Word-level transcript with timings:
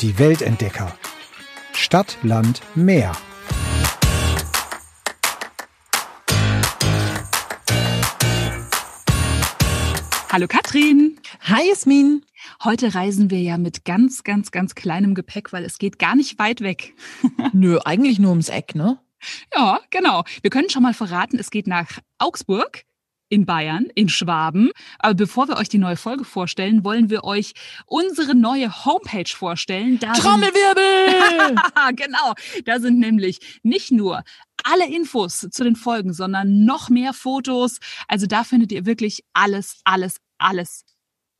Die 0.00 0.18
Weltentdecker. 0.18 0.96
Stadt, 1.74 2.16
Land, 2.22 2.62
Meer. 2.74 3.12
Hallo 10.32 10.46
Katrin. 10.48 11.20
Hi 11.42 11.68
Jasmin. 11.68 12.24
Heute 12.64 12.94
reisen 12.94 13.28
wir 13.28 13.42
ja 13.42 13.58
mit 13.58 13.84
ganz, 13.84 14.24
ganz, 14.24 14.50
ganz 14.50 14.74
kleinem 14.74 15.14
Gepäck, 15.14 15.52
weil 15.52 15.66
es 15.66 15.76
geht 15.76 15.98
gar 15.98 16.16
nicht 16.16 16.38
weit 16.38 16.62
weg. 16.62 16.94
Nö, 17.52 17.78
eigentlich 17.84 18.18
nur 18.18 18.30
ums 18.30 18.48
Eck, 18.48 18.74
ne? 18.74 18.98
Ja, 19.54 19.80
genau. 19.90 20.24
Wir 20.40 20.48
können 20.48 20.70
schon 20.70 20.82
mal 20.82 20.94
verraten, 20.94 21.38
es 21.38 21.50
geht 21.50 21.66
nach 21.66 21.98
Augsburg 22.16 22.86
in 23.30 23.46
Bayern, 23.46 23.86
in 23.94 24.10
Schwaben. 24.10 24.70
Aber 24.98 25.14
bevor 25.14 25.48
wir 25.48 25.56
euch 25.56 25.70
die 25.70 25.78
neue 25.78 25.96
Folge 25.96 26.24
vorstellen, 26.24 26.84
wollen 26.84 27.08
wir 27.08 27.24
euch 27.24 27.54
unsere 27.86 28.34
neue 28.34 28.84
Homepage 28.84 29.30
vorstellen. 29.32 29.98
Da 29.98 30.12
Trommelwirbel! 30.12 31.56
genau. 31.96 32.34
Da 32.66 32.80
sind 32.80 32.98
nämlich 32.98 33.60
nicht 33.62 33.90
nur 33.92 34.22
alle 34.64 34.86
Infos 34.92 35.46
zu 35.50 35.64
den 35.64 35.76
Folgen, 35.76 36.12
sondern 36.12 36.64
noch 36.64 36.90
mehr 36.90 37.14
Fotos. 37.14 37.78
Also 38.08 38.26
da 38.26 38.44
findet 38.44 38.72
ihr 38.72 38.84
wirklich 38.84 39.24
alles, 39.32 39.80
alles, 39.84 40.16
alles 40.38 40.84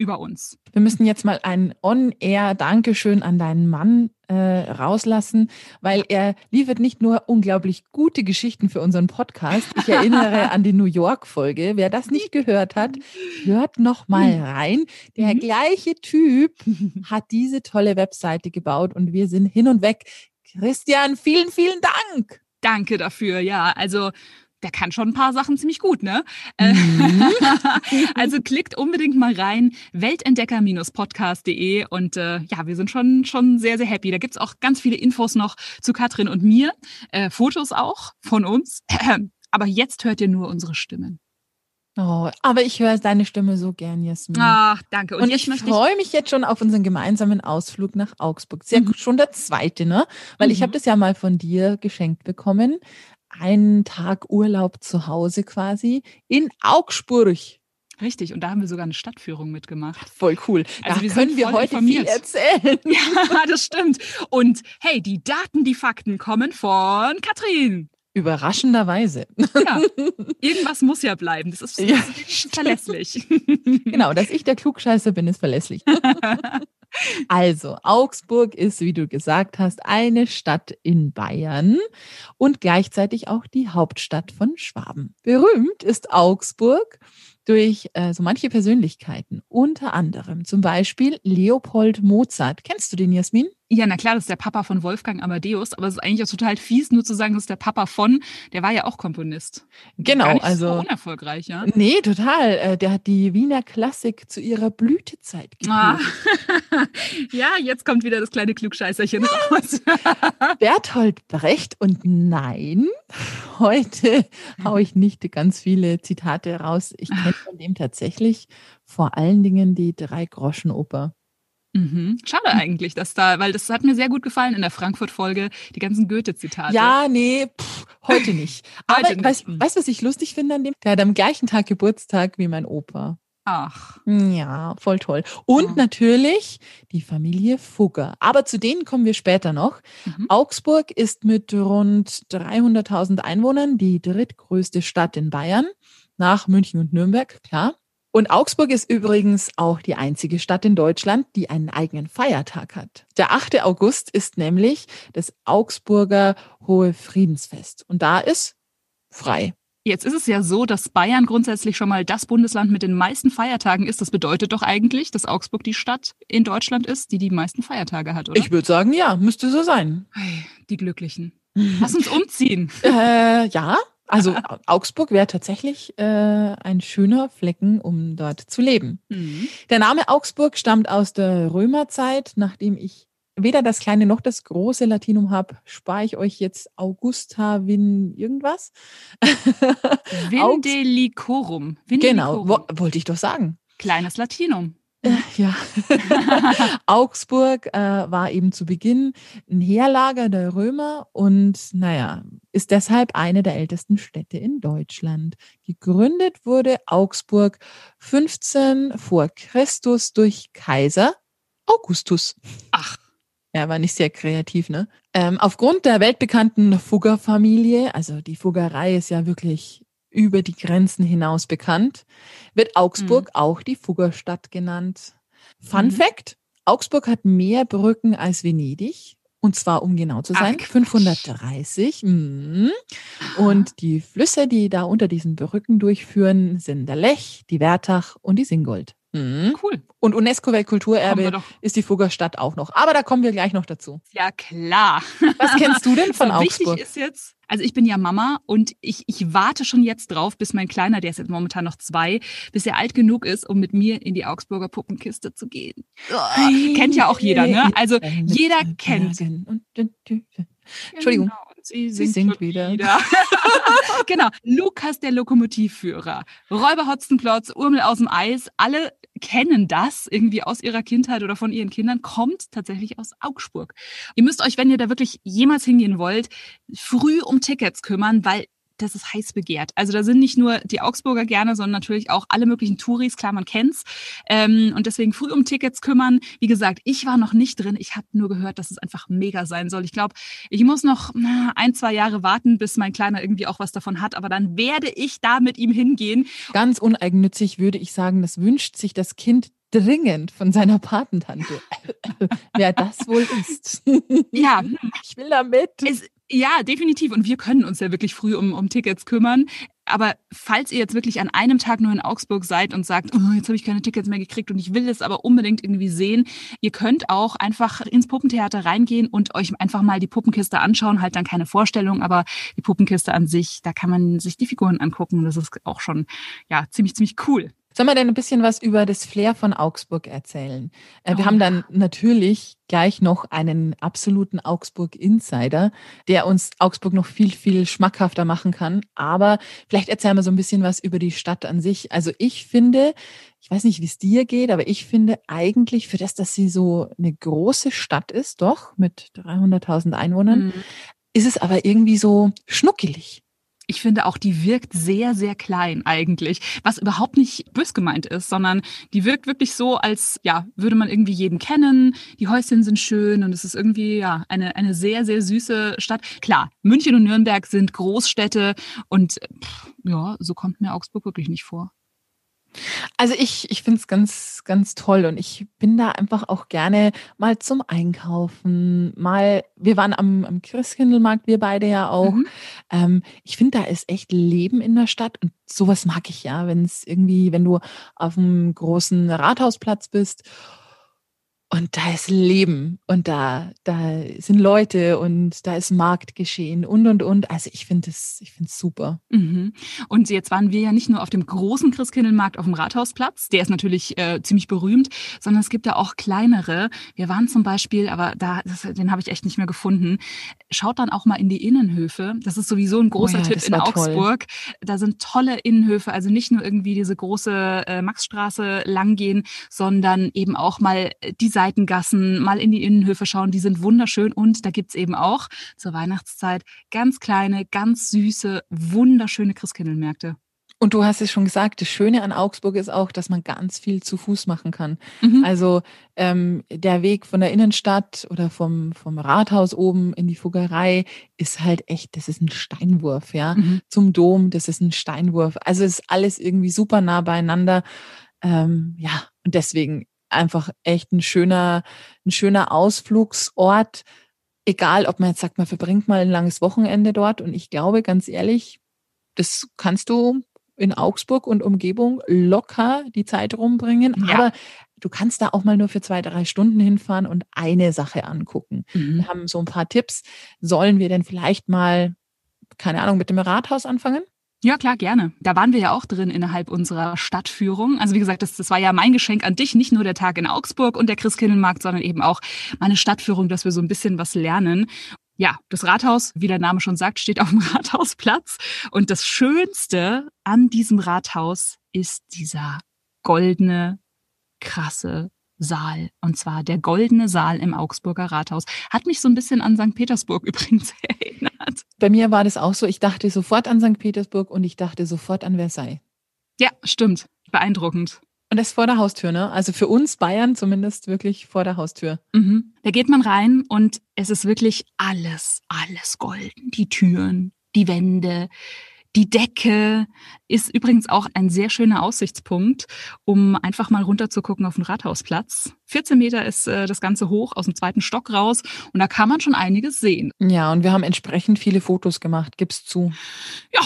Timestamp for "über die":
220.10-220.54, 340.80-341.10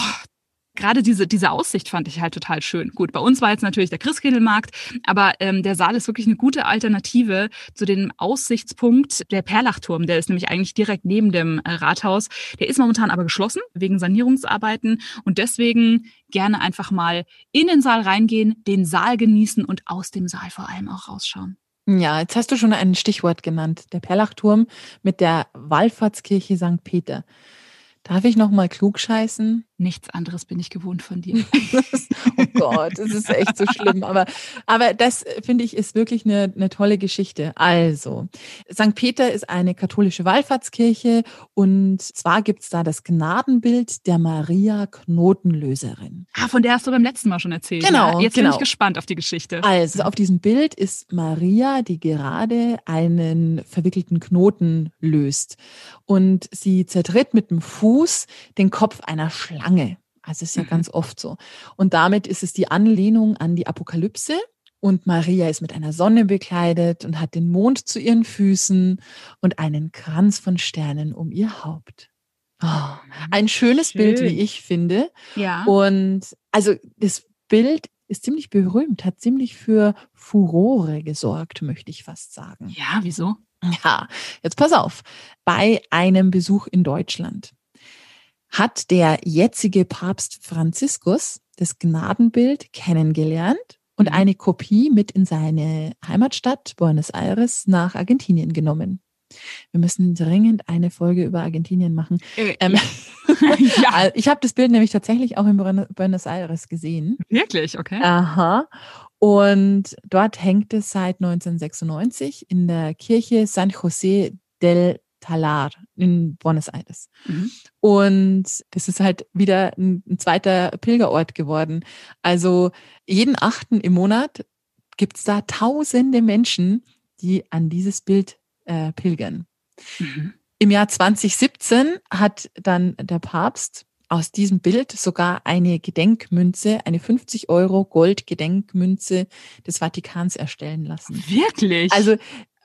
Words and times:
gerade 0.75 1.03
diese, 1.03 1.27
diese 1.27 1.51
Aussicht 1.51 1.89
fand 1.89 2.07
ich 2.07 2.21
halt 2.21 2.33
total 2.33 2.61
schön. 2.61 2.89
Gut, 2.89 3.11
bei 3.11 3.19
uns 3.19 3.41
war 3.41 3.51
jetzt 3.51 3.61
natürlich 3.61 3.89
der 3.89 3.99
Christkindlmarkt, 3.99 4.71
aber 5.05 5.33
ähm, 5.39 5.63
der 5.63 5.75
Saal 5.75 5.95
ist 5.95 6.07
wirklich 6.07 6.27
eine 6.27 6.35
gute 6.35 6.65
Alternative 6.65 7.49
zu 7.73 7.85
dem 7.85 8.11
Aussichtspunkt 8.17 9.31
der 9.31 9.41
Perlachturm. 9.41 10.05
Der 10.05 10.17
ist 10.17 10.29
nämlich 10.29 10.49
eigentlich 10.49 10.73
direkt 10.73 11.05
neben 11.05 11.31
dem 11.31 11.59
äh, 11.63 11.71
Rathaus. 11.71 12.29
Der 12.59 12.69
ist 12.69 12.79
momentan 12.79 13.11
aber 13.11 13.23
geschlossen 13.23 13.61
wegen 13.73 13.99
Sanierungsarbeiten 13.99 15.01
und 15.23 15.37
deswegen 15.37 16.05
gerne 16.31 16.61
einfach 16.61 16.91
mal 16.91 17.25
in 17.51 17.67
den 17.67 17.81
Saal 17.81 18.01
reingehen, 18.01 18.63
den 18.67 18.85
Saal 18.85 19.17
genießen 19.17 19.65
und 19.65 19.81
aus 19.85 20.11
dem 20.11 20.27
Saal 20.27 20.49
vor 20.49 20.69
allem 20.69 20.89
auch 20.89 21.07
rausschauen. 21.07 21.57
Ja, 21.87 22.19
jetzt 22.19 22.35
hast 22.35 22.51
du 22.51 22.57
schon 22.57 22.73
ein 22.73 22.95
Stichwort 22.95 23.43
genannt, 23.43 23.93
der 23.93 23.99
Perlachturm 23.99 24.65
mit 25.03 25.21
der 25.21 25.47
Wallfahrtskirche 25.53 26.57
St. 26.57 26.83
Peter. 26.83 27.23
Darf 28.01 28.23
ich 28.23 28.37
noch 28.37 28.49
mal 28.51 28.69
klug 28.69 28.99
scheißen? 28.99 29.65
Nichts 29.77 30.09
anderes 30.09 30.45
bin 30.45 30.57
ich 30.57 30.69
gewohnt 30.69 31.01
von 31.01 31.21
dir. 31.21 31.43
oh 32.37 32.45
Gott, 32.53 32.93
das 32.95 33.11
ist 33.11 33.29
echt 33.29 33.57
so 33.57 33.65
schlimm. 33.65 34.03
Aber, 34.03 34.25
aber 34.65 34.93
das, 34.93 35.25
finde 35.43 35.65
ich, 35.65 35.75
ist 35.75 35.95
wirklich 35.95 36.23
eine, 36.23 36.53
eine 36.55 36.69
tolle 36.69 36.97
Geschichte. 36.97 37.51
Also, 37.55 38.29
St. 38.71 38.95
Peter 38.95 39.29
ist 39.29 39.49
eine 39.49 39.75
katholische 39.75 40.23
Wallfahrtskirche 40.23 41.23
und 41.53 42.01
zwar 42.01 42.41
gibt's 42.41 42.69
da 42.69 42.83
das 42.83 43.03
Gnadenbild 43.03 44.07
der 44.07 44.17
Maria 44.17 44.85
Knotenlöserin. 44.87 46.27
Ah, 46.33 46.47
von 46.47 46.61
der 46.61 46.73
hast 46.73 46.87
du 46.87 46.91
beim 46.91 47.03
letzten 47.03 47.27
Mal 47.27 47.39
schon 47.39 47.51
erzählt. 47.51 47.85
Genau. 47.85 48.13
Ja? 48.13 48.19
Jetzt 48.21 48.35
genau. 48.35 48.51
bin 48.51 48.53
ich 48.53 48.59
gespannt 48.59 48.97
auf 48.97 49.05
die 49.05 49.15
Geschichte. 49.15 49.61
Also, 49.61 50.03
auf 50.03 50.15
diesem 50.15 50.39
Bild 50.39 50.73
ist 50.73 51.11
Maria, 51.11 51.81
die 51.81 51.99
gerade 51.99 52.77
einen 52.85 53.61
verwickelten 53.65 54.21
Knoten 54.21 54.91
löst. 55.01 55.57
Und 56.05 56.47
sie 56.51 56.85
zertritt 56.85 57.33
mit 57.33 57.51
dem 57.51 57.59
Fuß 57.59 58.27
den 58.57 58.69
Kopf 58.69 59.01
einer 59.01 59.29
Schlange. 59.29 59.64
Schlange. 59.65 59.97
Also 60.21 60.43
ist 60.43 60.55
ja 60.55 60.63
mhm. 60.63 60.69
ganz 60.69 60.89
oft 60.89 61.19
so. 61.19 61.37
Und 61.75 61.93
damit 61.93 62.27
ist 62.27 62.43
es 62.43 62.53
die 62.53 62.69
Anlehnung 62.69 63.37
an 63.37 63.55
die 63.55 63.67
Apokalypse. 63.67 64.33
Und 64.79 65.07
Maria 65.07 65.49
ist 65.49 65.61
mit 65.61 65.73
einer 65.73 65.93
Sonne 65.93 66.25
bekleidet 66.25 67.05
und 67.05 67.19
hat 67.19 67.33
den 67.35 67.49
Mond 67.49 67.87
zu 67.87 67.99
ihren 67.99 68.23
Füßen 68.23 69.01
und 69.41 69.59
einen 69.59 69.91
Kranz 69.91 70.39
von 70.39 70.57
Sternen 70.57 71.13
um 71.13 71.31
ihr 71.31 71.63
Haupt. 71.63 72.09
Oh, 72.61 72.95
ein 73.31 73.47
schönes 73.47 73.91
Schön. 73.91 74.15
Bild, 74.15 74.21
wie 74.21 74.39
ich 74.39 74.61
finde. 74.61 75.11
Ja. 75.35 75.63
Und 75.65 76.35
also 76.51 76.75
das 76.97 77.27
Bild 77.47 77.87
ist 78.07 78.23
ziemlich 78.23 78.49
berühmt, 78.49 79.05
hat 79.05 79.19
ziemlich 79.19 79.55
für 79.55 79.95
Furore 80.13 81.01
gesorgt, 81.03 81.61
möchte 81.61 81.89
ich 81.89 82.03
fast 82.03 82.33
sagen. 82.33 82.69
Ja, 82.69 82.99
wieso? 83.01 83.35
Ja, 83.83 84.07
jetzt 84.43 84.57
pass 84.57 84.73
auf. 84.73 85.01
Bei 85.43 85.81
einem 85.89 86.29
Besuch 86.29 86.67
in 86.67 86.83
Deutschland 86.83 87.53
hat 88.57 88.89
der 88.89 89.19
jetzige 89.25 89.83
Papst 89.83 90.39
Franziskus 90.41 91.41
das 91.57 91.77
Gnadenbild 91.77 92.71
kennengelernt 92.71 93.79
und 93.97 94.09
mhm. 94.09 94.15
eine 94.15 94.35
Kopie 94.35 94.89
mit 94.89 95.11
in 95.11 95.25
seine 95.25 95.91
Heimatstadt 96.07 96.73
Buenos 96.77 97.09
Aires 97.09 97.67
nach 97.67 97.95
Argentinien 97.95 98.53
genommen. 98.53 99.01
Wir 99.71 99.81
müssen 99.81 100.15
dringend 100.15 100.69
eine 100.69 100.89
Folge 100.89 101.25
über 101.25 101.41
Argentinien 101.41 101.93
machen. 101.93 102.19
Äh, 102.37 102.55
ähm, 102.61 102.75
ja. 103.81 104.09
Ich 104.13 104.29
habe 104.29 104.39
das 104.41 104.53
Bild 104.53 104.71
nämlich 104.71 104.91
tatsächlich 104.91 105.37
auch 105.37 105.47
in 105.47 105.57
Buenos 105.57 106.25
Aires 106.25 106.69
gesehen. 106.69 107.17
Wirklich, 107.27 107.77
okay. 107.77 107.99
Aha. 108.01 108.69
Und 109.19 109.95
dort 110.07 110.41
hängt 110.41 110.73
es 110.73 110.89
seit 110.89 111.19
1996 111.19 112.49
in 112.49 112.67
der 112.67 112.93
Kirche 112.93 113.47
San 113.47 113.71
José 113.71 114.37
del 114.61 114.99
Talar 115.25 115.71
in 115.95 116.35
Buenos 116.35 116.67
Aires. 116.67 117.09
Mhm. 117.25 117.51
Und 117.79 118.43
das 118.69 118.87
ist 118.87 118.99
halt 118.99 119.25
wieder 119.33 119.73
ein, 119.75 120.03
ein, 120.07 120.19
zweiter 120.19 120.69
Pilgerort 120.77 121.33
geworden. 121.33 121.83
Also 122.21 122.71
jeden 123.07 123.35
achten 123.39 123.79
im 123.79 123.93
Monat 123.93 124.45
gibt 124.97 125.17
es 125.17 125.23
da 125.23 125.41
tausende 125.41 126.21
Menschen, 126.21 126.85
die 127.21 127.43
an 127.51 127.69
dieses 127.69 128.01
Bild 128.01 128.37
äh, 128.65 128.91
pilgern. 128.93 129.47
Mhm. 129.97 130.33
Im 130.59 130.71
Jahr 130.71 130.87
2017 130.87 131.97
hat 132.11 132.51
dann 132.53 132.95
der 133.01 133.19
Papst 133.19 133.87
aus 134.09 134.31
diesem 134.31 134.59
Bild 134.59 134.91
sogar 134.91 135.41
eine 135.45 135.79
Gedenkmünze, 135.79 136.85
eine 136.85 136.99
50 136.99 137.49
Euro 137.49 137.83
Gold-Gedenkmünze 137.83 139.27
des 139.65 139.79
Vatikans 139.79 140.35
erstellen 140.35 140.85
lassen. 140.85 141.15
Wirklich? 141.27 141.91
Also 141.91 142.15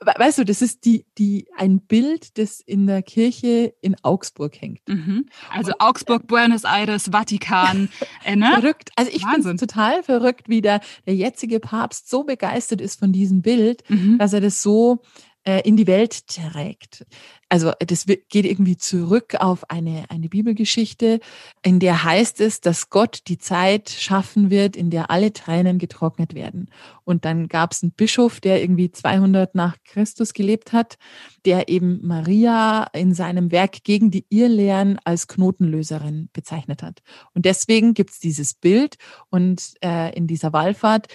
weißt 0.00 0.38
du, 0.38 0.44
das 0.44 0.62
ist 0.62 0.84
die, 0.84 1.04
die, 1.18 1.46
ein 1.56 1.80
Bild, 1.80 2.38
das 2.38 2.60
in 2.60 2.86
der 2.86 3.02
Kirche 3.02 3.74
in 3.82 3.96
Augsburg 4.02 4.60
hängt. 4.60 4.88
Mhm. 4.88 5.26
Also 5.50 5.72
und, 5.72 5.80
Augsburg, 5.80 6.26
Buenos 6.26 6.64
Aires, 6.64 7.10
Vatikan. 7.12 7.88
Äh, 8.24 8.36
ne? 8.36 8.50
Verrückt. 8.60 8.90
Also 8.96 9.10
ich 9.12 9.24
es 9.24 9.60
total 9.60 10.02
verrückt, 10.02 10.48
wie 10.48 10.60
der, 10.60 10.80
der 11.06 11.14
jetzige 11.14 11.58
Papst 11.58 12.10
so 12.10 12.24
begeistert 12.24 12.80
ist 12.80 12.98
von 12.98 13.12
diesem 13.12 13.40
Bild, 13.40 13.82
mhm. 13.88 14.18
dass 14.18 14.32
er 14.32 14.40
das 14.40 14.62
so 14.62 15.02
äh, 15.44 15.66
in 15.66 15.76
die 15.76 15.86
Welt 15.86 16.26
trägt. 16.26 17.06
Also 17.52 17.72
das 17.80 18.06
geht 18.06 18.46
irgendwie 18.46 18.76
zurück 18.76 19.34
auf 19.40 19.68
eine, 19.68 20.04
eine 20.08 20.28
Bibelgeschichte, 20.28 21.18
in 21.62 21.80
der 21.80 22.04
heißt 22.04 22.40
es, 22.40 22.60
dass 22.60 22.90
Gott 22.90 23.22
die 23.26 23.38
Zeit 23.38 23.90
schaffen 23.90 24.50
wird, 24.50 24.76
in 24.76 24.90
der 24.90 25.10
alle 25.10 25.32
Tränen 25.32 25.78
getrocknet 25.78 26.32
werden. 26.34 26.70
Und 27.02 27.24
dann 27.24 27.48
gab 27.48 27.72
es 27.72 27.82
einen 27.82 27.90
Bischof, 27.90 28.38
der 28.38 28.62
irgendwie 28.62 28.92
200 28.92 29.56
nach 29.56 29.76
Christus 29.84 30.32
gelebt 30.32 30.72
hat, 30.72 30.96
der 31.44 31.68
eben 31.68 31.98
Maria 32.06 32.84
in 32.92 33.14
seinem 33.14 33.50
Werk 33.50 33.82
gegen 33.82 34.12
die 34.12 34.26
Irrlehren 34.28 35.00
als 35.02 35.26
Knotenlöserin 35.26 36.28
bezeichnet 36.32 36.84
hat. 36.84 37.00
Und 37.34 37.46
deswegen 37.46 37.94
gibt 37.94 38.10
es 38.10 38.20
dieses 38.20 38.54
Bild 38.54 38.94
und 39.28 39.74
äh, 39.82 40.14
in 40.16 40.28
dieser 40.28 40.52
Wallfahrt 40.52 41.08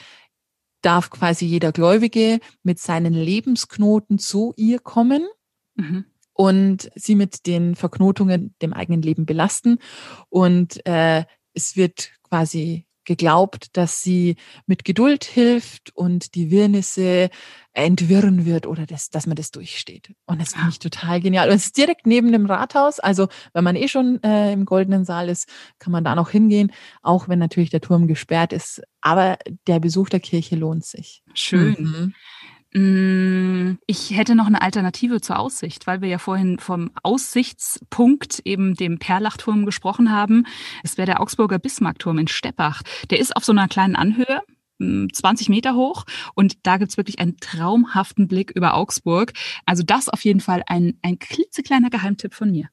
darf 0.82 1.10
quasi 1.10 1.46
jeder 1.46 1.72
Gläubige 1.72 2.42
mit 2.62 2.77
seinen 2.77 3.13
Lebensknoten 3.13 4.20
zu 4.20 4.54
ihr 4.58 4.80
kommen. 4.80 5.25
Mhm 5.75 6.04
und 6.36 6.92
sie 6.96 7.15
mit 7.15 7.48
den 7.48 7.75
Verknotungen 7.75 8.54
dem 8.62 8.74
eigenen 8.74 9.01
Leben 9.01 9.25
belasten. 9.25 9.80
Und 10.30 10.86
äh, 10.86 11.24
es 11.54 11.77
wird 11.77 12.12
quasi 12.24 12.86
geglaubt, 13.06 13.77
dass 13.77 14.01
sie 14.01 14.36
mit 14.65 14.84
Geduld 14.84 15.24
hilft 15.24 15.96
und 15.96 16.36
die 16.36 16.51
Wirrnisse 16.51 17.30
entwirren 17.72 18.46
wird 18.46 18.68
oder 18.68 18.86
das, 18.86 19.10
dass 19.10 19.27
man 19.27 19.36
das 19.36 19.51
durchsteht. 19.51 20.13
Und 20.25 20.42
das 20.42 20.54
finde 20.54 20.70
ich 20.72 20.80
total 20.80 21.22
genial. 21.22 21.50
Und 21.50 21.56
es 21.56 21.68
ist 21.68 21.77
direkt 21.77 22.08
neben 22.08 22.32
dem 22.32 22.46
Rathaus. 22.46 23.00
Also 23.00 23.27
wenn 23.54 23.63
man 23.63 23.75
eh 23.75 23.88
schon 23.88 24.22
äh, 24.24 24.51
im 24.51 24.65
Goldenen 24.65 25.06
Saal 25.06 25.30
ist, 25.30 25.48
kann 25.77 25.92
man 25.92 26.04
da 26.04 26.15
noch 26.15 26.32
hingehen, 26.32 26.72
auch 27.01 27.30
wenn 27.30 27.39
natürlich 27.39 27.70
der 27.70 27.82
Turm 27.82 28.08
gesperrt 28.08 28.54
ist. 28.54 28.82
Aber 29.01 29.38
der 29.68 29.80
Besuch 29.80 30.10
der 30.10 30.20
Kirche 30.20 30.56
lohnt 30.56 30.86
sich. 30.86 31.24
Schön. 31.34 31.75
Mhm. 31.80 32.13
Mm, 32.75 33.77
ich 33.88 34.12
hätte 34.17 34.36
noch 34.36 34.48
eine 34.48 34.62
Alternative 34.62 35.22
zur 35.22 35.39
Aussicht, 35.39 35.88
weil 35.88 36.01
wir 36.01 36.10
ja 36.10 36.17
vorhin 36.17 36.60
vom 36.60 36.91
Aussichtspunkt, 37.03 38.41
eben 38.44 38.75
dem 38.75 39.00
Perlachturm 39.00 39.65
gesprochen 39.65 40.12
haben. 40.12 40.46
Es 40.84 40.98
wäre 40.98 41.05
der 41.05 41.22
Augsburger 41.22 41.58
Bismarckturm 41.58 42.17
in 42.17 42.27
Steppach. 42.27 42.82
Der 43.10 43.20
ist 43.20 43.34
auf 43.38 43.46
so 43.46 43.53
einer 43.53 43.70
kleinen 43.70 43.96
Anhöhe. 43.96 44.41
20 44.77 45.48
mm, 45.48 45.51
Meter 45.51 45.75
hoch 45.75 46.03
und 46.34 46.58
da 46.63 46.75
gibt's 46.75 46.98
wirklich 46.98 47.20
einen 47.20 47.38
traumhaften 47.38 48.27
Blick 48.27 48.51
über 48.51 48.74
Augsburg. 48.74 49.32
Also 49.65 49.84
das 49.84 50.10
auf 50.10 50.25
jeden 50.25 50.41
Fall 50.41 50.63
ein, 50.67 51.00
ein 51.01 51.17
klitzekleiner 51.17 51.89
Geheimtipp 51.89 52.34
von 52.34 52.51
mir. 52.51 52.67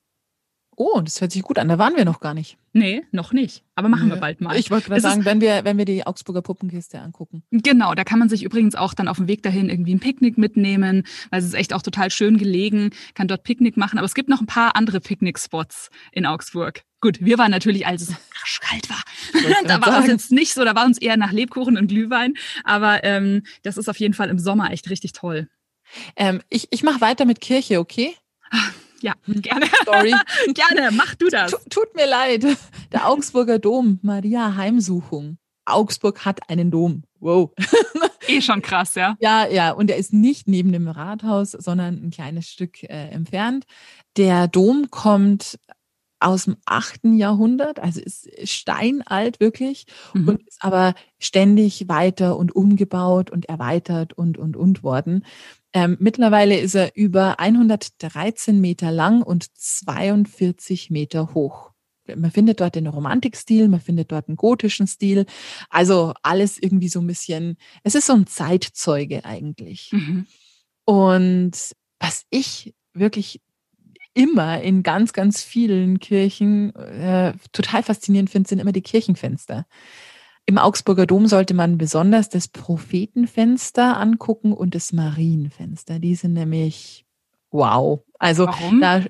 Oh, 0.84 1.00
das 1.00 1.20
hört 1.20 1.30
sich 1.30 1.42
gut 1.42 1.60
an. 1.60 1.68
Da 1.68 1.78
waren 1.78 1.94
wir 1.94 2.04
noch 2.04 2.18
gar 2.18 2.34
nicht. 2.34 2.58
Nee, 2.72 3.04
noch 3.12 3.32
nicht. 3.32 3.62
Aber 3.76 3.88
machen 3.88 4.08
nee. 4.08 4.14
wir 4.14 4.20
bald 4.20 4.40
mal. 4.40 4.58
Ich 4.58 4.72
wollte 4.72 4.88
gerade 4.88 5.00
sagen, 5.00 5.24
wenn 5.24 5.40
wir, 5.40 5.64
wenn 5.64 5.78
wir 5.78 5.84
die 5.84 6.04
Augsburger 6.04 6.42
Puppenkiste 6.42 6.98
angucken. 6.98 7.44
Genau, 7.52 7.94
da 7.94 8.02
kann 8.02 8.18
man 8.18 8.28
sich 8.28 8.42
übrigens 8.42 8.74
auch 8.74 8.92
dann 8.92 9.06
auf 9.06 9.18
dem 9.18 9.28
Weg 9.28 9.44
dahin 9.44 9.70
irgendwie 9.70 9.94
ein 9.94 10.00
Picknick 10.00 10.38
mitnehmen, 10.38 11.04
weil 11.30 11.38
es 11.38 11.46
ist 11.46 11.54
echt 11.54 11.72
auch 11.72 11.82
total 11.82 12.10
schön 12.10 12.36
gelegen, 12.36 12.90
kann 13.14 13.28
dort 13.28 13.44
Picknick 13.44 13.76
machen. 13.76 13.96
Aber 13.96 14.06
es 14.06 14.14
gibt 14.14 14.28
noch 14.28 14.40
ein 14.40 14.46
paar 14.46 14.74
andere 14.74 14.98
Picknickspots 14.98 15.90
in 16.10 16.26
Augsburg. 16.26 16.82
Gut, 17.00 17.18
wir 17.20 17.38
waren 17.38 17.52
natürlich, 17.52 17.86
als 17.86 18.02
es 18.02 18.16
arschkalt 18.40 18.90
war. 18.90 19.02
da 19.68 19.80
war 19.86 20.00
es 20.00 20.08
jetzt 20.08 20.32
nicht 20.32 20.52
so, 20.52 20.64
da 20.64 20.74
war 20.74 20.84
uns 20.84 20.98
eher 20.98 21.16
nach 21.16 21.30
Lebkuchen 21.30 21.78
und 21.78 21.86
Glühwein. 21.86 22.34
Aber 22.64 23.04
ähm, 23.04 23.44
das 23.62 23.76
ist 23.76 23.88
auf 23.88 23.98
jeden 23.98 24.14
Fall 24.14 24.30
im 24.30 24.40
Sommer 24.40 24.72
echt 24.72 24.90
richtig 24.90 25.12
toll. 25.12 25.48
Ähm, 26.16 26.42
ich 26.48 26.66
ich 26.72 26.82
mache 26.82 27.00
weiter 27.00 27.24
mit 27.24 27.40
Kirche, 27.40 27.78
okay? 27.78 28.16
Ja, 29.02 29.14
gerne. 29.26 29.66
Sorry. 29.84 30.14
gerne, 30.54 30.90
mach 30.92 31.14
du 31.16 31.28
das. 31.28 31.50
Tut, 31.50 31.70
tut 31.70 31.96
mir 31.96 32.06
leid. 32.06 32.46
Der 32.92 33.08
Augsburger 33.08 33.58
Dom, 33.58 33.98
Maria 34.02 34.56
Heimsuchung. 34.56 35.38
Augsburg 35.64 36.24
hat 36.24 36.48
einen 36.48 36.70
Dom. 36.70 37.04
Wow. 37.20 37.50
eh 38.26 38.40
schon 38.40 38.62
krass, 38.62 38.94
ja. 38.94 39.16
Ja, 39.20 39.46
ja. 39.46 39.72
Und 39.72 39.90
er 39.90 39.96
ist 39.96 40.12
nicht 40.12 40.48
neben 40.48 40.72
dem 40.72 40.88
Rathaus, 40.88 41.52
sondern 41.52 42.02
ein 42.04 42.10
kleines 42.10 42.48
Stück 42.48 42.82
äh, 42.84 43.08
entfernt. 43.10 43.64
Der 44.16 44.48
Dom 44.48 44.90
kommt 44.90 45.58
aus 46.22 46.44
dem 46.44 46.56
achten 46.66 47.16
Jahrhundert, 47.16 47.80
also 47.80 48.00
ist 48.00 48.28
steinalt 48.48 49.40
wirklich 49.40 49.86
mhm. 50.14 50.28
und 50.28 50.42
ist 50.46 50.62
aber 50.62 50.94
ständig 51.18 51.88
weiter 51.88 52.36
und 52.36 52.54
umgebaut 52.54 53.30
und 53.30 53.46
erweitert 53.46 54.12
und 54.12 54.38
und 54.38 54.56
und 54.56 54.84
worden. 54.84 55.24
Ähm, 55.74 55.96
mittlerweile 56.00 56.58
ist 56.58 56.74
er 56.74 56.94
über 56.96 57.40
113 57.40 58.60
Meter 58.60 58.90
lang 58.90 59.22
und 59.22 59.46
42 59.54 60.90
Meter 60.90 61.34
hoch. 61.34 61.70
man 62.14 62.30
findet 62.30 62.60
dort 62.60 62.74
den 62.74 62.88
Romantikstil, 62.88 63.68
man 63.68 63.80
findet 63.80 64.12
dort 64.12 64.28
einen 64.28 64.36
gotischen 64.36 64.86
Stil. 64.86 65.24
Also 65.70 66.12
alles 66.22 66.58
irgendwie 66.58 66.88
so 66.88 67.00
ein 67.00 67.06
bisschen, 67.06 67.56
es 67.84 67.94
ist 67.94 68.06
so 68.06 68.12
ein 68.12 68.26
Zeitzeuge 68.26 69.24
eigentlich. 69.24 69.90
Mhm. 69.92 70.26
Und 70.84 71.52
was 72.00 72.24
ich 72.30 72.74
wirklich 72.92 73.40
immer 74.14 74.60
in 74.60 74.82
ganz, 74.82 75.12
ganz 75.12 75.42
vielen 75.42 76.00
Kirchen 76.00 76.74
äh, 76.74 77.32
total 77.52 77.82
faszinierend 77.82 78.30
finde, 78.30 78.48
sind 78.48 78.58
immer 78.58 78.72
die 78.72 78.82
Kirchenfenster. 78.82 79.66
Im 80.46 80.58
Augsburger 80.58 81.06
Dom 81.06 81.26
sollte 81.26 81.54
man 81.54 81.78
besonders 81.78 82.28
das 82.28 82.48
Prophetenfenster 82.48 83.96
angucken 83.96 84.52
und 84.52 84.74
das 84.74 84.92
Marienfenster. 84.92 85.98
Die 85.98 86.14
sind 86.14 86.32
nämlich 86.32 87.06
wow. 87.50 88.00
Also 88.18 88.46
da, 88.80 89.02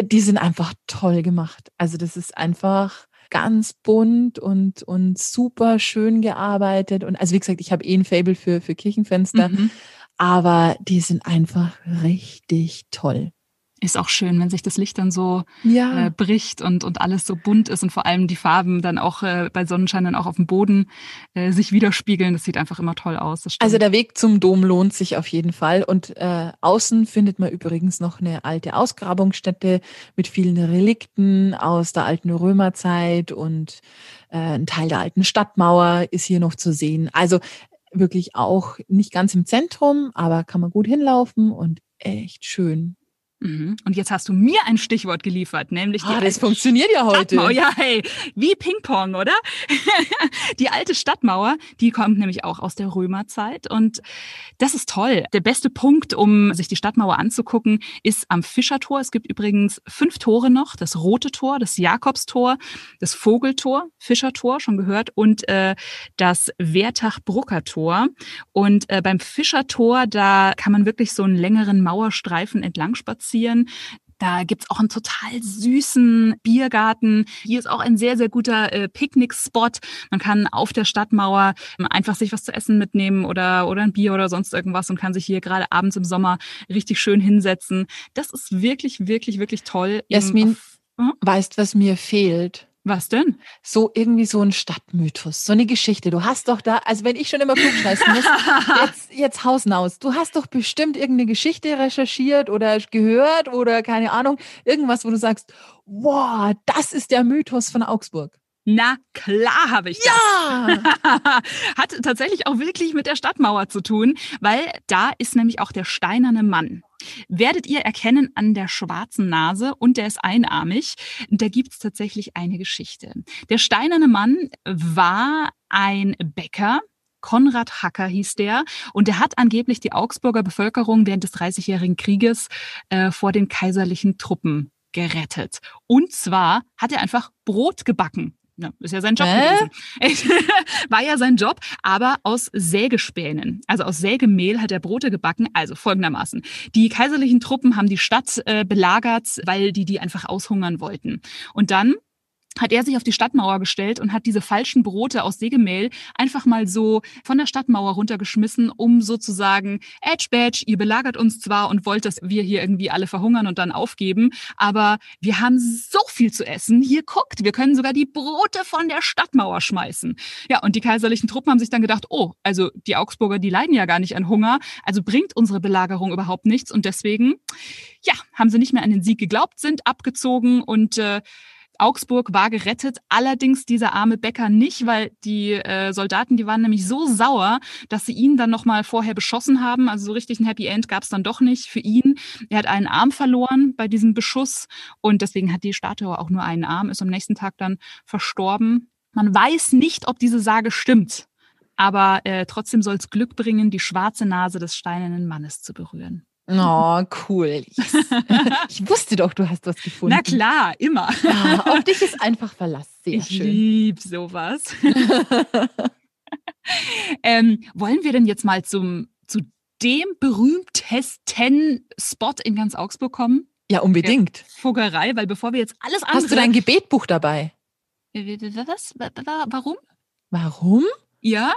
die 0.00 0.20
sind 0.20 0.38
einfach 0.38 0.74
toll 0.86 1.22
gemacht. 1.22 1.70
Also 1.78 1.96
das 1.96 2.16
ist 2.16 2.36
einfach 2.36 3.06
ganz 3.30 3.72
bunt 3.72 4.38
und, 4.38 4.82
und 4.82 5.18
super 5.18 5.78
schön 5.78 6.20
gearbeitet. 6.20 7.04
Und 7.04 7.16
also 7.16 7.34
wie 7.34 7.40
gesagt, 7.40 7.60
ich 7.60 7.72
habe 7.72 7.84
eh 7.84 7.94
ein 7.94 8.04
Fable 8.04 8.34
für, 8.34 8.60
für 8.60 8.74
Kirchenfenster, 8.74 9.48
mhm. 9.48 9.70
aber 10.16 10.76
die 10.80 11.00
sind 11.00 11.26
einfach 11.26 11.76
richtig 12.02 12.86
toll. 12.90 13.32
Ist 13.80 13.98
auch 13.98 14.08
schön, 14.08 14.40
wenn 14.40 14.50
sich 14.50 14.62
das 14.62 14.76
Licht 14.76 14.98
dann 14.98 15.10
so 15.10 15.42
ja. 15.62 16.06
äh, 16.06 16.10
bricht 16.10 16.62
und, 16.62 16.84
und 16.84 17.00
alles 17.00 17.26
so 17.26 17.36
bunt 17.36 17.68
ist 17.68 17.82
und 17.82 17.90
vor 17.90 18.06
allem 18.06 18.28
die 18.28 18.36
Farben 18.36 18.80
dann 18.80 18.98
auch 18.98 19.22
äh, 19.22 19.50
bei 19.52 19.66
Sonnenschein 19.66 20.04
dann 20.04 20.14
auch 20.14 20.26
auf 20.26 20.36
dem 20.36 20.46
Boden 20.46 20.88
äh, 21.34 21.50
sich 21.52 21.72
widerspiegeln. 21.72 22.32
Das 22.32 22.44
sieht 22.44 22.56
einfach 22.56 22.78
immer 22.78 22.94
toll 22.94 23.16
aus. 23.16 23.44
Also 23.58 23.78
der 23.78 23.92
Weg 23.92 24.16
zum 24.16 24.40
Dom 24.40 24.62
lohnt 24.62 24.94
sich 24.94 25.16
auf 25.16 25.26
jeden 25.26 25.52
Fall. 25.52 25.82
Und 25.82 26.16
äh, 26.16 26.52
außen 26.60 27.04
findet 27.06 27.38
man 27.38 27.50
übrigens 27.50 28.00
noch 28.00 28.20
eine 28.20 28.44
alte 28.44 28.74
Ausgrabungsstätte 28.74 29.80
mit 30.16 30.28
vielen 30.28 30.56
Relikten 30.56 31.54
aus 31.54 31.92
der 31.92 32.04
alten 32.04 32.30
Römerzeit 32.30 33.32
und 33.32 33.80
äh, 34.30 34.38
ein 34.38 34.66
Teil 34.66 34.88
der 34.88 35.00
alten 35.00 35.24
Stadtmauer 35.24 36.06
ist 36.10 36.24
hier 36.24 36.40
noch 36.40 36.54
zu 36.54 36.72
sehen. 36.72 37.10
Also 37.12 37.40
wirklich 37.92 38.34
auch 38.34 38.78
nicht 38.88 39.12
ganz 39.12 39.34
im 39.34 39.46
Zentrum, 39.46 40.10
aber 40.14 40.44
kann 40.44 40.60
man 40.60 40.70
gut 40.70 40.86
hinlaufen 40.86 41.50
und 41.50 41.80
echt 41.98 42.44
schön. 42.44 42.96
Mhm. 43.40 43.76
Und 43.84 43.96
jetzt 43.96 44.10
hast 44.10 44.28
du 44.28 44.32
mir 44.32 44.58
ein 44.66 44.78
Stichwort 44.78 45.22
geliefert, 45.22 45.72
nämlich 45.72 46.04
ah, 46.04 46.18
die 46.18 46.24
das 46.24 46.38
funktioniert 46.38 46.88
ja 46.92 47.04
heute. 47.04 47.34
Stadtmauer. 47.34 47.50
Ja, 47.50 47.70
hey, 47.74 48.02
wie 48.34 48.54
Ping-Pong, 48.54 49.14
oder? 49.14 49.34
die 50.58 50.70
alte 50.70 50.94
Stadtmauer, 50.94 51.56
die 51.80 51.90
kommt 51.90 52.18
nämlich 52.18 52.44
auch 52.44 52.58
aus 52.58 52.74
der 52.74 52.94
Römerzeit 52.94 53.70
und 53.70 54.00
das 54.58 54.74
ist 54.74 54.88
toll. 54.88 55.24
Der 55.32 55.40
beste 55.40 55.68
Punkt, 55.68 56.14
um 56.14 56.54
sich 56.54 56.68
die 56.68 56.76
Stadtmauer 56.76 57.18
anzugucken, 57.18 57.80
ist 58.02 58.24
am 58.28 58.42
Fischertor. 58.42 59.00
Es 59.00 59.10
gibt 59.10 59.28
übrigens 59.28 59.82
fünf 59.86 60.18
Tore 60.18 60.48
noch: 60.48 60.76
das 60.76 60.96
Rote 60.96 61.30
Tor, 61.30 61.58
das 61.58 61.76
Jakobstor, 61.76 62.56
das 63.00 63.14
Vogeltor, 63.14 63.88
Fischertor, 63.98 64.60
schon 64.60 64.76
gehört, 64.76 65.10
und 65.14 65.48
äh, 65.48 65.74
das 66.16 66.50
Wertach-Brucker 66.58 67.64
Tor. 67.64 68.08
Und 68.52 68.88
äh, 68.88 69.02
beim 69.02 69.20
Fischertor, 69.20 70.06
da 70.06 70.52
kann 70.56 70.72
man 70.72 70.86
wirklich 70.86 71.12
so 71.12 71.24
einen 71.24 71.36
längeren 71.36 71.82
Mauerstreifen 71.82 72.62
entlang 72.62 72.94
spazieren 72.94 73.23
spazieren. 73.24 73.68
Da 74.18 74.44
gibt's 74.44 74.70
auch 74.70 74.78
einen 74.78 74.88
total 74.88 75.42
süßen 75.42 76.36
Biergarten. 76.44 77.24
Hier 77.42 77.58
ist 77.58 77.68
auch 77.68 77.80
ein 77.80 77.96
sehr, 77.96 78.16
sehr 78.16 78.28
guter 78.28 78.72
äh, 78.72 78.88
Picknick-Spot. 78.88 79.70
Man 80.10 80.20
kann 80.20 80.46
auf 80.46 80.72
der 80.72 80.84
Stadtmauer 80.84 81.54
ähm, 81.78 81.86
einfach 81.90 82.14
sich 82.14 82.32
was 82.32 82.44
zu 82.44 82.54
essen 82.54 82.78
mitnehmen 82.78 83.24
oder, 83.24 83.66
oder 83.68 83.82
ein 83.82 83.92
Bier 83.92 84.14
oder 84.14 84.28
sonst 84.28 84.54
irgendwas 84.54 84.88
und 84.88 84.98
kann 84.98 85.12
sich 85.12 85.26
hier 85.26 85.40
gerade 85.40 85.66
abends 85.70 85.96
im 85.96 86.04
Sommer 86.04 86.38
richtig 86.72 87.00
schön 87.00 87.20
hinsetzen. 87.20 87.86
Das 88.14 88.30
ist 88.30 88.62
wirklich, 88.62 89.08
wirklich, 89.08 89.40
wirklich 89.40 89.64
toll. 89.64 90.02
Jasmin, 90.08 90.52
auf, 90.52 90.78
hm? 91.00 91.12
weißt, 91.20 91.58
was 91.58 91.74
mir 91.74 91.96
fehlt? 91.96 92.68
Was 92.86 93.08
denn? 93.08 93.40
So 93.62 93.90
irgendwie 93.94 94.26
so 94.26 94.42
ein 94.42 94.52
Stadtmythos, 94.52 95.46
so 95.46 95.54
eine 95.54 95.64
Geschichte. 95.64 96.10
Du 96.10 96.22
hast 96.22 96.48
doch 96.48 96.60
da, 96.60 96.82
also 96.84 97.02
wenn 97.04 97.16
ich 97.16 97.30
schon 97.30 97.40
immer 97.40 97.54
klugscheißen 97.54 98.12
muss, 98.12 98.24
jetzt, 98.82 99.12
jetzt 99.12 99.44
Hausnaus. 99.44 99.98
Du 99.98 100.12
hast 100.12 100.36
doch 100.36 100.46
bestimmt 100.46 100.98
irgendeine 100.98 101.24
Geschichte 101.24 101.78
recherchiert 101.78 102.50
oder 102.50 102.78
gehört 102.78 103.48
oder 103.48 103.82
keine 103.82 104.12
Ahnung, 104.12 104.38
irgendwas, 104.66 105.06
wo 105.06 105.10
du 105.10 105.16
sagst, 105.16 105.54
wow, 105.86 106.52
das 106.66 106.92
ist 106.92 107.10
der 107.10 107.24
Mythos 107.24 107.70
von 107.70 107.82
Augsburg. 107.82 108.38
Na 108.64 108.96
klar 109.12 109.70
habe 109.70 109.90
ich 109.90 109.98
das. 109.98 110.06
Ja! 110.06 110.82
Hat 111.76 111.94
tatsächlich 112.02 112.46
auch 112.46 112.58
wirklich 112.58 112.94
mit 112.94 113.06
der 113.06 113.16
Stadtmauer 113.16 113.68
zu 113.68 113.82
tun, 113.82 114.14
weil 114.40 114.60
da 114.86 115.10
ist 115.18 115.36
nämlich 115.36 115.60
auch 115.60 115.70
der 115.70 115.84
steinerne 115.84 116.42
Mann. 116.42 116.82
Werdet 117.28 117.66
ihr 117.66 117.80
erkennen 117.80 118.30
an 118.34 118.54
der 118.54 118.68
schwarzen 118.68 119.28
Nase 119.28 119.74
und 119.74 119.98
der 119.98 120.06
ist 120.06 120.24
einarmig. 120.24 120.94
Da 121.28 121.48
gibt 121.48 121.72
es 121.72 121.78
tatsächlich 121.78 122.36
eine 122.36 122.56
Geschichte. 122.56 123.12
Der 123.50 123.58
steinerne 123.58 124.08
Mann 124.08 124.48
war 124.64 125.50
ein 125.68 126.16
Bäcker, 126.18 126.80
Konrad 127.20 127.82
Hacker 127.82 128.06
hieß 128.06 128.34
der. 128.34 128.64
Und 128.92 129.08
der 129.08 129.18
hat 129.18 129.38
angeblich 129.38 129.80
die 129.80 129.92
Augsburger 129.92 130.42
Bevölkerung 130.42 131.06
während 131.06 131.24
des 131.24 131.30
Dreißigjährigen 131.32 131.96
Krieges 131.96 132.48
äh, 132.90 133.10
vor 133.10 133.32
den 133.32 133.48
kaiserlichen 133.48 134.18
Truppen 134.18 134.70
gerettet. 134.92 135.60
Und 135.86 136.12
zwar 136.12 136.62
hat 136.76 136.92
er 136.92 137.00
einfach 137.00 137.30
Brot 137.46 137.86
gebacken. 137.86 138.36
Ja, 138.56 138.70
ist 138.78 138.92
ja 138.92 139.00
sein 139.00 139.16
Job 139.16 139.26
äh? 139.26 139.66
gewesen. 140.00 140.30
War 140.88 141.02
ja 141.02 141.18
sein 141.18 141.36
Job, 141.36 141.58
aber 141.82 142.16
aus 142.22 142.50
Sägespänen, 142.52 143.62
also 143.66 143.82
aus 143.82 143.98
Sägemehl 143.98 144.60
hat 144.60 144.70
er 144.70 144.78
Brote 144.78 145.10
gebacken. 145.10 145.48
Also 145.54 145.74
folgendermaßen. 145.74 146.42
Die 146.74 146.88
kaiserlichen 146.88 147.40
Truppen 147.40 147.76
haben 147.76 147.88
die 147.88 147.98
Stadt 147.98 148.40
äh, 148.46 148.64
belagert, 148.64 149.40
weil 149.44 149.72
die 149.72 149.84
die 149.84 149.98
einfach 149.98 150.24
aushungern 150.24 150.80
wollten. 150.80 151.20
Und 151.52 151.72
dann 151.72 151.94
hat 152.58 152.72
er 152.72 152.84
sich 152.84 152.96
auf 152.96 153.04
die 153.04 153.12
Stadtmauer 153.12 153.58
gestellt 153.58 154.00
und 154.00 154.12
hat 154.12 154.26
diese 154.26 154.40
falschen 154.40 154.82
Brote 154.82 155.24
aus 155.24 155.38
Sägemehl 155.38 155.90
einfach 156.14 156.46
mal 156.46 156.66
so 156.66 157.02
von 157.24 157.38
der 157.38 157.46
Stadtmauer 157.46 157.94
runtergeschmissen, 157.94 158.70
um 158.70 159.00
sozusagen, 159.00 159.80
Edge 160.00 160.26
Badge, 160.30 160.64
ihr 160.66 160.76
belagert 160.76 161.16
uns 161.16 161.40
zwar 161.40 161.68
und 161.68 161.86
wollt, 161.86 162.04
dass 162.04 162.18
wir 162.22 162.42
hier 162.42 162.60
irgendwie 162.60 162.90
alle 162.90 163.06
verhungern 163.06 163.46
und 163.46 163.58
dann 163.58 163.72
aufgeben, 163.72 164.30
aber 164.56 164.98
wir 165.20 165.40
haben 165.40 165.58
so 165.58 166.00
viel 166.08 166.32
zu 166.32 166.46
essen. 166.46 166.82
Hier 166.82 167.02
guckt, 167.02 167.44
wir 167.44 167.52
können 167.52 167.74
sogar 167.74 167.92
die 167.92 168.06
Brote 168.06 168.64
von 168.64 168.88
der 168.88 169.02
Stadtmauer 169.02 169.60
schmeißen. 169.60 170.16
Ja, 170.48 170.62
und 170.62 170.76
die 170.76 170.80
kaiserlichen 170.80 171.28
Truppen 171.28 171.50
haben 171.50 171.58
sich 171.58 171.70
dann 171.70 171.82
gedacht, 171.82 172.06
oh, 172.10 172.32
also 172.42 172.70
die 172.86 172.96
Augsburger, 172.96 173.38
die 173.38 173.50
leiden 173.50 173.74
ja 173.74 173.86
gar 173.86 173.98
nicht 173.98 174.16
an 174.16 174.28
Hunger, 174.28 174.58
also 174.84 175.02
bringt 175.02 175.36
unsere 175.36 175.60
Belagerung 175.60 176.12
überhaupt 176.12 176.46
nichts 176.46 176.70
und 176.70 176.84
deswegen, 176.84 177.34
ja, 178.02 178.14
haben 178.32 178.50
sie 178.50 178.58
nicht 178.58 178.72
mehr 178.72 178.82
an 178.82 178.90
den 178.90 179.02
Sieg 179.02 179.18
geglaubt, 179.18 179.58
sind 179.58 179.86
abgezogen 179.86 180.62
und 180.62 180.98
äh, 180.98 181.20
Augsburg 181.78 182.32
war 182.32 182.50
gerettet, 182.50 182.98
allerdings 183.08 183.64
dieser 183.64 183.92
arme 183.92 184.18
Bäcker 184.18 184.48
nicht, 184.48 184.86
weil 184.86 185.12
die 185.24 185.52
äh, 185.52 185.92
Soldaten, 185.92 186.36
die 186.36 186.46
waren 186.46 186.62
nämlich 186.62 186.86
so 186.86 187.06
sauer, 187.06 187.60
dass 187.88 188.06
sie 188.06 188.12
ihn 188.12 188.36
dann 188.36 188.50
nochmal 188.50 188.84
vorher 188.84 189.14
beschossen 189.14 189.62
haben. 189.62 189.88
Also 189.88 190.06
so 190.06 190.12
richtig 190.12 190.40
ein 190.40 190.46
Happy 190.46 190.66
End 190.66 190.88
gab 190.88 191.02
es 191.02 191.08
dann 191.08 191.22
doch 191.22 191.40
nicht 191.40 191.66
für 191.66 191.80
ihn. 191.80 192.14
Er 192.48 192.58
hat 192.58 192.66
einen 192.66 192.86
Arm 192.86 193.10
verloren 193.10 193.74
bei 193.76 193.88
diesem 193.88 194.14
Beschuss 194.14 194.66
und 195.00 195.22
deswegen 195.22 195.52
hat 195.52 195.62
die 195.62 195.72
Statue 195.72 196.18
auch 196.18 196.30
nur 196.30 196.42
einen 196.42 196.64
Arm, 196.64 196.90
ist 196.90 197.02
am 197.02 197.08
nächsten 197.08 197.34
Tag 197.34 197.54
dann 197.56 197.78
verstorben. 198.04 198.90
Man 199.12 199.34
weiß 199.34 199.72
nicht, 199.72 200.08
ob 200.08 200.18
diese 200.18 200.40
Sage 200.40 200.70
stimmt, 200.70 201.26
aber 201.76 202.20
äh, 202.24 202.46
trotzdem 202.46 202.82
soll 202.82 202.96
es 202.96 203.10
Glück 203.10 203.36
bringen, 203.36 203.70
die 203.70 203.80
schwarze 203.80 204.26
Nase 204.26 204.58
des 204.58 204.76
steinernen 204.76 205.26
Mannes 205.26 205.62
zu 205.62 205.72
berühren. 205.72 206.26
Oh, 206.46 207.02
cool. 207.28 207.64
Yes. 207.76 207.94
Ich 208.68 208.88
wusste 208.88 209.16
doch, 209.16 209.32
du 209.32 209.48
hast 209.48 209.66
was 209.66 209.76
gefunden. 209.76 210.14
Na 210.14 210.22
klar, 210.22 210.74
immer. 210.78 211.08
Ja, 211.22 211.64
auf 211.66 211.84
dich 211.84 212.02
ist 212.02 212.20
einfach 212.20 212.52
Verlass. 212.52 212.88
Sehr 213.04 213.14
ich 213.14 213.28
schön. 213.28 213.46
lieb 213.46 214.00
sowas. 214.00 214.62
ähm, 217.22 217.64
wollen 217.74 218.02
wir 218.02 218.12
denn 218.12 218.26
jetzt 218.26 218.44
mal 218.44 218.64
zum, 218.64 219.08
zu 219.26 219.40
dem 219.82 220.04
berühmtesten 220.20 221.86
Spot 221.98 222.34
in 222.42 222.56
ganz 222.56 222.74
Augsburg 222.74 223.12
kommen? 223.12 223.48
Ja, 223.70 223.80
unbedingt. 223.80 224.44
Fuggerei, 224.48 225.16
weil 225.16 225.26
bevor 225.26 225.52
wir 225.52 225.60
jetzt 225.60 225.74
alles 225.80 226.02
andere... 226.02 226.16
Hast 226.16 226.30
du 226.30 226.36
dein 226.36 226.52
Gebetbuch 226.52 227.06
dabei? 227.06 227.52
Was? 228.12 228.94
Warum? 229.50 229.76
Warum? 230.30 230.84
Ja. 231.20 231.52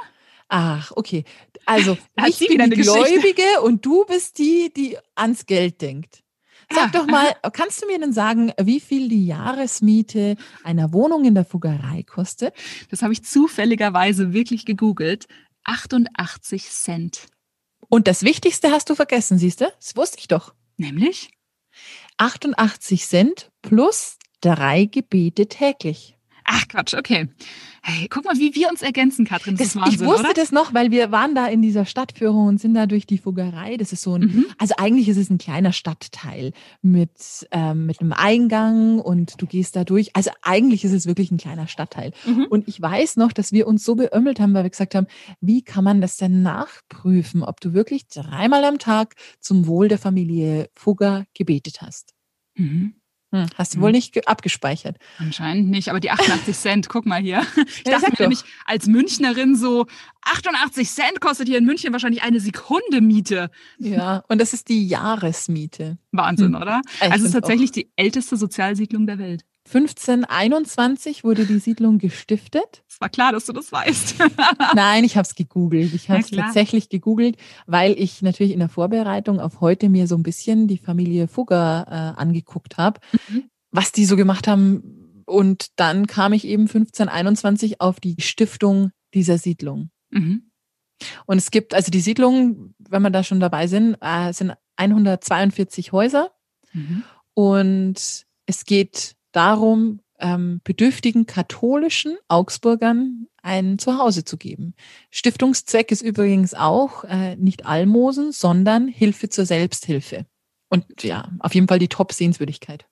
Ach, 0.49 0.91
okay. 0.95 1.23
Also, 1.65 1.97
ich 2.27 2.39
bin 2.39 2.69
die 2.69 2.81
Gläubige 2.81 3.61
und 3.63 3.85
du 3.85 4.05
bist 4.05 4.37
die, 4.37 4.71
die 4.75 4.97
ans 5.15 5.45
Geld 5.45 5.81
denkt. 5.81 6.23
Sag 6.69 6.93
ja. 6.93 6.99
doch 6.99 7.07
mal, 7.07 7.33
kannst 7.53 7.81
du 7.81 7.87
mir 7.87 7.99
denn 7.99 8.13
sagen, 8.13 8.51
wie 8.61 8.79
viel 8.79 9.09
die 9.09 9.25
Jahresmiete 9.25 10.35
einer 10.63 10.91
Wohnung 10.93 11.25
in 11.25 11.35
der 11.35 11.45
Fuggerei 11.45 12.03
kostet? 12.03 12.53
Das 12.89 13.01
habe 13.01 13.13
ich 13.13 13.23
zufälligerweise 13.23 14.33
wirklich 14.33 14.65
gegoogelt. 14.65 15.27
88 15.63 16.69
Cent. 16.69 17.27
Und 17.89 18.07
das 18.07 18.23
Wichtigste 18.23 18.71
hast 18.71 18.89
du 18.89 18.95
vergessen, 18.95 19.37
siehst 19.37 19.61
du? 19.61 19.65
Das 19.79 19.95
wusste 19.95 20.19
ich 20.19 20.27
doch. 20.27 20.53
Nämlich? 20.77 21.31
88 22.17 23.05
Cent 23.05 23.51
plus 23.61 24.17
drei 24.41 24.85
Gebete 24.85 25.47
täglich. 25.47 26.16
Ach 26.49 26.65
Quatsch, 26.69 26.93
okay. 26.93 27.27
Hey, 27.83 28.07
guck 28.09 28.23
mal, 28.23 28.37
wie 28.37 28.55
wir 28.55 28.69
uns 28.69 28.81
ergänzen, 28.81 29.25
Katrin. 29.25 29.57
Das, 29.57 29.73
das 29.73 29.75
ist 29.75 29.81
Wahnsinn, 29.81 29.93
Ich 29.93 30.07
wusste 30.07 30.23
oder? 30.23 30.33
das 30.33 30.51
noch, 30.53 30.73
weil 30.73 30.91
wir 30.91 31.11
waren 31.11 31.35
da 31.35 31.47
in 31.47 31.61
dieser 31.61 31.85
Stadtführung 31.85 32.47
und 32.47 32.59
sind 32.59 32.73
da 32.73 32.85
durch 32.85 33.05
die 33.05 33.17
Fuggerei. 33.17 33.75
Das 33.75 33.91
ist 33.91 34.01
so 34.01 34.15
ein, 34.15 34.21
mhm. 34.21 34.45
also 34.57 34.75
eigentlich 34.77 35.09
ist 35.09 35.17
es 35.17 35.29
ein 35.29 35.39
kleiner 35.39 35.73
Stadtteil 35.73 36.53
mit, 36.81 37.47
ähm, 37.51 37.85
mit 37.85 37.99
einem 37.99 38.13
Eingang 38.13 38.99
und 38.99 39.41
du 39.41 39.45
gehst 39.45 39.75
da 39.75 39.83
durch. 39.83 40.15
Also 40.15 40.31
eigentlich 40.41 40.85
ist 40.85 40.93
es 40.93 41.05
wirklich 41.05 41.31
ein 41.31 41.37
kleiner 41.37 41.67
Stadtteil. 41.67 42.13
Mhm. 42.25 42.45
Und 42.49 42.69
ich 42.69 42.81
weiß 42.81 43.17
noch, 43.17 43.33
dass 43.33 43.51
wir 43.51 43.67
uns 43.67 43.83
so 43.83 43.95
beömmelt 43.95 44.39
haben, 44.39 44.53
weil 44.53 44.63
wir 44.63 44.69
gesagt 44.69 44.95
haben, 44.95 45.07
wie 45.41 45.63
kann 45.63 45.83
man 45.83 45.99
das 45.99 46.15
denn 46.15 46.41
nachprüfen, 46.41 47.43
ob 47.43 47.59
du 47.59 47.73
wirklich 47.73 48.07
dreimal 48.07 48.63
am 48.63 48.79
Tag 48.79 49.15
zum 49.41 49.67
Wohl 49.67 49.89
der 49.89 49.99
Familie 49.99 50.69
Fugger 50.75 51.25
gebetet 51.33 51.81
hast. 51.81 52.13
Mhm. 52.55 52.95
Hm, 53.31 53.47
hast 53.55 53.75
du 53.75 53.81
wohl 53.81 53.89
hm. 53.89 53.95
nicht 53.95 54.27
abgespeichert? 54.27 54.97
Anscheinend 55.17 55.69
nicht, 55.69 55.89
aber 55.89 55.99
die 55.99 56.11
88 56.11 56.55
Cent, 56.55 56.89
guck 56.89 57.05
mal 57.05 57.21
hier. 57.21 57.45
Ich 57.67 57.91
ja, 57.91 57.99
dachte 57.99 58.11
mir 58.11 58.21
nämlich 58.21 58.43
als 58.65 58.87
Münchnerin 58.87 59.55
so, 59.55 59.85
88 60.21 60.89
Cent 60.89 61.19
kostet 61.19 61.47
hier 61.47 61.57
in 61.57 61.65
München 61.65 61.91
wahrscheinlich 61.91 62.23
eine 62.23 62.39
Sekunde 62.39 63.01
Miete. 63.01 63.49
Ja, 63.77 64.23
und 64.29 64.39
das 64.39 64.53
ist 64.53 64.69
die 64.69 64.87
Jahresmiete. 64.87 65.97
Wahnsinn, 66.11 66.55
hm. 66.55 66.61
oder? 66.61 66.81
Ich 66.95 67.01
also 67.03 67.15
es 67.15 67.23
ist 67.25 67.31
tatsächlich 67.33 67.71
auch. 67.71 67.75
die 67.75 67.91
älteste 67.95 68.37
Sozialsiedlung 68.37 69.05
der 69.05 69.19
Welt. 69.19 69.43
1521 69.67 71.23
wurde 71.25 71.45
die 71.45 71.59
Siedlung 71.59 71.97
gestiftet. 71.97 72.83
Es 72.87 73.01
war 73.01 73.09
klar, 73.09 73.33
dass 73.33 73.45
du 73.45 73.53
das 73.53 73.71
weißt. 73.71 74.15
Nein, 74.75 75.03
ich 75.03 75.17
habe 75.17 75.27
es 75.27 75.35
gegoogelt. 75.35 75.93
Ich 75.93 76.09
habe 76.09 76.21
es 76.21 76.31
tatsächlich 76.31 76.87
gegoogelt, 76.89 77.37
weil 77.65 77.93
ich 77.99 78.21
natürlich 78.21 78.53
in 78.53 78.59
der 78.59 78.69
Vorbereitung 78.69 79.41
auf 79.41 79.59
heute 79.59 79.89
mir 79.89 80.07
so 80.07 80.15
ein 80.15 80.23
bisschen 80.23 80.67
die 80.67 80.77
Familie 80.77 81.27
Fugger 81.27 81.85
äh, 81.89 82.19
angeguckt 82.19 82.77
habe, 82.77 83.01
mhm. 83.27 83.49
was 83.71 83.91
die 83.91 84.05
so 84.05 84.15
gemacht 84.15 84.47
haben. 84.47 85.23
Und 85.25 85.67
dann 85.75 86.07
kam 86.07 86.31
ich 86.31 86.45
eben 86.45 86.63
1521 86.63 87.81
auf 87.81 87.99
die 87.99 88.15
Stiftung 88.19 88.91
dieser 89.13 89.37
Siedlung. 89.37 89.89
Mhm. 90.11 90.49
Und 91.25 91.37
es 91.37 91.51
gibt, 91.51 91.73
also 91.73 91.91
die 91.91 91.99
Siedlung, 91.99 92.73
wenn 92.79 93.01
wir 93.01 93.09
da 93.09 93.21
schon 93.23 93.41
dabei 93.41 93.67
sind, 93.67 93.97
äh, 93.99 94.31
sind 94.31 94.53
142 94.77 95.91
Häuser. 95.91 96.31
Mhm. 96.71 97.03
Und 97.33 98.25
es 98.45 98.63
geht 98.65 99.16
darum, 99.37 100.01
ähm, 100.19 100.61
bedürftigen 100.63 101.27
katholischen 101.27 102.17
Augsburgern 102.27 103.27
ein 103.43 103.77
Zuhause 103.77 104.25
zu 104.25 104.35
geben. 104.37 104.73
Stiftungszweck 105.11 105.91
ist 105.91 106.01
übrigens 106.01 106.53
auch 106.53 107.03
äh, 107.03 107.35
nicht 107.35 107.65
Almosen, 107.65 108.31
sondern 108.31 108.87
Hilfe 108.87 109.29
zur 109.29 109.45
Selbsthilfe. 109.45 110.25
Und 110.69 110.85
ja, 111.03 111.29
auf 111.39 111.53
jeden 111.55 111.67
Fall 111.67 111.79
die 111.79 111.87
Top-Sehenswürdigkeit. 111.87 112.85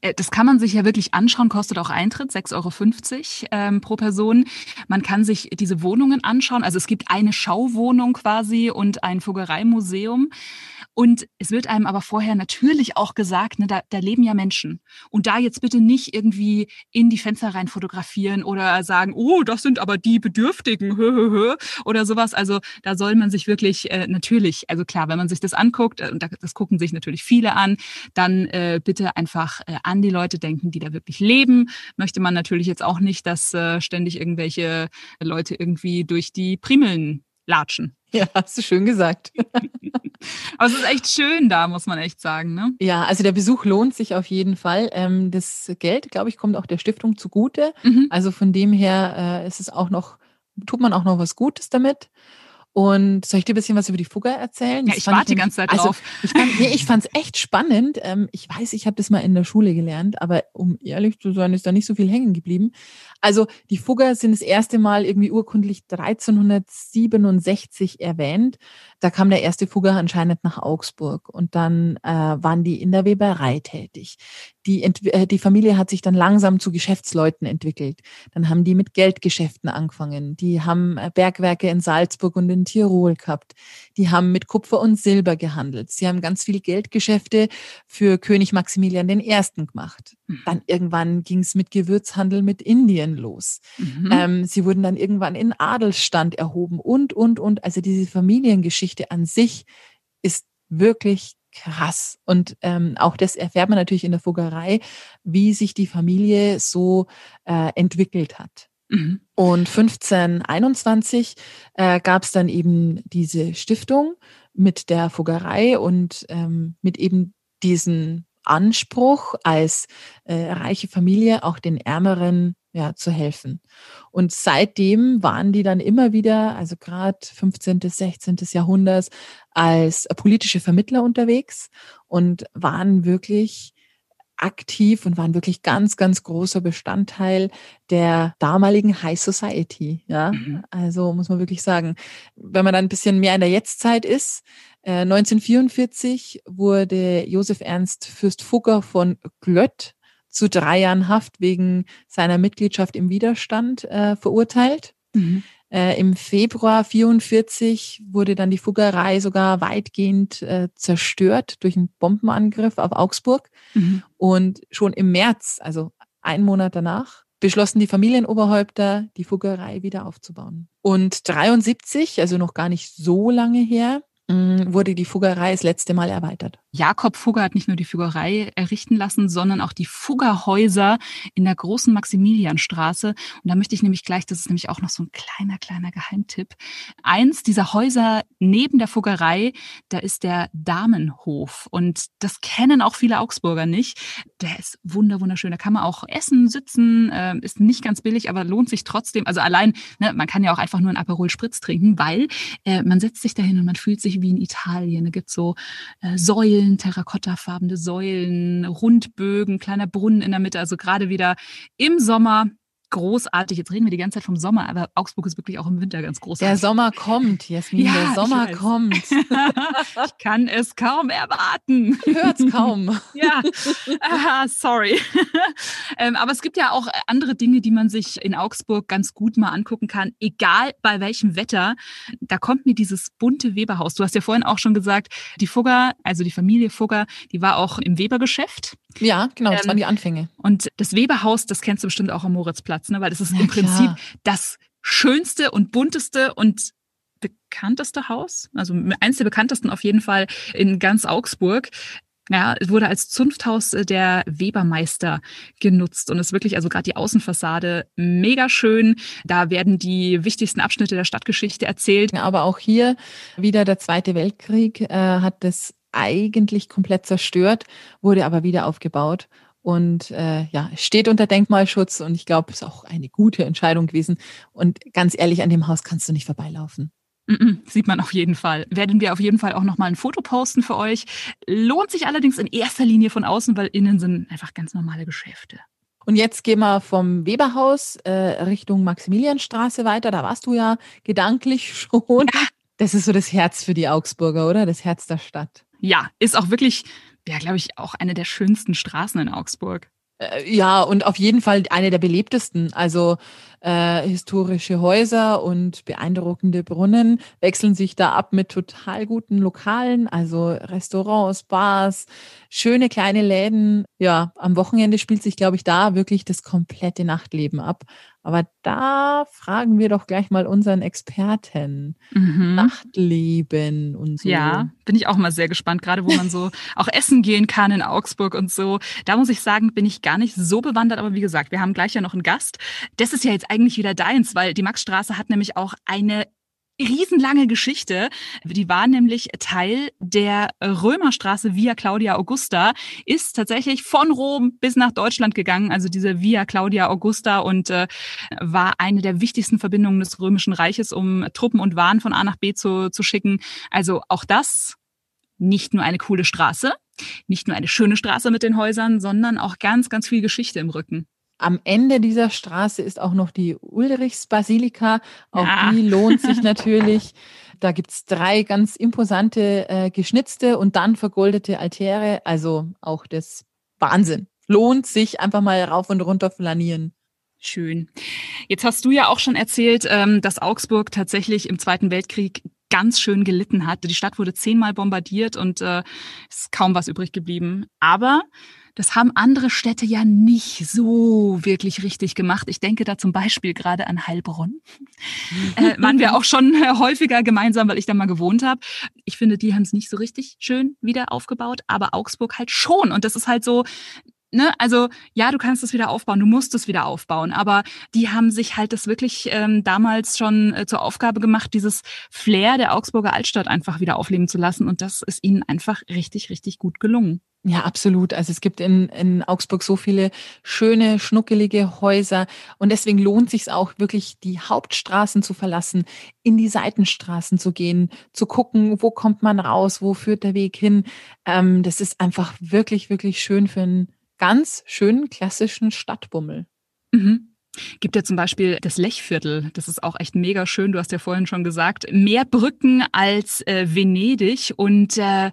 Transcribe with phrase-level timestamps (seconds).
[0.00, 3.96] Äh, das kann man sich ja wirklich anschauen, kostet auch Eintritt, 6,50 Euro ähm, pro
[3.96, 4.46] Person.
[4.88, 6.64] Man kann sich diese Wohnungen anschauen.
[6.64, 10.30] Also es gibt eine Schauwohnung quasi und ein Fuggereimuseum.
[10.94, 14.80] Und es wird einem aber vorher natürlich auch gesagt, ne, da, da leben ja Menschen.
[15.10, 19.62] Und da jetzt bitte nicht irgendwie in die Fenster rein fotografieren oder sagen, oh, das
[19.62, 22.34] sind aber die Bedürftigen, hö, hö, hö, oder sowas.
[22.34, 26.00] Also da soll man sich wirklich äh, natürlich, also klar, wenn man sich das anguckt,
[26.00, 27.78] äh, und das gucken sich natürlich viele an,
[28.12, 31.70] dann äh, bitte einfach äh, an die Leute denken, die da wirklich leben.
[31.96, 34.88] Möchte man natürlich jetzt auch nicht, dass äh, ständig irgendwelche
[35.20, 37.96] Leute irgendwie durch die Primeln latschen.
[38.14, 39.32] Ja, hast du schön gesagt.
[40.58, 42.52] Aber es ist echt schön da, muss man echt sagen.
[42.52, 42.72] Ne?
[42.78, 44.90] Ja, also der Besuch lohnt sich auf jeden Fall.
[44.92, 47.72] Ähm, das Geld, glaube ich, kommt auch der Stiftung zugute.
[47.82, 48.08] Mhm.
[48.10, 50.18] Also von dem her äh, ist es auch noch,
[50.66, 52.10] tut man auch noch was Gutes damit.
[52.74, 54.86] Und soll ich dir ein bisschen was über die Fugger erzählen?
[54.86, 56.00] Ja, ich warte die ganze Zeit also, drauf.
[56.22, 57.98] Ich fand nee, ich fand's echt spannend.
[58.02, 61.32] Ähm, ich weiß, ich habe das mal in der Schule gelernt, aber um ehrlich zu
[61.32, 62.72] sein, ist da nicht so viel hängen geblieben.
[63.20, 68.56] Also die Fugger sind das erste Mal irgendwie urkundlich 1367 erwähnt.
[69.00, 73.04] Da kam der erste Fugger anscheinend nach Augsburg und dann äh, waren die in der
[73.04, 74.16] Weberei tätig.
[74.66, 78.00] Die, äh, die Familie hat sich dann langsam zu Geschäftsleuten entwickelt.
[78.32, 80.36] Dann haben die mit Geldgeschäften angefangen.
[80.36, 83.52] Die haben äh, Bergwerke in Salzburg und in Tirol gehabt.
[83.96, 85.90] Die haben mit Kupfer und Silber gehandelt.
[85.90, 87.48] Sie haben ganz viele Geldgeschäfte
[87.86, 89.40] für König Maximilian I.
[89.56, 90.16] gemacht.
[90.26, 90.42] Mhm.
[90.44, 93.60] Dann irgendwann ging es mit Gewürzhandel mit Indien los.
[93.78, 94.10] Mhm.
[94.12, 97.64] Ähm, sie wurden dann irgendwann in Adelsstand erhoben und, und, und.
[97.64, 99.64] Also diese Familiengeschichte an sich
[100.22, 102.18] ist wirklich krass.
[102.24, 104.80] Und ähm, auch das erfährt man natürlich in der Fuggerei,
[105.22, 107.06] wie sich die Familie so
[107.44, 108.68] äh, entwickelt hat.
[108.88, 109.20] Mhm.
[109.34, 111.34] Und 1521
[111.74, 114.14] äh, gab es dann eben diese Stiftung
[114.54, 119.86] mit der Fuggerei und ähm, mit eben diesen Anspruch als
[120.24, 123.60] äh, reiche Familie auch den Ärmeren ja, zu helfen.
[124.10, 128.36] Und seitdem waren die dann immer wieder, also gerade 15., 16.
[128.52, 129.08] Jahrhundert,
[129.50, 131.68] als politische Vermittler unterwegs
[132.08, 133.74] und waren wirklich
[134.42, 137.50] aktiv und waren wirklich ganz, ganz großer Bestandteil
[137.90, 140.02] der damaligen High Society.
[140.08, 140.64] Ja, mhm.
[140.70, 141.94] also muss man wirklich sagen,
[142.34, 144.42] wenn man dann ein bisschen mehr in der Jetztzeit ist,
[144.82, 149.94] äh, 1944 wurde Josef Ernst Fürst Fugger von Glött
[150.32, 154.94] zu drei Jahren Haft wegen seiner Mitgliedschaft im Widerstand äh, verurteilt.
[155.14, 155.42] Mhm.
[155.70, 162.78] Äh, Im Februar 44 wurde dann die Fuggerei sogar weitgehend äh, zerstört durch einen Bombenangriff
[162.78, 163.48] auf Augsburg.
[163.74, 164.02] Mhm.
[164.16, 170.68] Und schon im März, also einen Monat danach, beschlossen die Familienoberhäupter, die Fuggerei wieder aufzubauen.
[170.82, 175.94] Und 73, also noch gar nicht so lange her, Mm, wurde die Fuggerei das letzte
[175.94, 176.58] Mal erweitert.
[176.74, 180.98] Jakob Fugger hat nicht nur die Fuggerei errichten lassen, sondern auch die Fuggerhäuser
[181.34, 183.08] in der großen Maximilianstraße.
[183.08, 185.90] Und da möchte ich nämlich gleich, das ist nämlich auch noch so ein kleiner, kleiner
[185.90, 186.54] Geheimtipp.
[187.02, 189.52] Eins dieser Häuser neben der Fuggerei,
[189.90, 191.68] da ist der Damenhof.
[191.70, 194.00] Und das kennen auch viele Augsburger nicht.
[194.40, 195.50] Der ist wunder, wunderschön.
[195.50, 199.26] Da kann man auch essen, sitzen, äh, ist nicht ganz billig, aber lohnt sich trotzdem.
[199.26, 202.28] Also allein, ne, man kann ja auch einfach nur ein Aperol Spritz trinken, weil
[202.64, 205.04] äh, man setzt sich dahin und man fühlt sich wie in Italien.
[205.04, 205.54] Da gibt es so
[206.00, 210.58] äh, Säulen, terrakottafarbene Säulen, Rundbögen, kleiner Brunnen in der Mitte.
[210.58, 211.36] Also gerade wieder
[211.76, 212.46] im Sommer
[212.92, 213.58] großartig.
[213.58, 216.00] Jetzt reden wir die ganze Zeit vom Sommer, aber Augsburg ist wirklich auch im Winter
[216.02, 216.48] ganz großartig.
[216.48, 218.94] Der Sommer kommt, Jasmin, ja, der Sommer kommt.
[219.10, 221.98] ich kann es kaum erwarten.
[222.04, 222.88] Hört's kaum.
[223.14, 223.42] ja,
[224.00, 225.00] Aha, sorry.
[225.98, 229.36] ähm, aber es gibt ja auch andere Dinge, die man sich in Augsburg ganz gut
[229.36, 231.74] mal angucken kann, egal bei welchem Wetter.
[232.20, 233.94] Da kommt mir dieses bunte Weberhaus.
[233.94, 235.08] Du hast ja vorhin auch schon gesagt,
[235.40, 238.76] die Fugger, also die Familie Fugger, die war auch im Webergeschäft.
[239.00, 240.28] Ja, genau, das ähm, waren die Anfänge.
[240.36, 243.00] Und das Weberhaus, das kennst du bestimmt auch am Moritzplatz, ne?
[243.00, 243.98] weil das ist ja, im Prinzip klar.
[244.24, 246.72] das schönste und bunteste und
[247.20, 251.70] bekannteste Haus, also eins der bekanntesten auf jeden Fall in ganz Augsburg.
[252.30, 255.20] Ja, es wurde als Zunfthaus der Webermeister
[255.60, 258.96] genutzt und ist wirklich, also gerade die Außenfassade, mega schön.
[259.24, 262.14] Da werden die wichtigsten Abschnitte der Stadtgeschichte erzählt.
[262.14, 262.96] Aber auch hier
[263.36, 267.64] wieder der Zweite Weltkrieg äh, hat das eigentlich komplett zerstört,
[268.00, 269.28] wurde aber wieder aufgebaut
[269.62, 273.86] und äh, ja, steht unter Denkmalschutz und ich glaube, es ist auch eine gute Entscheidung
[273.86, 274.16] gewesen.
[274.52, 276.90] Und ganz ehrlich, an dem Haus kannst du nicht vorbeilaufen.
[277.28, 278.66] Mm -mm, sieht man auf jeden Fall.
[278.70, 281.04] Werden wir auf jeden Fall auch nochmal ein Foto posten für euch.
[281.46, 285.60] Lohnt sich allerdings in erster Linie von außen, weil innen sind einfach ganz normale Geschäfte.
[286.04, 290.10] Und jetzt gehen wir vom Weberhaus äh, Richtung Maximilianstraße weiter.
[290.10, 292.26] Da warst du ja gedanklich schon.
[292.34, 292.40] Ja.
[292.78, 294.66] Das ist so das Herz für die Augsburger, oder?
[294.66, 295.64] Das Herz der Stadt.
[295.82, 296.84] Ja, ist auch wirklich
[297.26, 299.88] ja, glaube ich, auch eine der schönsten Straßen in Augsburg.
[300.18, 302.72] Äh, ja, und auf jeden Fall eine der belebtesten.
[302.72, 303.16] Also
[303.60, 310.48] äh, historische Häuser und beeindruckende Brunnen wechseln sich da ab mit total guten Lokalen, also
[310.48, 312.06] Restaurants, Bars,
[312.50, 313.84] schöne kleine Läden.
[313.98, 317.84] Ja, am Wochenende spielt sich, glaube ich, da wirklich das komplette Nachtleben ab.
[318.22, 321.96] Aber da fragen wir doch gleich mal unseren Experten.
[322.12, 322.54] Mhm.
[322.54, 324.28] Nachtleben und so.
[324.28, 327.72] Ja, bin ich auch mal sehr gespannt, gerade wo man so auch essen gehen kann
[327.72, 328.78] in Augsburg und so.
[329.04, 331.74] Da muss ich sagen, bin ich gar nicht so bewandert, aber wie gesagt, wir haben
[331.74, 332.58] gleich ja noch einen Gast.
[332.96, 336.26] Das ist ja jetzt eigentlich wieder deins, weil die Maxstraße hat nämlich auch eine
[336.80, 338.08] riesenlange Geschichte.
[338.44, 342.72] Die war nämlich Teil der Römerstraße Via Claudia Augusta,
[343.06, 347.86] ist tatsächlich von Rom bis nach Deutschland gegangen, also diese Via Claudia Augusta und äh,
[348.40, 352.36] war eine der wichtigsten Verbindungen des Römischen Reiches, um Truppen und Waren von A nach
[352.36, 353.40] B zu, zu schicken.
[353.70, 354.76] Also auch das
[355.38, 356.72] nicht nur eine coole Straße,
[357.26, 360.70] nicht nur eine schöne Straße mit den Häusern, sondern auch ganz, ganz viel Geschichte im
[360.70, 361.06] Rücken.
[361.42, 365.00] Am Ende dieser Straße ist auch noch die Ulrichsbasilika.
[365.30, 365.70] Auch ja.
[365.72, 367.14] die lohnt sich natürlich.
[367.60, 372.22] Da gibt es drei ganz imposante äh, geschnitzte und dann vergoldete Altäre.
[372.24, 373.44] Also auch das
[373.78, 374.26] Wahnsinn.
[374.48, 376.92] Lohnt sich einfach mal rauf und runter flanieren.
[377.38, 377.90] Schön.
[378.48, 383.00] Jetzt hast du ja auch schon erzählt, ähm, dass Augsburg tatsächlich im Zweiten Weltkrieg ganz
[383.00, 383.84] schön gelitten hat.
[383.84, 385.82] Die Stadt wurde zehnmal bombardiert und äh,
[386.30, 387.66] ist kaum was übrig geblieben.
[387.80, 388.22] Aber
[388.74, 392.48] das haben andere Städte ja nicht so wirklich richtig gemacht.
[392.48, 394.60] Ich denke da zum Beispiel gerade an Heilbronn.
[395.56, 398.60] äh, waren wir auch schon äh, häufiger gemeinsam, weil ich da mal gewohnt habe.
[399.04, 402.92] Ich finde, die haben es nicht so richtig schön wieder aufgebaut, aber Augsburg halt schon.
[402.92, 403.64] Und das ist halt so,
[404.34, 408.08] Ne, also ja, du kannst es wieder aufbauen, du musst es wieder aufbauen, aber die
[408.08, 412.74] haben sich halt das wirklich ähm, damals schon äh, zur Aufgabe gemacht, dieses Flair der
[412.74, 416.80] Augsburger Altstadt einfach wieder aufleben zu lassen und das ist ihnen einfach richtig, richtig gut
[416.80, 417.20] gelungen.
[417.44, 418.14] Ja, absolut.
[418.14, 420.12] Also es gibt in, in Augsburg so viele
[420.44, 422.26] schöne, schnuckelige Häuser
[422.58, 425.84] und deswegen lohnt sich auch wirklich, die Hauptstraßen zu verlassen,
[426.22, 430.56] in die Seitenstraßen zu gehen, zu gucken, wo kommt man raus, wo führt der Weg
[430.56, 430.84] hin.
[431.26, 436.46] Ähm, das ist einfach wirklich, wirklich schön für einen ganz schönen klassischen Stadtbummel.
[436.92, 437.32] Mhm.
[437.80, 439.50] Gibt ja zum Beispiel das Lechviertel.
[439.52, 440.72] Das ist auch echt mega schön.
[440.72, 444.54] Du hast ja vorhin schon gesagt, mehr Brücken als äh, Venedig.
[444.56, 445.32] Und äh,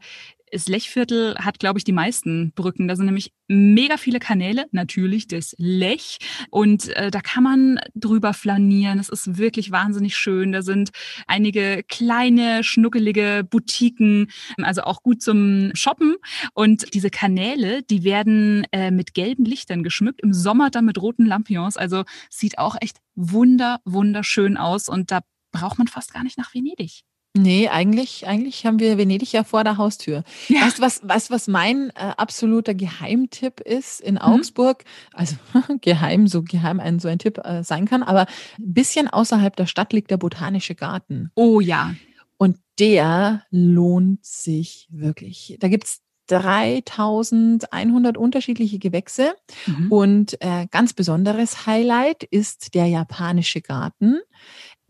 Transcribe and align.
das 0.51 0.67
Lechviertel 0.67 1.35
hat, 1.37 1.59
glaube 1.59 1.79
ich, 1.79 1.83
die 1.83 1.91
meisten 1.91 2.51
Brücken. 2.53 2.87
Da 2.87 2.95
sind 2.95 3.05
nämlich 3.05 3.33
mega 3.47 3.97
viele 3.97 4.19
Kanäle, 4.19 4.65
natürlich 4.71 5.27
das 5.27 5.55
Lech. 5.57 6.17
Und 6.49 6.89
äh, 6.89 7.11
da 7.11 7.21
kann 7.21 7.43
man 7.43 7.79
drüber 7.95 8.33
flanieren. 8.33 8.99
Es 8.99 9.09
ist 9.09 9.37
wirklich 9.37 9.71
wahnsinnig 9.71 10.17
schön. 10.17 10.51
Da 10.51 10.61
sind 10.61 10.91
einige 11.27 11.83
kleine, 11.87 12.63
schnuckelige 12.63 13.45
Boutiquen, 13.49 14.27
also 14.57 14.81
auch 14.81 15.03
gut 15.03 15.21
zum 15.21 15.71
Shoppen. 15.73 16.15
Und 16.53 16.93
diese 16.93 17.09
Kanäle, 17.09 17.83
die 17.83 18.03
werden 18.03 18.65
äh, 18.71 18.91
mit 18.91 19.13
gelben 19.13 19.45
Lichtern 19.45 19.83
geschmückt, 19.83 20.21
im 20.21 20.33
Sommer 20.33 20.69
dann 20.69 20.85
mit 20.85 21.01
roten 21.01 21.25
Lampions. 21.25 21.77
Also 21.77 22.03
sieht 22.29 22.57
auch 22.57 22.75
echt 22.79 22.97
wunder, 23.15 23.79
wunderschön 23.85 24.57
aus. 24.57 24.89
Und 24.89 25.11
da 25.11 25.21
braucht 25.51 25.77
man 25.77 25.87
fast 25.87 26.13
gar 26.13 26.23
nicht 26.23 26.37
nach 26.37 26.53
Venedig. 26.53 27.03
Nee, 27.35 27.69
eigentlich, 27.69 28.27
eigentlich 28.27 28.65
haben 28.65 28.79
wir 28.79 28.97
Venedig 28.97 29.31
ja 29.31 29.43
vor 29.43 29.63
der 29.63 29.77
Haustür. 29.77 30.23
Ja. 30.47 30.61
Weißt 30.61 30.79
du, 30.79 30.81
was, 30.81 31.07
weißt, 31.07 31.29
was 31.29 31.47
mein 31.47 31.91
äh, 31.91 32.13
absoluter 32.17 32.73
Geheimtipp 32.73 33.59
ist 33.59 34.01
in 34.01 34.15
mhm. 34.15 34.21
Augsburg? 34.21 34.83
Also 35.13 35.35
geheim, 35.81 36.27
so 36.27 36.41
geheim 36.41 36.79
ein 36.79 36.99
so 36.99 37.07
ein 37.07 37.19
Tipp 37.19 37.39
äh, 37.43 37.63
sein 37.63 37.85
kann, 37.85 38.01
aber 38.01 38.21
ein 38.57 38.73
bisschen 38.73 39.07
außerhalb 39.07 39.55
der 39.55 39.67
Stadt 39.67 39.93
liegt 39.93 40.09
der 40.09 40.17
Botanische 40.17 40.73
Garten. 40.73 41.31
Oh 41.35 41.59
ja. 41.59 41.93
Und 42.37 42.57
der 42.79 43.43
lohnt 43.51 44.25
sich 44.25 44.87
wirklich. 44.89 45.57
Da 45.59 45.67
gibt's 45.67 46.01
3100 46.29 48.17
unterschiedliche 48.17 48.79
Gewächse. 48.79 49.33
Mhm. 49.65 49.91
Und 49.91 50.41
äh, 50.41 50.67
ganz 50.71 50.93
besonderes 50.93 51.65
Highlight 51.65 52.23
ist 52.23 52.75
der 52.75 52.85
japanische 52.85 53.61
Garten 53.61 54.19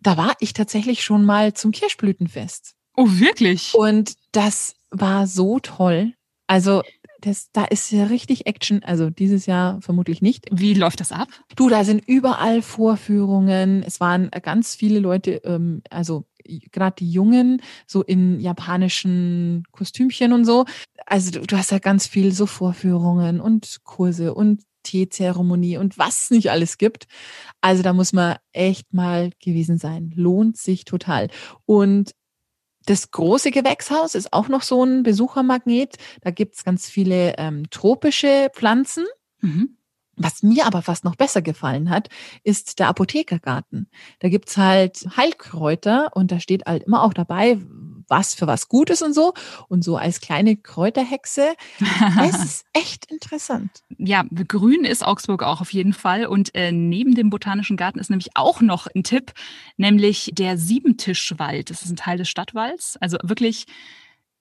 da 0.01 0.17
war 0.17 0.33
ich 0.39 0.53
tatsächlich 0.53 1.03
schon 1.03 1.25
mal 1.25 1.53
zum 1.53 1.71
Kirschblütenfest. 1.71 2.75
Oh, 2.95 3.07
wirklich? 3.07 3.73
Und 3.73 4.15
das 4.31 4.75
war 4.91 5.27
so 5.27 5.59
toll. 5.59 6.13
Also 6.47 6.83
das, 7.21 7.51
da 7.51 7.65
ist 7.65 7.91
ja 7.91 8.05
richtig 8.05 8.47
Action. 8.47 8.83
Also 8.83 9.09
dieses 9.09 9.45
Jahr 9.45 9.81
vermutlich 9.81 10.21
nicht. 10.21 10.47
Wie 10.51 10.73
läuft 10.73 10.99
das 10.99 11.12
ab? 11.12 11.27
Du, 11.55 11.69
da 11.69 11.83
sind 11.83 12.03
überall 12.07 12.62
Vorführungen. 12.62 13.83
Es 13.83 13.99
waren 13.99 14.29
ganz 14.41 14.75
viele 14.75 14.99
Leute, 14.99 15.41
ähm, 15.43 15.81
also 15.89 16.25
gerade 16.71 16.95
die 16.99 17.12
Jungen, 17.12 17.62
so 17.85 18.01
in 18.01 18.39
japanischen 18.39 19.63
Kostümchen 19.71 20.33
und 20.33 20.45
so. 20.45 20.65
Also 21.05 21.31
du, 21.31 21.41
du 21.41 21.57
hast 21.57 21.71
ja 21.71 21.79
ganz 21.79 22.07
viel 22.07 22.31
so 22.31 22.45
Vorführungen 22.45 23.39
und 23.39 23.79
Kurse 23.83 24.33
und 24.33 24.63
Teezeremonie 24.89 25.78
und 25.78 25.97
was 25.97 26.32
nicht 26.32 26.49
alles 26.49 26.78
gibt. 26.78 27.08
Also 27.62 27.84
da 27.84 27.93
muss 27.93 28.13
man 28.13 28.38
echt 28.52 28.93
mal 28.93 29.32
gewesen 29.43 29.78
sein. 29.78 30.12
Lohnt 30.15 30.58
sich 30.58 30.86
total. 30.86 31.30
Und 31.65 32.15
das 32.86 33.12
große 33.12 33.52
Gewächshaus 33.52 34.15
ist 34.15 34.34
auch 34.34 34.47
noch 34.47 34.63
so 34.63 34.84
ein 34.84 35.04
Besuchermagnet. 35.04 35.97
Da 36.21 36.32
gibt's 36.32 36.63
ganz 36.63 36.89
viele 36.89 37.36
ähm, 37.38 37.69
tropische 37.69 38.49
Pflanzen. 38.54 39.06
Mhm. 39.41 39.78
Was 40.15 40.43
mir 40.43 40.65
aber 40.65 40.82
fast 40.82 41.06
noch 41.06 41.15
besser 41.15 41.41
gefallen 41.41 41.89
hat, 41.89 42.10
ist 42.43 42.80
der 42.80 42.89
Apothekergarten. 42.89 43.89
Da 44.19 44.28
gibt's 44.28 44.58
halt 44.58 45.06
Heilkräuter 45.15 46.10
und 46.13 46.32
da 46.32 46.39
steht 46.39 46.65
halt 46.65 46.84
immer 46.84 47.04
auch 47.04 47.13
dabei, 47.13 47.58
was 48.10 48.34
für 48.34 48.48
was 48.48 48.67
Gutes 48.67 49.02
und 49.02 49.13
so. 49.13 49.34
Und 49.67 49.84
so 49.84 49.98
als 49.98 50.22
kleine 50.22 50.58
Kräuterhexe. 50.58 51.54
Es 52.22 52.36
ist 52.43 52.65
echt 52.74 53.06
interessant. 53.06 53.72
Ja, 53.98 54.24
grün 54.48 54.84
ist 54.86 55.06
Augsburg 55.06 55.43
auch 55.43 55.62
auf 55.62 55.74
jeden 55.74 55.93
Fall. 55.93 56.26
Und 56.26 56.54
äh, 56.56 56.72
neben 56.72 57.15
dem 57.15 57.30
Botanischen 57.30 57.78
Garten 57.78 58.00
ist 58.00 58.10
nämlich 58.10 58.30
auch 58.36 58.62
noch 58.62 58.88
ein 58.88 59.04
Tipp, 59.04 59.34
nämlich 59.78 60.32
der 60.34 60.58
Siebentischwald. 60.58 61.69
Das 61.69 61.84
ist 61.84 61.91
ein 61.91 61.95
Teil 61.95 62.17
des 62.17 62.30
Stadtwalds. 62.30 62.98
Also 62.98 63.17
wirklich 63.24 63.65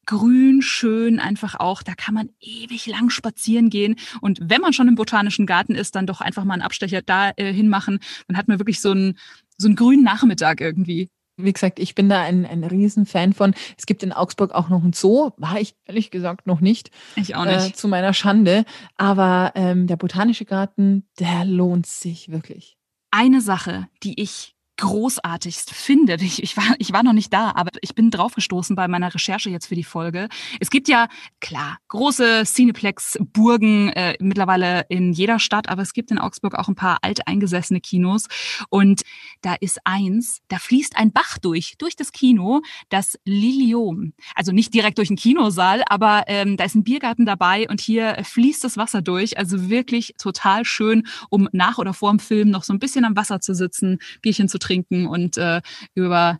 grün, 0.08 0.62
schön, 0.62 1.20
einfach 1.20 1.54
auch. 1.60 1.82
Da 1.82 1.94
kann 1.94 2.14
man 2.14 2.30
ewig 2.40 2.86
lang 2.86 3.10
spazieren 3.10 3.68
gehen. 3.68 3.96
Und 4.22 4.38
wenn 4.42 4.62
man 4.62 4.72
schon 4.72 4.88
im 4.88 4.94
Botanischen 4.94 5.46
Garten 5.46 5.74
ist, 5.74 5.94
dann 5.94 6.06
doch 6.06 6.22
einfach 6.22 6.44
mal 6.44 6.54
einen 6.54 6.62
Abstecher 6.62 7.02
da 7.02 7.30
äh, 7.36 7.52
hinmachen. 7.52 8.00
Dann 8.26 8.36
hat 8.38 8.48
man 8.48 8.58
wirklich 8.58 8.80
so 8.80 8.90
einen, 8.90 9.18
so 9.58 9.68
einen 9.68 9.76
grünen 9.76 10.02
Nachmittag 10.02 10.62
irgendwie. 10.62 11.10
Wie 11.38 11.52
gesagt, 11.52 11.78
ich 11.78 11.94
bin 11.94 12.08
da 12.08 12.20
ein, 12.20 12.44
ein 12.44 12.64
Riesenfan 12.64 13.32
von. 13.32 13.54
Es 13.78 13.86
gibt 13.86 14.02
in 14.02 14.12
Augsburg 14.12 14.52
auch 14.52 14.68
noch 14.68 14.82
ein 14.82 14.92
Zoo. 14.92 15.30
War 15.36 15.60
ich 15.60 15.76
ehrlich 15.86 16.10
gesagt 16.10 16.46
noch 16.46 16.60
nicht. 16.60 16.90
Ich 17.16 17.36
auch 17.36 17.44
nicht. 17.44 17.68
Äh, 17.68 17.72
zu 17.72 17.86
meiner 17.88 18.12
Schande. 18.12 18.64
Aber 18.96 19.52
ähm, 19.54 19.86
der 19.86 19.96
Botanische 19.96 20.44
Garten, 20.44 21.08
der 21.18 21.44
lohnt 21.44 21.86
sich 21.86 22.30
wirklich. 22.30 22.76
Eine 23.10 23.40
Sache, 23.40 23.88
die 24.02 24.20
ich 24.20 24.57
großartigst 24.78 25.74
finde. 25.74 26.16
Ich, 26.20 26.42
ich, 26.42 26.56
war, 26.56 26.74
ich 26.78 26.92
war 26.92 27.02
noch 27.02 27.12
nicht 27.12 27.32
da, 27.32 27.52
aber 27.54 27.70
ich 27.82 27.94
bin 27.94 28.10
draufgestoßen 28.10 28.74
bei 28.76 28.88
meiner 28.88 29.12
Recherche 29.12 29.50
jetzt 29.50 29.66
für 29.66 29.74
die 29.74 29.84
Folge. 29.84 30.28
Es 30.60 30.70
gibt 30.70 30.88
ja, 30.88 31.08
klar, 31.40 31.78
große 31.88 32.44
Cineplex-Burgen 32.44 33.90
äh, 33.90 34.14
mittlerweile 34.20 34.86
in 34.88 35.12
jeder 35.12 35.40
Stadt, 35.40 35.68
aber 35.68 35.82
es 35.82 35.92
gibt 35.92 36.10
in 36.10 36.18
Augsburg 36.18 36.54
auch 36.54 36.68
ein 36.68 36.76
paar 36.76 36.98
alteingesessene 37.02 37.80
Kinos. 37.80 38.26
Und 38.70 39.02
da 39.42 39.54
ist 39.54 39.80
eins, 39.84 40.40
da 40.48 40.58
fließt 40.58 40.96
ein 40.96 41.12
Bach 41.12 41.38
durch, 41.38 41.74
durch 41.78 41.96
das 41.96 42.12
Kino, 42.12 42.62
das 42.88 43.18
Lilium. 43.24 44.12
Also 44.34 44.52
nicht 44.52 44.72
direkt 44.72 44.98
durch 44.98 45.08
den 45.08 45.16
Kinosaal, 45.16 45.82
aber 45.88 46.24
ähm, 46.28 46.56
da 46.56 46.64
ist 46.64 46.76
ein 46.76 46.84
Biergarten 46.84 47.26
dabei 47.26 47.68
und 47.68 47.80
hier 47.80 48.18
fließt 48.22 48.62
das 48.62 48.76
Wasser 48.76 49.02
durch. 49.02 49.38
Also 49.38 49.68
wirklich 49.68 50.14
total 50.18 50.64
schön, 50.64 51.06
um 51.30 51.48
nach 51.50 51.78
oder 51.78 51.94
vor 51.94 52.10
dem 52.10 52.20
Film 52.20 52.50
noch 52.50 52.62
so 52.62 52.72
ein 52.72 52.78
bisschen 52.78 53.04
am 53.04 53.16
Wasser 53.16 53.40
zu 53.40 53.54
sitzen, 53.54 53.98
Bierchen 54.22 54.48
zu 54.48 54.58
trinken 54.58 54.67
trinken 54.68 55.06
und 55.06 55.36
äh, 55.36 55.60
über 55.94 56.38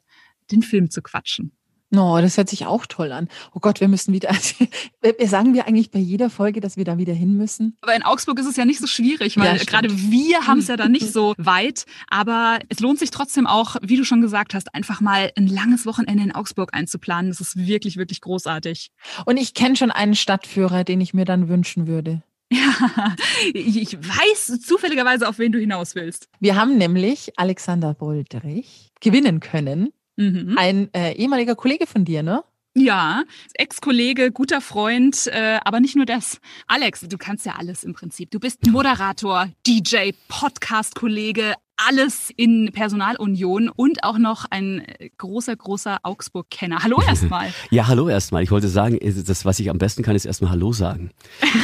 den 0.51 0.63
Film 0.63 0.91
zu 0.91 1.03
quatschen. 1.03 1.53
No, 1.91 2.21
das 2.21 2.37
hört 2.37 2.51
sich 2.51 2.67
auch 2.67 2.85
toll 2.85 3.13
an. 3.13 3.29
Oh 3.55 3.61
Gott, 3.61 3.81
wir 3.81 3.89
müssen 3.89 4.13
wieder. 4.13 4.31
sagen 5.25 5.55
wir 5.55 5.67
eigentlich 5.67 5.91
bei 5.91 5.99
jeder 5.99 6.29
Folge, 6.29 6.61
dass 6.61 6.77
wir 6.77 6.85
da 6.85 6.99
wieder 6.99 7.15
hin 7.15 7.39
müssen? 7.39 7.79
Aber 7.81 7.97
in 7.97 8.03
Augsburg 8.03 8.39
ist 8.39 8.47
es 8.47 8.57
ja 8.57 8.67
nicht 8.67 8.79
so 8.79 8.87
schwierig, 8.87 9.39
weil 9.39 9.57
ja, 9.57 9.65
gerade 9.65 9.89
wir 9.91 10.47
haben 10.47 10.59
es 10.59 10.69
ja 10.69 10.77
da 10.77 10.87
nicht 10.89 11.11
so 11.11 11.35
weit. 11.39 11.87
Aber 12.09 12.59
es 12.69 12.81
lohnt 12.81 12.99
sich 12.99 13.11
trotzdem 13.11 13.47
auch, 13.47 13.77
wie 13.81 13.97
du 13.97 14.05
schon 14.05 14.21
gesagt 14.21 14.53
hast, 14.53 14.75
einfach 14.75 15.01
mal 15.01 15.33
ein 15.35 15.47
langes 15.47 15.87
Wochenende 15.87 16.23
in 16.23 16.35
Augsburg 16.35 16.75
einzuplanen. 16.75 17.31
Das 17.31 17.41
ist 17.41 17.57
wirklich, 17.57 17.97
wirklich 17.97 18.21
großartig. 18.21 18.91
Und 19.25 19.39
ich 19.39 19.55
kenne 19.55 19.77
schon 19.77 19.91
einen 19.91 20.15
Stadtführer, 20.15 20.85
den 20.85 21.01
ich 21.01 21.15
mir 21.15 21.25
dann 21.25 21.49
wünschen 21.49 21.87
würde. 21.87 22.23
Ja, 22.53 23.15
ich 23.53 23.99
weiß 23.99 24.61
zufälligerweise, 24.63 25.29
auf 25.29 25.39
wen 25.39 25.53
du 25.53 25.59
hinaus 25.59 25.95
willst. 25.95 26.29
Wir 26.41 26.57
haben 26.57 26.79
nämlich 26.79 27.33
Alexander 27.37 27.93
Boldrich 27.93 28.91
gewinnen 29.01 29.41
können. 29.41 29.93
Mhm. 30.17 30.55
Ein 30.57 30.93
äh, 30.95 31.13
ehemaliger 31.13 31.55
Kollege 31.55 31.87
von 31.87 32.05
dir, 32.07 32.23
ne? 32.23 32.43
Ja, 32.75 33.25
Ex-Kollege, 33.55 34.31
guter 34.31 34.61
Freund, 34.61 35.27
äh, 35.27 35.59
aber 35.65 35.81
nicht 35.81 35.97
nur 35.97 36.07
das. 36.07 36.41
Alex, 36.67 37.01
du 37.01 37.19
kannst 37.19 37.45
ja 37.45 37.57
alles 37.59 37.83
im 37.85 37.93
Prinzip. 37.93 38.31
Du 38.31 38.39
bist 38.39 38.67
Moderator, 38.67 39.49
DJ, 39.67 40.13
Podcast-Kollege, 40.29 41.55
alles 41.87 42.31
in 42.37 42.71
Personalunion 42.73 43.69
und 43.69 44.03
auch 44.03 44.19
noch 44.19 44.45
ein 44.51 44.81
äh, 44.81 45.11
großer, 45.17 45.55
großer 45.55 45.99
Augsburg-Kenner. 46.03 46.83
Hallo 46.83 47.01
erstmal. 47.07 47.53
ja, 47.71 47.87
hallo 47.87 48.09
erstmal. 48.09 48.43
Ich 48.43 48.51
wollte 48.51 48.69
sagen, 48.69 48.99
das, 49.01 49.45
was 49.45 49.61
ich 49.61 49.71
am 49.71 49.79
besten 49.79 50.03
kann, 50.03 50.17
ist 50.17 50.25
erstmal 50.25 50.51
Hallo 50.51 50.73
sagen. 50.73 51.11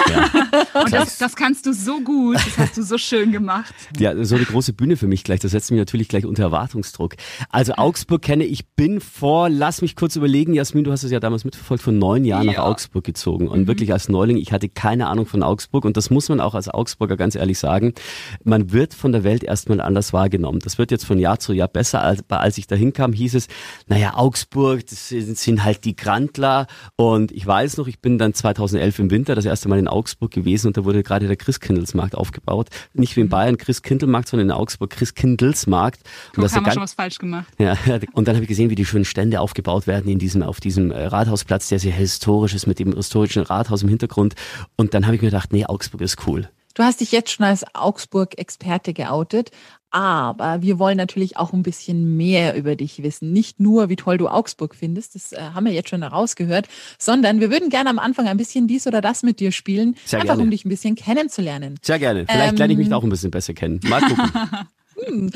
Ja. 0.08 0.30
und 0.82 0.92
das, 0.92 1.18
das 1.18 1.34
kannst 1.34 1.66
du 1.66 1.72
so 1.72 2.00
gut, 2.00 2.36
das 2.36 2.58
hast 2.58 2.76
du 2.76 2.82
so 2.82 2.98
schön 2.98 3.32
gemacht. 3.32 3.74
Ja, 3.98 4.24
so 4.24 4.34
eine 4.34 4.44
große 4.44 4.72
Bühne 4.72 4.96
für 4.96 5.06
mich 5.06 5.24
gleich, 5.24 5.40
das 5.40 5.52
setzt 5.52 5.70
mich 5.70 5.78
natürlich 5.78 6.08
gleich 6.08 6.26
unter 6.26 6.42
Erwartungsdruck. 6.42 7.14
Also 7.48 7.74
Augsburg 7.74 8.22
kenne 8.22 8.44
ich, 8.44 8.66
bin 8.66 9.00
vor, 9.00 9.48
lass 9.48 9.82
mich 9.82 9.94
kurz 9.94 10.16
überlegen, 10.16 10.52
Jasmin, 10.52 10.84
du 10.84 10.92
hast 10.92 11.04
es 11.04 11.10
ja 11.10 11.20
damals 11.20 11.44
mitverfolgt, 11.44 11.82
vor 11.82 11.92
neun 11.92 12.24
Jahren 12.24 12.46
ja. 12.46 12.52
nach 12.52 12.64
Augsburg 12.64 13.04
gezogen. 13.04 13.48
Und 13.48 13.62
mhm. 13.62 13.66
wirklich 13.66 13.92
als 13.92 14.08
Neuling, 14.08 14.36
ich 14.36 14.52
hatte 14.52 14.68
keine 14.68 15.06
Ahnung 15.06 15.26
von 15.26 15.42
Augsburg 15.42 15.84
und 15.84 15.96
das 15.96 16.10
muss 16.10 16.28
man 16.28 16.40
auch 16.40 16.54
als 16.54 16.68
Augsburger 16.68 17.16
ganz 17.16 17.34
ehrlich 17.34 17.58
sagen. 17.58 17.94
Man 18.42 18.72
wird 18.72 18.94
von 18.94 19.12
der 19.12 19.24
Welt 19.24 19.44
erstmal 19.44 19.80
anders 19.80 20.03
anders 20.04 20.12
wahrgenommen. 20.12 20.58
Das 20.60 20.78
wird 20.78 20.90
jetzt 20.90 21.04
von 21.04 21.18
Jahr 21.18 21.38
zu 21.38 21.52
Jahr 21.52 21.68
besser. 21.68 22.02
Als, 22.02 22.22
als 22.28 22.58
ich 22.58 22.66
da 22.66 22.76
hinkam, 22.76 23.12
hieß 23.12 23.34
es, 23.34 23.48
naja, 23.86 24.14
Augsburg, 24.16 24.86
das 24.86 25.08
sind, 25.08 25.38
sind 25.38 25.64
halt 25.64 25.84
die 25.84 25.96
Grandler. 25.96 26.66
Und 26.96 27.32
ich 27.32 27.46
weiß 27.46 27.78
noch, 27.78 27.86
ich 27.86 28.00
bin 28.00 28.18
dann 28.18 28.34
2011 28.34 28.98
im 28.98 29.10
Winter 29.10 29.34
das 29.34 29.44
erste 29.44 29.68
Mal 29.68 29.78
in 29.78 29.88
Augsburg 29.88 30.30
gewesen 30.30 30.68
und 30.68 30.76
da 30.76 30.84
wurde 30.84 31.02
gerade 31.02 31.26
der 31.26 31.36
Christkindlesmarkt 31.36 32.14
aufgebaut. 32.14 32.68
Nicht 32.92 33.16
wie 33.16 33.20
in 33.20 33.26
mhm. 33.26 33.30
Bayern 33.30 33.58
Christkindlmarkt, 33.58 34.28
sondern 34.28 34.48
in 34.48 34.52
Augsburg 34.52 34.90
Christkindlesmarkt. 34.90 36.00
Und 36.00 36.34
Guck, 36.34 36.44
das 36.44 36.54
haben 36.54 36.66
wir 36.66 36.72
schon 36.72 36.82
was 36.82 36.94
falsch 36.94 37.18
gemacht. 37.18 37.46
Ja, 37.58 37.76
und 38.12 38.28
dann 38.28 38.34
habe 38.34 38.44
ich 38.44 38.48
gesehen, 38.48 38.70
wie 38.70 38.74
die 38.74 38.86
schönen 38.86 39.04
Stände 39.04 39.40
aufgebaut 39.40 39.86
werden 39.86 40.10
in 40.10 40.18
diesem, 40.18 40.42
auf 40.42 40.60
diesem 40.60 40.90
äh, 40.90 41.06
Rathausplatz, 41.06 41.68
der 41.68 41.78
sehr 41.78 41.92
historisch 41.92 42.54
ist 42.54 42.66
mit 42.66 42.78
dem 42.78 42.94
historischen 42.94 43.42
Rathaus 43.42 43.82
im 43.82 43.88
Hintergrund. 43.88 44.34
Und 44.76 44.94
dann 44.94 45.06
habe 45.06 45.16
ich 45.16 45.22
mir 45.22 45.28
gedacht, 45.28 45.52
nee, 45.52 45.64
Augsburg 45.64 46.00
ist 46.00 46.26
cool. 46.26 46.48
Du 46.74 46.82
hast 46.82 47.00
dich 47.00 47.12
jetzt 47.12 47.30
schon 47.30 47.46
als 47.46 47.64
Augsburg-Experte 47.72 48.94
geoutet, 48.94 49.52
aber 49.94 50.60
wir 50.60 50.80
wollen 50.80 50.96
natürlich 50.96 51.36
auch 51.36 51.52
ein 51.52 51.62
bisschen 51.62 52.16
mehr 52.16 52.56
über 52.56 52.74
dich 52.74 53.04
wissen. 53.04 53.32
Nicht 53.32 53.60
nur, 53.60 53.88
wie 53.88 53.94
toll 53.94 54.18
du 54.18 54.26
Augsburg 54.26 54.74
findest, 54.74 55.14
das 55.14 55.30
äh, 55.30 55.40
haben 55.54 55.66
wir 55.66 55.72
jetzt 55.72 55.88
schon 55.88 56.02
herausgehört, 56.02 56.66
sondern 56.98 57.38
wir 57.38 57.48
würden 57.48 57.70
gerne 57.70 57.90
am 57.90 58.00
Anfang 58.00 58.26
ein 58.26 58.36
bisschen 58.36 58.66
dies 58.66 58.88
oder 58.88 59.00
das 59.00 59.22
mit 59.22 59.38
dir 59.38 59.52
spielen, 59.52 59.94
Sehr 60.04 60.18
einfach 60.18 60.34
gerne. 60.34 60.42
um 60.42 60.50
dich 60.50 60.64
ein 60.64 60.68
bisschen 60.68 60.96
kennenzulernen. 60.96 61.76
Sehr 61.80 62.00
gerne. 62.00 62.26
Vielleicht 62.26 62.50
ähm, 62.54 62.56
lerne 62.58 62.72
ich 62.72 62.78
mich 62.80 62.92
auch 62.92 63.04
ein 63.04 63.08
bisschen 63.08 63.30
besser 63.30 63.54
kennen. 63.54 63.78
Mal 63.84 64.00
gucken. 64.00 64.30
Hm, 65.06 65.28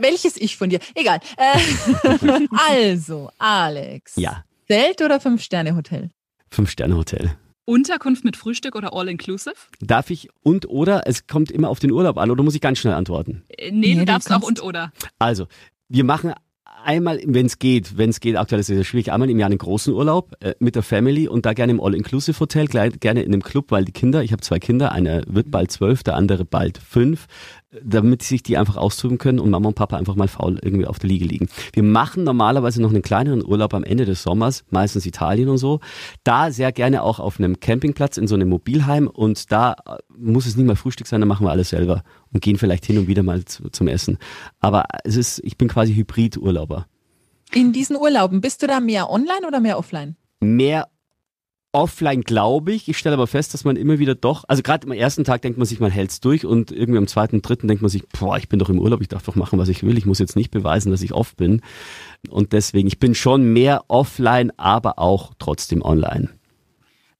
welches 0.00 0.36
Ich 0.36 0.56
von 0.56 0.70
dir? 0.70 0.80
Egal. 0.96 1.20
Äh, 1.36 2.48
also, 2.68 3.30
Alex. 3.38 4.16
Ja. 4.16 4.42
Zelt 4.66 5.00
oder 5.02 5.20
Fünf-Sterne-Hotel? 5.20 6.10
Fünf-Sterne-Hotel. 6.50 7.36
Unterkunft 7.68 8.24
mit 8.24 8.34
Frühstück 8.34 8.74
oder 8.74 8.94
All-Inclusive? 8.94 9.54
Darf 9.80 10.08
ich 10.08 10.30
und 10.42 10.66
oder? 10.70 11.02
Es 11.06 11.26
kommt 11.26 11.50
immer 11.50 11.68
auf 11.68 11.80
den 11.80 11.92
Urlaub 11.92 12.16
an 12.16 12.30
oder 12.30 12.42
muss 12.42 12.54
ich 12.54 12.62
ganz 12.62 12.78
schnell 12.78 12.94
antworten? 12.94 13.42
Äh, 13.48 13.70
nee, 13.70 13.94
nee, 13.94 14.00
du 14.00 14.04
darfst 14.06 14.32
auch 14.32 14.42
und 14.42 14.62
oder. 14.62 14.90
Also, 15.18 15.48
wir 15.88 16.04
machen 16.04 16.32
einmal, 16.82 17.20
wenn 17.26 17.44
es 17.44 17.58
geht, 17.58 17.98
wenn 17.98 18.08
es 18.08 18.20
geht, 18.20 18.36
aktuell 18.36 18.60
ist 18.60 18.70
es 18.70 18.74
sehr 18.74 18.84
schwierig, 18.84 19.12
einmal 19.12 19.28
im 19.28 19.38
Jahr 19.38 19.50
einen 19.50 19.58
großen 19.58 19.92
Urlaub 19.92 20.34
äh, 20.40 20.54
mit 20.60 20.76
der 20.76 20.82
Family 20.82 21.28
und 21.28 21.44
da 21.44 21.52
gerne 21.52 21.72
im 21.72 21.80
All-Inclusive-Hotel, 21.80 22.68
gerne 22.68 23.22
in 23.22 23.34
einem 23.34 23.42
Club, 23.42 23.70
weil 23.70 23.84
die 23.84 23.92
Kinder, 23.92 24.22
ich 24.22 24.32
habe 24.32 24.40
zwei 24.40 24.58
Kinder, 24.58 24.92
einer 24.92 25.22
wird 25.26 25.50
bald 25.50 25.70
zwölf, 25.70 26.02
der 26.02 26.16
andere 26.16 26.46
bald 26.46 26.78
fünf, 26.78 27.26
damit 27.82 28.22
sich 28.22 28.42
die 28.42 28.56
einfach 28.56 28.76
austoben 28.76 29.18
können 29.18 29.38
und 29.38 29.50
Mama 29.50 29.68
und 29.68 29.74
Papa 29.74 29.96
einfach 29.96 30.14
mal 30.14 30.28
faul 30.28 30.58
irgendwie 30.62 30.86
auf 30.86 30.98
der 30.98 31.08
Liege 31.08 31.26
liegen. 31.26 31.48
Wir 31.72 31.82
machen 31.82 32.24
normalerweise 32.24 32.80
noch 32.80 32.90
einen 32.90 33.02
kleineren 33.02 33.44
Urlaub 33.44 33.74
am 33.74 33.84
Ende 33.84 34.06
des 34.06 34.22
Sommers, 34.22 34.64
meistens 34.70 35.04
Italien 35.04 35.48
und 35.48 35.58
so. 35.58 35.80
Da 36.24 36.50
sehr 36.50 36.72
gerne 36.72 37.02
auch 37.02 37.20
auf 37.20 37.38
einem 37.38 37.60
Campingplatz 37.60 38.16
in 38.16 38.26
so 38.26 38.34
einem 38.34 38.48
Mobilheim 38.48 39.06
und 39.06 39.52
da 39.52 39.76
äh, 39.86 39.98
muss 40.16 40.46
es 40.46 40.56
nicht 40.56 40.66
mal 40.66 40.76
Frühstück 40.76 41.06
sein, 41.06 41.20
da 41.20 41.26
machen 41.26 41.46
wir 41.46 41.50
alles 41.50 41.70
selber 41.70 42.02
und 42.32 42.42
gehen 42.42 42.56
vielleicht 42.56 42.86
hin 42.86 42.98
und 42.98 43.06
wieder 43.06 43.22
mal 43.22 43.44
zu, 43.44 43.68
zum 43.68 43.88
Essen. 43.88 44.18
Aber 44.60 44.84
es 45.04 45.16
ist, 45.16 45.40
ich 45.44 45.58
bin 45.58 45.68
quasi 45.68 45.94
Hybrid-Urlauber. 45.94 46.86
In 47.52 47.72
diesen 47.72 47.96
Urlauben 47.96 48.40
bist 48.40 48.62
du 48.62 48.66
da 48.66 48.80
mehr 48.80 49.10
online 49.10 49.46
oder 49.46 49.60
mehr 49.60 49.78
offline? 49.78 50.16
Mehr 50.40 50.88
offline 51.72 52.22
glaube 52.22 52.72
ich. 52.72 52.88
Ich 52.88 52.98
stelle 52.98 53.14
aber 53.14 53.26
fest, 53.26 53.54
dass 53.54 53.64
man 53.64 53.76
immer 53.76 53.98
wieder 53.98 54.14
doch, 54.14 54.44
also 54.48 54.62
gerade 54.62 54.86
am 54.86 54.92
ersten 54.92 55.24
Tag 55.24 55.42
denkt 55.42 55.58
man 55.58 55.66
sich, 55.66 55.80
man 55.80 55.90
hält's 55.90 56.20
durch 56.20 56.44
und 56.44 56.70
irgendwie 56.70 56.98
am 56.98 57.06
zweiten, 57.06 57.42
dritten 57.42 57.68
denkt 57.68 57.82
man 57.82 57.90
sich, 57.90 58.06
boah, 58.08 58.36
ich 58.36 58.48
bin 58.48 58.58
doch 58.58 58.70
im 58.70 58.78
Urlaub, 58.78 59.00
ich 59.00 59.08
darf 59.08 59.24
doch 59.24 59.34
machen, 59.34 59.58
was 59.58 59.68
ich 59.68 59.82
will. 59.82 59.98
Ich 59.98 60.06
muss 60.06 60.18
jetzt 60.18 60.36
nicht 60.36 60.50
beweisen, 60.50 60.90
dass 60.90 61.02
ich 61.02 61.12
off 61.12 61.36
bin. 61.36 61.62
Und 62.30 62.52
deswegen, 62.52 62.88
ich 62.88 62.98
bin 62.98 63.14
schon 63.14 63.52
mehr 63.52 63.84
offline, 63.88 64.52
aber 64.56 64.98
auch 64.98 65.32
trotzdem 65.38 65.82
online. 65.82 66.30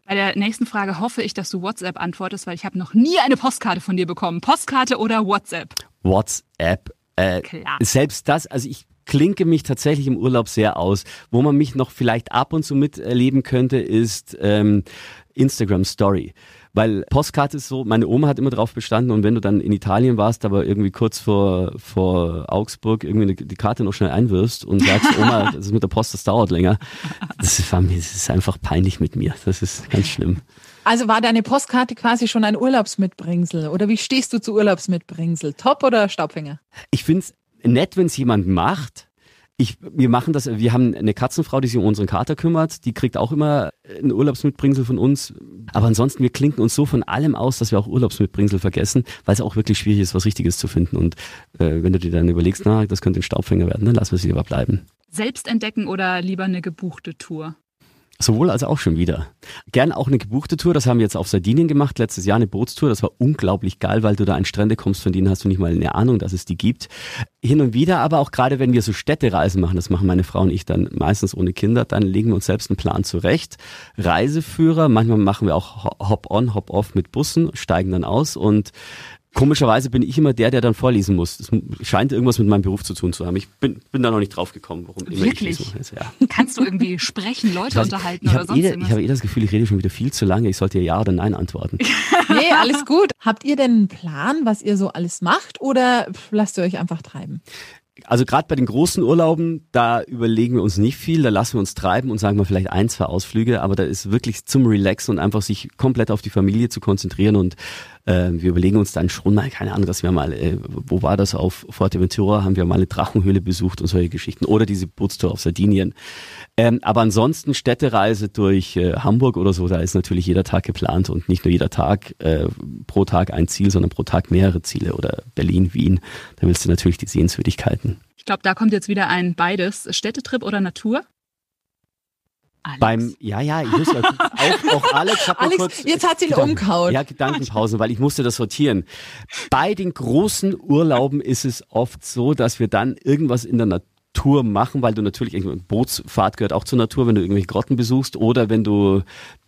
Bei 0.07 0.15
der 0.15 0.39
nächsten 0.39 0.65
Frage 0.65 1.01
hoffe 1.01 1.23
ich, 1.23 1.35
dass 1.35 1.51
du 1.51 1.61
WhatsApp 1.61 2.01
antwortest, 2.01 2.47
weil 2.47 2.55
ich 2.55 2.65
habe 2.65 2.79
noch 2.79 2.95
nie 2.95 3.19
eine 3.19 3.37
Postkarte 3.37 3.83
von 3.83 3.99
dir 3.99 4.07
bekommen. 4.07 4.41
Postkarte 4.41 4.97
oder 4.97 5.27
WhatsApp? 5.27 5.75
WhatsApp. 6.03 6.91
Äh, 7.17 7.43
Klar. 7.43 7.77
Selbst 7.83 8.27
das, 8.27 8.47
also 8.47 8.69
ich 8.71 8.87
klinke 9.09 9.45
mich 9.45 9.65
tatsächlich 9.65 10.07
im 10.07 10.17
Urlaub 10.17 10.49
sehr 10.49 10.77
aus. 10.77 11.03
Wo 11.33 11.43
man 11.43 11.57
mich 11.57 11.75
noch 11.75 11.91
vielleicht 11.91 12.31
ab 12.31 12.53
und 12.53 12.63
zu 12.63 12.77
miterleben 12.77 13.43
könnte, 13.43 13.79
ist 13.79 14.37
ähm, 14.41 14.85
Instagram 15.35 15.85
Story. 15.85 16.35
Weil 16.75 17.05
Postkarte 17.11 17.57
ist 17.57 17.67
so, 17.67 17.85
meine 17.85 18.07
Oma 18.07 18.29
hat 18.29 18.39
immer 18.39 18.51
drauf 18.51 18.75
bestanden 18.75 19.11
und 19.11 19.25
wenn 19.25 19.35
du 19.35 19.41
dann 19.41 19.61
in 19.61 19.73
Italien 19.73 20.17
warst, 20.17 20.45
aber 20.45 20.65
irgendwie 20.67 20.91
kurz 20.91 21.19
vor, 21.19 21.73
vor 21.77 22.45
Augsburg 22.49 23.03
irgendwie 23.03 23.35
die 23.35 23.55
Karte 23.57 23.83
noch 23.83 23.95
schnell 23.95 24.11
einwirfst 24.11 24.65
und 24.65 24.85
sagst, 24.85 25.19
Oma, 25.19 25.51
das 25.53 25.67
ist 25.67 25.73
mit 25.73 25.83
der 25.83 25.89
Post, 25.89 26.15
das 26.15 26.25
dauert 26.25 26.51
länger. 26.51 26.79
Das 27.39 27.59
ist, 27.59 27.73
das 27.73 28.15
ist 28.15 28.31
einfach 28.31 28.59
peinlich 28.61 29.01
mit 29.01 29.17
mir. 29.17 29.35
Das 29.45 29.63
ist 29.63 29.91
ganz 29.91 30.07
schlimm. 30.07 30.43
Also 30.85 31.09
war 31.09 31.21
deine 31.21 31.43
Postkarte 31.43 31.95
quasi 31.95 32.29
schon 32.29 32.45
ein 32.45 32.57
Urlaubsmitbringsel? 32.57 33.69
Oder 33.69 33.89
wie 33.89 33.97
stehst 33.97 34.33
du 34.33 34.41
zu 34.41 34.55
Urlaubsmitbringsel? 34.55 35.55
Top 35.55 35.83
oder 35.83 36.09
Staubfinger? 36.09 36.61
Ich 36.91 37.05
finde 37.05 37.21
es 37.21 37.35
nett, 37.63 37.97
wenn 37.97 38.07
es 38.07 38.17
jemand 38.17 38.47
macht. 38.47 39.09
Ich, 39.61 39.77
wir 39.81 40.09
machen 40.09 40.33
das, 40.33 40.47
wir 40.47 40.73
haben 40.73 40.95
eine 40.95 41.15
Katzenfrau, 41.15 41.61
die 41.61 41.67
sich 41.67 41.77
um 41.79 41.85
unseren 41.85 42.07
Kater 42.07 42.37
kümmert, 42.37 42.85
die 42.85 42.95
kriegt 42.95 43.17
auch 43.17 43.33
immer 43.33 43.71
ein 44.01 44.13
Urlaubsmitbringsel 44.13 44.85
von 44.85 44.99
uns. 44.99 45.35
Aber 45.73 45.89
ansonsten, 45.89 46.23
wir 46.23 46.31
klinken 46.31 46.63
uns 46.63 46.77
so 46.77 46.87
von 46.87 47.03
allem 47.03 47.35
aus, 47.35 47.59
dass 47.59 47.73
wir 47.73 47.79
auch 47.81 47.89
Urlaubsmitbringsel 47.89 48.61
vergessen, 48.61 49.03
weil 49.25 49.33
es 49.33 49.41
auch 49.41 49.57
wirklich 49.57 49.79
schwierig 49.79 50.01
ist, 50.01 50.15
was 50.15 50.27
Richtiges 50.27 50.59
zu 50.59 50.69
finden. 50.69 50.97
Und 50.97 51.17
äh, 51.59 51.83
wenn 51.83 51.93
du 51.93 51.99
dir 51.99 52.13
dann 52.13 52.29
überlegst, 52.29 52.63
na, 52.67 52.87
das 52.87 53.01
könnte 53.01 53.19
ein 53.19 53.25
Staubfänger 53.25 53.67
werden, 53.67 53.85
dann 53.85 53.97
lassen 53.97 54.13
wir 54.13 54.17
es 54.17 54.25
lieber 54.25 54.45
bleiben. 54.45 54.87
Selbst 55.11 55.49
entdecken 55.49 55.89
oder 55.89 56.23
lieber 56.23 56.45
eine 56.45 56.63
gebuchte 56.63 57.19
Tour? 57.19 57.57
Sowohl 58.21 58.51
als 58.51 58.65
auch 58.65 58.79
schon 58.79 58.97
wieder. 58.97 59.29
Gern 59.71 59.93
auch 59.93 60.09
eine 60.09 60.19
gebuchte 60.19 60.57
Tour, 60.57 60.75
das 60.75 60.87
haben 60.87 60.99
wir 60.99 61.05
jetzt 61.05 61.17
auf 61.17 61.29
Sardinien 61.29 61.69
gemacht, 61.69 62.01
letztes 62.01 62.27
Jahr 62.27 62.35
eine 62.35 62.49
Bootstour, 62.49 62.89
das 62.89 63.01
war 63.05 63.13
unglaublich 63.19 63.79
geil, 63.79 64.03
weil 64.03 64.17
du 64.17 64.25
da 64.25 64.35
an 64.35 64.45
Strände 64.45 64.75
kommst, 64.75 65.03
von 65.05 65.13
denen 65.13 65.29
hast 65.29 65.45
du 65.45 65.49
nicht 65.49 65.61
mal 65.61 65.71
eine 65.71 65.95
Ahnung, 65.95 66.19
dass 66.19 66.33
es 66.33 66.45
die 66.45 66.57
gibt. 66.57 66.89
Hin 67.45 67.61
und 67.61 67.75
wieder, 67.75 68.01
aber 68.01 68.19
auch 68.19 68.33
gerade 68.33 68.59
wenn 68.59 68.73
wir 68.73 68.83
so 68.83 68.93
Städtereisen 68.93 69.61
machen, 69.61 69.77
das 69.77 69.89
machen 69.89 70.09
meine 70.09 70.25
Frau 70.25 70.41
und 70.41 70.51
ich 70.51 70.65
dann 70.65 70.89
meistens 70.93 71.33
ohne 71.33 71.53
Kinder, 71.53 71.85
dann 71.85 72.03
legen 72.03 72.31
wir 72.31 72.35
uns 72.35 72.47
selbst 72.47 72.71
einen 72.71 72.77
Plan 72.77 73.05
zurecht. 73.05 73.57
Reiseführer, 73.97 74.89
manchmal 74.89 75.19
machen 75.19 75.47
wir 75.47 75.55
auch 75.55 75.85
Hop-on, 75.85 76.55
Hop-off 76.55 76.97
mit 76.97 77.13
Bussen, 77.13 77.51
steigen 77.55 77.93
dann 77.93 78.03
aus 78.03 78.37
und 78.37 78.73
Komischerweise 79.39 79.89
bin 79.89 80.03
ich 80.03 80.19
immer 80.19 80.33
der, 80.33 80.51
der 80.51 80.61
dann 80.61 80.75
vorlesen 80.75 81.15
muss. 81.15 81.39
Das 81.39 81.51
scheint 81.83 82.13
irgendwas 82.13 82.39
mit 82.39 82.49
meinem 82.49 82.63
Beruf 82.63 82.83
zu 82.83 82.95
tun 82.95 83.13
zu 83.13 83.25
haben. 83.25 83.37
Ich 83.37 83.49
bin, 83.49 83.81
bin 83.93 84.03
da 84.03 84.11
noch 84.11 84.19
nicht 84.19 84.31
drauf 84.31 84.53
gekommen, 84.53 84.85
warum 84.89 85.07
immer 85.07 85.25
Wirklich? 85.25 85.61
ich 85.61 85.75
lese. 85.75 85.97
Ja. 85.97 86.13
Kannst 86.29 86.59
du 86.59 86.65
irgendwie 86.65 86.99
sprechen, 86.99 87.55
Leute 87.55 87.81
unterhalten 87.81 88.27
ich 88.27 88.31
oder 88.33 88.41
habe 88.41 88.47
sonst 88.49 88.65
eh, 88.65 88.77
ich 88.77 88.91
habe 88.91 89.03
eh 89.03 89.07
das 89.07 89.21
Gefühl, 89.21 89.45
ich 89.45 89.53
rede 89.53 89.67
schon 89.67 89.79
wieder 89.79 89.91
viel 89.91 90.13
zu 90.13 90.25
lange. 90.25 90.49
Ich 90.49 90.57
sollte 90.57 90.81
ja 90.81 91.01
oder 91.01 91.13
nein 91.13 91.35
antworten. 91.35 91.79
Nee, 92.31 92.53
alles 92.61 92.85
gut. 92.85 93.13
Habt 93.21 93.45
ihr 93.45 93.57
denn 93.57 93.71
einen 93.71 93.89
Plan, 93.89 94.41
was 94.45 94.61
ihr 94.61 94.77
so 94.77 94.89
alles 94.89 95.23
macht 95.23 95.63
oder 95.63 96.09
lasst 96.31 96.59
ihr 96.59 96.65
euch 96.65 96.79
einfach 96.79 97.01
treiben? 97.01 97.41
Also 98.05 98.25
gerade 98.25 98.47
bei 98.47 98.55
den 98.55 98.67
großen 98.67 99.03
Urlauben, 99.03 99.67
da 99.73 100.03
überlegen 100.03 100.55
wir 100.55 100.63
uns 100.63 100.79
nicht 100.79 100.97
viel, 100.97 101.23
da 101.23 101.31
lassen 101.31 101.55
wir 101.55 101.61
uns 101.61 101.75
treiben 101.75 102.11
und 102.11 102.19
sagen 102.19 102.37
mal 102.37 102.45
vielleicht 102.45 102.71
ein, 102.71 102.89
zwei 102.89 103.07
Ausflüge, 103.07 103.61
aber 103.61 103.75
da 103.75 103.83
ist 103.83 104.11
wirklich 104.11 104.45
zum 104.45 104.67
Relaxen 104.67 105.13
und 105.13 105.19
einfach 105.19 105.43
sich 105.43 105.77
komplett 105.77 106.11
auf 106.11 106.23
die 106.23 106.31
Familie 106.31 106.69
zu 106.69 106.81
konzentrieren 106.81 107.35
und 107.35 107.57
äh, 108.09 108.31
wir 108.33 108.51
überlegen 108.51 108.79
uns 108.79 108.93
dann 108.93 109.11
schon 109.11 109.35
mal, 109.35 109.51
keine 109.51 109.73
Ahnung, 109.73 109.87
dass 109.87 110.03
wir 110.03 110.11
mal, 110.11 110.33
äh, 110.33 110.57
wo 110.63 111.03
war 111.03 111.17
das, 111.17 111.35
auf 111.35 111.67
Fuerteventura 111.69 112.43
haben 112.43 112.57
wir 112.57 112.65
mal 112.65 112.77
eine 112.77 112.87
Drachenhöhle 112.87 113.43
besucht 113.43 113.81
und 113.81 113.87
solche 113.87 114.09
Geschichten 114.09 114.47
oder 114.47 114.65
diese 114.65 114.87
Bootstour 114.87 115.33
auf 115.33 115.41
Sardinien. 115.41 115.95
Ähm, 116.57 116.79
aber 116.83 117.03
ansonsten 117.03 117.53
Städtereise 117.53 118.31
durch 118.31 118.77
äh, 118.77 118.95
Hamburg 118.95 119.37
oder 119.37 119.53
so, 119.53 119.69
da 119.69 119.77
ist 119.77 119.95
natürlich 119.95 120.27
jeder 120.27 120.43
Tag 120.43 120.65
geplant 120.65 121.11
und 121.11 121.29
nicht 121.29 121.45
nur 121.45 121.53
jeder 121.53 121.69
Tag 121.69 122.15
äh, 122.19 122.47
pro 122.87 123.05
Tag 123.05 123.33
ein 123.33 123.47
Ziel, 123.47 123.71
sondern 123.71 123.91
pro 123.91 124.05
Tag 124.05 124.31
mehrere 124.31 124.63
Ziele 124.63 124.95
oder 124.95 125.23
Berlin, 125.35 125.75
Wien. 125.75 126.01
Da 126.37 126.47
willst 126.47 126.65
du 126.65 126.71
natürlich 126.71 126.97
die 126.97 127.07
Sehenswürdigkeiten. 127.07 127.99
Ich 128.17 128.25
glaube, 128.25 128.41
da 128.43 128.55
kommt 128.55 128.73
jetzt 128.73 128.89
wieder 128.89 129.09
ein 129.09 129.35
beides. 129.35 129.87
Städtetrip 129.91 130.43
oder 130.43 130.61
Natur? 130.61 131.03
Alex. 132.63 132.81
Beim, 132.81 133.15
ja, 133.21 133.41
ja, 133.41 133.63
ich 133.63 133.71
muss 133.71 133.89
auch, 133.89 134.03
auch 134.75 134.93
Alex 134.93 135.29
hat 135.29 135.41
Alex, 135.41 135.57
kurz. 135.57 135.85
jetzt 135.85 136.07
hat 136.09 136.19
sie 136.19 136.27
ihn 136.27 136.31
Gedanken- 136.31 136.51
umgehauen. 136.59 136.93
Ja, 136.93 137.03
Gedankenpause, 137.03 137.79
weil 137.79 137.91
ich 137.91 137.99
musste 137.99 138.23
das 138.23 138.37
sortieren. 138.37 138.85
Bei 139.51 139.75
den 139.75 139.95
großen 139.95 140.57
Urlauben 140.61 141.21
ist 141.21 141.45
es 141.45 141.63
oft 141.71 142.05
so, 142.05 142.35
dass 142.35 142.61
wir 142.61 142.69
dann 142.69 142.97
irgendwas 143.03 143.45
in 143.45 143.59
der 143.59 143.67
Natur 143.67 144.43
machen, 144.43 144.83
weil 144.83 144.95
du 144.95 145.03
natürlich, 145.03 145.35
irgendwie- 145.35 145.63
Bootsfahrt 145.67 146.37
gehört 146.37 146.53
auch 146.53 146.65
zur 146.65 146.79
Natur, 146.79 147.07
wenn 147.07 147.15
du 147.15 147.21
irgendwelche 147.21 147.47
Grotten 147.47 147.77
besuchst 147.77 148.17
oder 148.17 148.51
wenn 148.51 148.65
du 148.65 149.03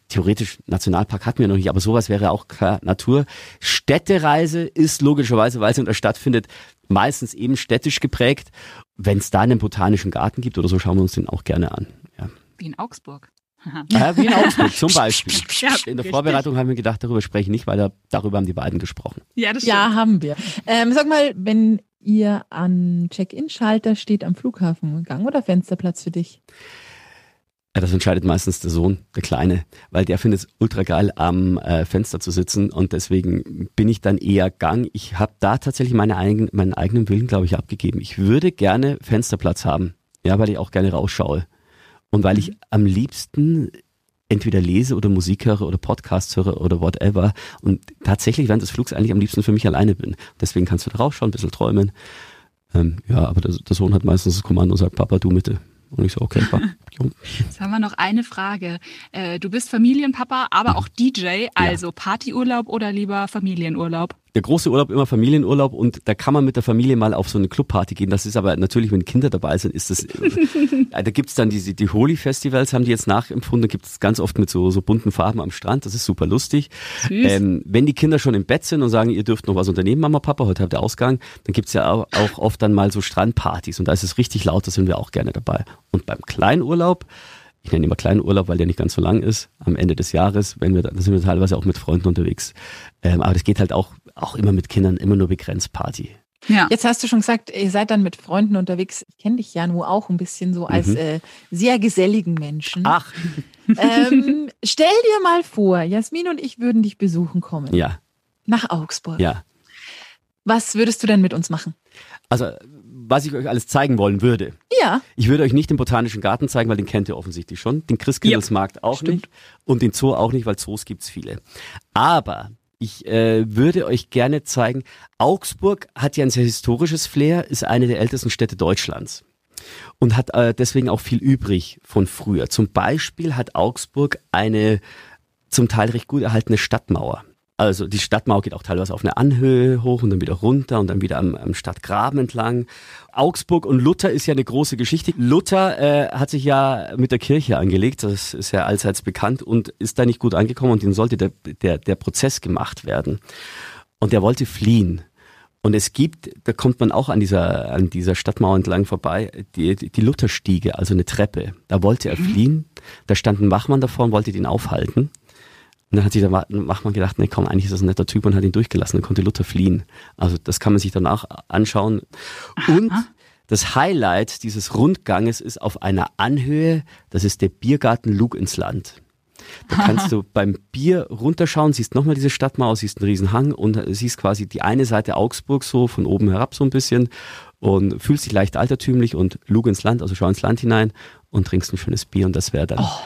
theoretisch 0.09 0.59
Nationalpark 0.67 1.25
hatten 1.25 1.39
wir 1.39 1.47
noch 1.47 1.55
nicht, 1.57 1.69
aber 1.71 1.79
sowas 1.81 2.09
wäre 2.09 2.31
auch 2.33 2.49
klar 2.49 2.81
Natur. 2.83 3.27
Städtereise 3.61 4.63
ist 4.63 5.03
logischerweise, 5.03 5.61
weil 5.61 5.71
es 5.73 5.79
in 5.79 5.85
der 5.85 5.95
Stadt 5.95 6.19
findet, 6.19 6.49
meistens 6.89 7.33
eben 7.33 7.57
städtisch 7.57 8.01
geprägt. 8.01 8.49
Wenn 8.97 9.19
es 9.19 9.31
da 9.31 9.41
einen 9.41 9.59
botanischen 9.61 10.11
Garten 10.11 10.41
gibt 10.41 10.59
oder 10.59 10.69
so, 10.69 10.79
schauen 10.81 10.97
wir 10.97 11.03
uns 11.03 11.13
den 11.13 11.29
auch 11.29 11.45
gerne 11.45 11.71
an. 11.73 11.87
Ja. 12.19 12.29
Wie 12.61 12.67
in 12.67 12.79
Augsburg. 12.79 13.33
Ja, 13.91 14.17
wie 14.17 14.27
in 14.27 14.33
Augsburg 14.33 14.73
zum 14.73 14.93
Beispiel. 14.93 15.35
Ja, 15.61 15.75
In 15.85 15.97
der 15.97 16.05
richtig. 16.05 16.11
Vorbereitung 16.13 16.57
haben 16.57 16.69
wir 16.69 16.75
gedacht, 16.75 17.03
darüber 17.05 17.21
spreche 17.21 17.43
ich 17.43 17.49
nicht, 17.49 17.67
weil 17.67 17.77
da, 17.77 17.93
darüber 18.09 18.39
haben 18.39 18.47
die 18.47 18.55
beiden 18.55 18.79
gesprochen. 18.79 19.23
Ja, 19.35 19.53
das 19.53 19.63
stimmt. 19.63 19.77
Ja, 19.77 19.95
haben 19.95 20.23
wir. 20.23 20.37
Ähm, 20.67 20.93
sag 20.93 21.07
mal, 21.07 21.35
wenn 21.37 21.83
ihr 22.01 22.47
an 22.49 23.09
Check-in-Schalter 23.11 23.97
steht 23.97 24.25
am 24.25 24.35
Flughafen, 24.35 25.05
Gang 25.05 25.27
oder 25.27 25.43
Fensterplatz 25.43 26.03
für 26.03 26.11
dich? 26.11 26.43
Ja, 27.77 27.83
das 27.83 27.93
entscheidet 27.93 28.25
meistens 28.25 28.61
der 28.61 28.71
Sohn, 28.71 28.99
der 29.15 29.23
Kleine, 29.23 29.65
weil 29.91 30.05
der 30.05 30.19
findet 30.19 30.41
es 30.41 30.49
ultra 30.59 30.83
geil, 30.83 31.13
am 31.15 31.57
äh, 31.59 31.85
Fenster 31.85 32.19
zu 32.19 32.33
sitzen 32.33 32.73
und 32.73 32.93
deswegen 32.93 33.69
bin 33.77 33.89
ich 33.89 34.01
dann 34.01 34.19
eher 34.19 34.51
Gang. 34.51 34.89
Ich 34.93 35.19
habe 35.19 35.35
da 35.39 35.59
tatsächlich 35.59 35.95
meine 35.95 36.17
eigen, 36.17 36.49
meinen 36.53 36.75
eigenen 36.75 37.09
Willen, 37.09 37.29
glaube 37.29 37.45
ich, 37.45 37.57
abgegeben. 37.57 38.01
Ich 38.01 38.19
würde 38.19 38.51
gerne 38.51 38.99
Fensterplatz 39.03 39.65
haben, 39.65 39.95
ja, 40.25 40.39
weil 40.39 40.49
ich 40.49 40.59
auch 40.59 40.73
gerne 40.73 40.91
rausschaue 40.91 41.47
und 42.11 42.25
weil 42.25 42.39
ich 42.39 42.57
am 42.71 42.87
liebsten 42.87 43.71
entweder 44.29 44.61
lese 44.61 44.95
oder 44.95 45.09
Musik 45.09 45.45
höre 45.45 45.63
oder 45.63 45.77
Podcasts 45.77 46.37
höre 46.37 46.61
oder 46.61 46.81
whatever 46.81 47.33
und 47.63 47.83
tatsächlich 48.05 48.49
während 48.49 48.63
des 48.63 48.71
Flugs 48.71 48.93
eigentlich 48.93 49.13
am 49.13 49.21
liebsten 49.21 49.43
für 49.43 49.53
mich 49.53 49.67
alleine 49.67 49.95
bin. 49.95 50.17
Deswegen 50.41 50.67
kannst 50.67 50.87
du 50.87 50.91
da 50.91 50.99
rausschauen, 50.99 51.29
ein 51.29 51.33
bisschen 51.33 51.51
träumen. 51.51 51.93
Ähm, 52.73 52.99
ja, 53.09 53.27
aber 53.27 53.41
der, 53.41 53.53
der 53.53 53.77
Sohn 53.77 53.93
hat 53.93 54.05
meistens 54.05 54.35
das 54.35 54.43
Kommando 54.45 54.75
und 54.75 54.79
sagt, 54.79 54.95
Papa, 54.95 55.19
du 55.19 55.31
Mitte. 55.31 55.61
Und 55.91 56.05
ich 56.05 56.13
so, 56.13 56.21
okay, 56.21 56.43
Papa. 56.49 56.65
Jetzt 57.39 57.61
haben 57.61 57.73
wir 57.73 57.81
noch 57.81 57.95
eine 57.95 58.23
Frage. 58.23 58.79
Äh, 59.11 59.41
du 59.41 59.51
bist 59.51 59.69
Familienpapa, 59.69 60.47
aber 60.51 60.77
auch 60.77 60.87
DJ, 60.87 61.49
also 61.55 61.91
Partyurlaub 61.91 62.69
oder 62.69 62.93
lieber 62.93 63.27
Familienurlaub? 63.27 64.15
Der 64.35 64.43
große 64.43 64.71
Urlaub 64.71 64.91
immer 64.91 65.07
Familienurlaub 65.07 65.73
und 65.73 66.03
da 66.05 66.15
kann 66.15 66.35
man 66.35 66.45
mit 66.45 66.57
der 66.57 66.63
Familie 66.63 66.97
mal 66.97 67.15
auf 67.15 67.29
so 67.29 67.39
eine 67.39 67.49
Clubparty 67.49 67.95
gehen. 67.95 68.11
Das 68.11 68.27
ist 68.27 68.37
aber 68.37 68.57
natürlich, 68.57 68.93
wenn 68.93 69.05
Kinder 69.05 69.31
dabei 69.31 69.59
sind, 69.59 69.75
ist 69.75 69.91
das, 69.91 70.05
äh, 70.05 70.87
da 70.91 71.11
gibt's 71.11 71.35
dann 71.35 71.51
diese, 71.51 71.75
die 71.75 71.89
Holi-Festivals 71.89 72.73
haben 72.73 72.85
die 72.85 72.91
jetzt 72.91 73.07
nachempfunden, 73.07 73.69
da 73.69 73.73
gibt's 73.73 74.01
ganz 74.01 74.21
oft 74.21 74.39
mit 74.39 74.51
so, 74.51 74.71
so 74.71 74.83
bunten 74.83 75.13
Farben 75.13 75.41
am 75.41 75.51
Strand, 75.51 75.87
das 75.87 75.95
ist 75.95 76.05
super 76.05 76.27
lustig. 76.27 76.71
Ähm, 77.11 77.63
wenn 77.65 77.87
die 77.87 77.95
Kinder 77.95 78.19
schon 78.19 78.35
im 78.35 78.45
Bett 78.45 78.65
sind 78.65 78.83
und 78.83 78.91
sagen, 78.91 79.11
ihr 79.11 79.25
dürft 79.25 79.47
noch 79.47 79.55
was 79.55 79.69
unternehmen, 79.69 80.01
Mama, 80.01 80.21
Papa, 80.21 80.45
heute 80.47 80.63
habt 80.63 80.73
ihr 80.73 80.81
Ausgang, 80.81 81.19
dann 81.45 81.53
gibt's 81.53 81.73
ja 81.73 81.91
auch, 81.91 82.07
auch 82.13 82.39
oft 82.39 82.63
dann 82.63 82.73
mal 82.73 82.93
so 82.93 83.01
Strandpartys 83.01 83.79
und 83.79 83.89
da 83.89 83.93
ist 83.93 84.05
es 84.05 84.19
richtig 84.19 84.45
laut, 84.45 84.67
da 84.67 84.71
sind 84.71 84.87
wir 84.87 84.99
auch 84.99 85.11
gerne 85.11 85.33
dabei. 85.33 85.65
Und 85.91 86.07
beim 86.07 86.21
Kleinurlaub, 86.23 87.05
ich 87.63 87.73
nenne 87.73 87.83
ihn 87.83 87.89
immer 87.89 87.97
Kleinurlaub, 87.97 88.49
weil 88.49 88.57
der 88.57 88.67
nicht 88.67 88.79
ganz 88.79 88.95
so 88.95 89.03
lang 89.03 89.23
ist, 89.23 89.51
am 89.59 89.77
Ende 89.77 89.95
des 89.95 90.13
Jahres, 90.13 90.57
wenn 90.61 90.75
wir, 90.75 90.83
da 90.83 90.91
sind 90.97 91.13
wir 91.13 91.21
teilweise 91.21 91.57
auch 91.57 91.65
mit 91.65 91.77
Freunden 91.77 92.09
unterwegs. 92.09 92.55
Ähm, 93.03 93.21
aber 93.21 93.35
das 93.35 93.45
geht 93.45 93.61
halt 93.61 93.73
auch, 93.73 93.93
auch 94.15 94.35
immer 94.35 94.53
mit 94.53 94.69
Kindern, 94.69 94.97
immer 94.97 95.17
nur 95.17 95.29
begrenzt 95.29 95.73
Party. 95.73 96.11
Ja. 96.49 96.69
Jetzt 96.71 96.85
hast 96.87 97.03
du 97.03 97.07
schon 97.07 97.21
gesagt, 97.21 97.51
ihr 97.55 97.71
seid 97.71 97.91
dann 97.91 98.03
mit 98.03 98.17
Freunden 98.17 98.57
unterwegs. 98.57 99.05
Ich 99.09 99.19
kenne 99.19 99.37
dich 99.37 99.53
ja 99.53 99.67
nur 99.67 99.89
auch 99.89 100.09
ein 100.09 100.17
bisschen 100.17 100.55
so 100.55 100.67
als 100.67 100.87
Mhm. 100.87 100.97
äh, 100.97 101.21
sehr 101.51 101.79
geselligen 101.79 102.35
Menschen. 102.35 102.83
Ach, 102.87 103.13
Ähm, 103.79 104.51
stell 104.65 104.89
dir 104.89 105.23
mal 105.23 105.45
vor, 105.45 105.81
Jasmin 105.83 106.27
und 106.29 106.41
ich 106.41 106.59
würden 106.59 106.83
dich 106.83 106.99
besuchen 106.99 107.41
kommen. 107.41 107.73
ja, 107.73 108.01
Nach 108.47 108.69
Augsburg. 108.69 109.21
ja. 109.21 109.45
Was 110.45 110.75
würdest 110.75 111.03
du 111.03 111.07
denn 111.07 111.21
mit 111.21 111.35
uns 111.35 111.51
machen? 111.51 111.75
Also, 112.31 112.51
was 112.85 113.27
ich 113.27 113.33
euch 113.35 113.49
alles 113.49 113.67
zeigen 113.69 113.99
wollen 113.99 114.23
würde. 114.23 114.55
Ja, 114.81 115.03
Ich 115.15 115.29
würde 115.29 115.45
euch 115.45 115.53
nicht 115.53 115.71
den 115.71 115.77
Botanischen 115.77 116.21
Garten 116.21 116.49
zeigen, 116.49 116.69
weil 116.71 116.77
den 116.79 116.87
kennt 116.87 117.09
ihr 117.09 117.17
offensichtlich 117.17 117.61
schon. 117.61 117.87
Den 117.87 117.99
Christkindlesmarkt 117.99 118.83
auch 118.83 118.99
stimmt. 118.99 119.23
nicht. 119.23 119.29
Und 119.65 119.83
den 119.83 119.93
Zoo 119.93 120.15
auch 120.15 120.33
nicht, 120.33 120.47
weil 120.47 120.57
Zoos 120.57 120.85
gibt's 120.85 121.09
viele. 121.11 121.41
Aber 121.95 122.51
ich 122.81 123.07
äh, 123.07 123.45
würde 123.55 123.87
euch 123.87 124.11
gerne 124.11 124.43
zeigen, 124.43 124.83
Augsburg 125.19 125.87
hat 125.95 126.17
ja 126.17 126.25
ein 126.25 126.31
sehr 126.31 126.45
historisches 126.45 127.07
Flair, 127.07 127.49
ist 127.49 127.63
eine 127.63 127.87
der 127.87 128.01
ältesten 128.01 128.31
Städte 128.31 128.57
Deutschlands. 128.57 129.23
Und 129.99 130.17
hat 130.17 130.33
äh, 130.33 130.55
deswegen 130.55 130.89
auch 130.89 131.01
viel 131.01 131.19
übrig 131.19 131.79
von 131.85 132.07
früher. 132.07 132.49
Zum 132.49 132.73
Beispiel 132.73 133.37
hat 133.37 133.55
Augsburg 133.55 134.19
eine 134.33 134.81
zum 135.51 135.69
Teil 135.69 135.91
recht 135.91 136.09
gut 136.09 136.23
erhaltene 136.23 136.57
Stadtmauer. 136.57 137.25
Also 137.61 137.87
die 137.87 137.99
Stadtmauer 137.99 138.41
geht 138.41 138.55
auch 138.55 138.63
teilweise 138.63 138.95
auf 138.95 139.05
eine 139.05 139.19
Anhöhe 139.19 139.83
hoch 139.83 140.03
und 140.03 140.09
dann 140.09 140.23
wieder 140.23 140.33
runter 140.33 140.81
und 140.81 140.87
dann 140.87 141.03
wieder 141.03 141.19
am, 141.19 141.35
am 141.35 141.53
Stadtgraben 141.53 142.19
entlang. 142.19 142.65
Augsburg 143.13 143.67
und 143.67 143.81
Luther 143.81 144.11
ist 144.11 144.25
ja 144.25 144.33
eine 144.33 144.45
große 144.45 144.79
Geschichte. 144.79 145.13
Luther 145.19 145.79
äh, 145.79 146.09
hat 146.09 146.31
sich 146.31 146.43
ja 146.43 146.89
mit 146.97 147.11
der 147.11 147.19
Kirche 147.19 147.59
angelegt, 147.59 148.03
das 148.03 148.33
ist 148.33 148.53
ja 148.53 148.65
allseits 148.65 149.03
bekannt 149.03 149.43
und 149.43 149.69
ist 149.79 149.99
da 149.99 150.07
nicht 150.07 150.21
gut 150.21 150.35
angekommen 150.35 150.73
und 150.73 150.83
ihm 150.83 150.95
sollte 150.95 151.19
der, 151.19 151.33
der, 151.61 151.77
der 151.77 151.97
Prozess 151.97 152.41
gemacht 152.41 152.87
werden. 152.87 153.21
Und 153.99 154.15
er 154.15 154.23
wollte 154.23 154.47
fliehen. 154.47 155.03
Und 155.61 155.75
es 155.75 155.93
gibt, 155.93 156.31
da 156.45 156.55
kommt 156.55 156.81
man 156.81 156.91
auch 156.91 157.11
an 157.11 157.21
dieser, 157.21 157.73
an 157.73 157.91
dieser 157.91 158.15
Stadtmauer 158.15 158.57
entlang 158.57 158.87
vorbei, 158.87 159.31
die, 159.55 159.77
die 159.77 160.01
Lutherstiege, 160.01 160.79
also 160.79 160.95
eine 160.95 161.05
Treppe. 161.05 161.53
Da 161.69 161.83
wollte 161.83 162.09
er 162.09 162.19
mhm. 162.19 162.25
fliehen. 162.25 162.65
Da 163.07 163.15
stand 163.15 163.41
ein 163.43 163.51
Wachmann 163.51 163.83
davor 163.83 164.07
und 164.07 164.13
wollte 164.13 164.31
ihn 164.31 164.47
aufhalten. 164.47 165.11
Und 165.91 165.97
dann 165.97 166.05
hat 166.05 166.13
sich 166.13 166.23
der 166.23 166.31
Wachmann 166.31 166.93
gedacht, 166.93 167.19
nee, 167.19 167.27
komm, 167.27 167.47
eigentlich 167.47 167.65
ist 167.65 167.73
das 167.73 167.83
ein 167.83 167.87
netter 167.87 168.07
Typ 168.07 168.25
und 168.25 168.35
hat 168.37 168.45
ihn 168.45 168.53
durchgelassen. 168.53 168.99
Dann 168.99 169.07
konnte 169.07 169.23
Luther 169.23 169.43
fliehen. 169.43 169.83
Also 170.17 170.37
das 170.43 170.61
kann 170.61 170.73
man 170.73 170.79
sich 170.79 170.93
danach 170.93 171.25
anschauen. 171.49 172.03
Und 172.69 172.93
das 173.49 173.75
Highlight 173.75 174.45
dieses 174.45 174.77
Rundganges 174.77 175.41
ist 175.41 175.61
auf 175.61 175.83
einer 175.83 176.07
Anhöhe, 176.17 176.85
das 177.11 177.25
ist 177.25 177.43
der 177.43 177.49
Biergarten 177.49 178.13
Lug 178.13 178.37
ins 178.37 178.57
Land. 178.57 179.03
Da 179.69 179.77
kannst 179.77 180.13
du 180.13 180.23
beim 180.23 180.57
Bier 180.71 181.09
runterschauen, 181.11 181.73
siehst 181.73 181.97
nochmal 181.97 182.15
diese 182.15 182.31
Stadtmauer, 182.31 182.77
siehst 182.77 182.99
einen 182.99 183.09
riesen 183.09 183.33
Hang 183.33 183.53
und 183.53 183.83
siehst 183.89 184.19
quasi 184.19 184.47
die 184.47 184.63
eine 184.63 184.85
Seite 184.85 185.17
Augsburg 185.17 185.65
so 185.65 185.89
von 185.89 186.07
oben 186.07 186.31
herab 186.31 186.55
so 186.55 186.63
ein 186.63 186.71
bisschen 186.71 187.09
und 187.59 188.01
fühlst 188.01 188.27
dich 188.27 188.33
leicht 188.33 188.57
altertümlich 188.57 189.17
und 189.17 189.41
lug 189.47 189.67
ins 189.67 189.83
Land, 189.83 190.03
also 190.03 190.15
schau 190.15 190.29
ins 190.29 190.43
Land 190.43 190.61
hinein 190.61 190.93
und 191.31 191.47
trinkst 191.47 191.73
ein 191.73 191.79
schönes 191.79 192.05
Bier 192.05 192.27
und 192.27 192.37
das 192.37 192.53
wäre 192.53 192.67
dann 192.69 192.79
oh. 192.81 193.01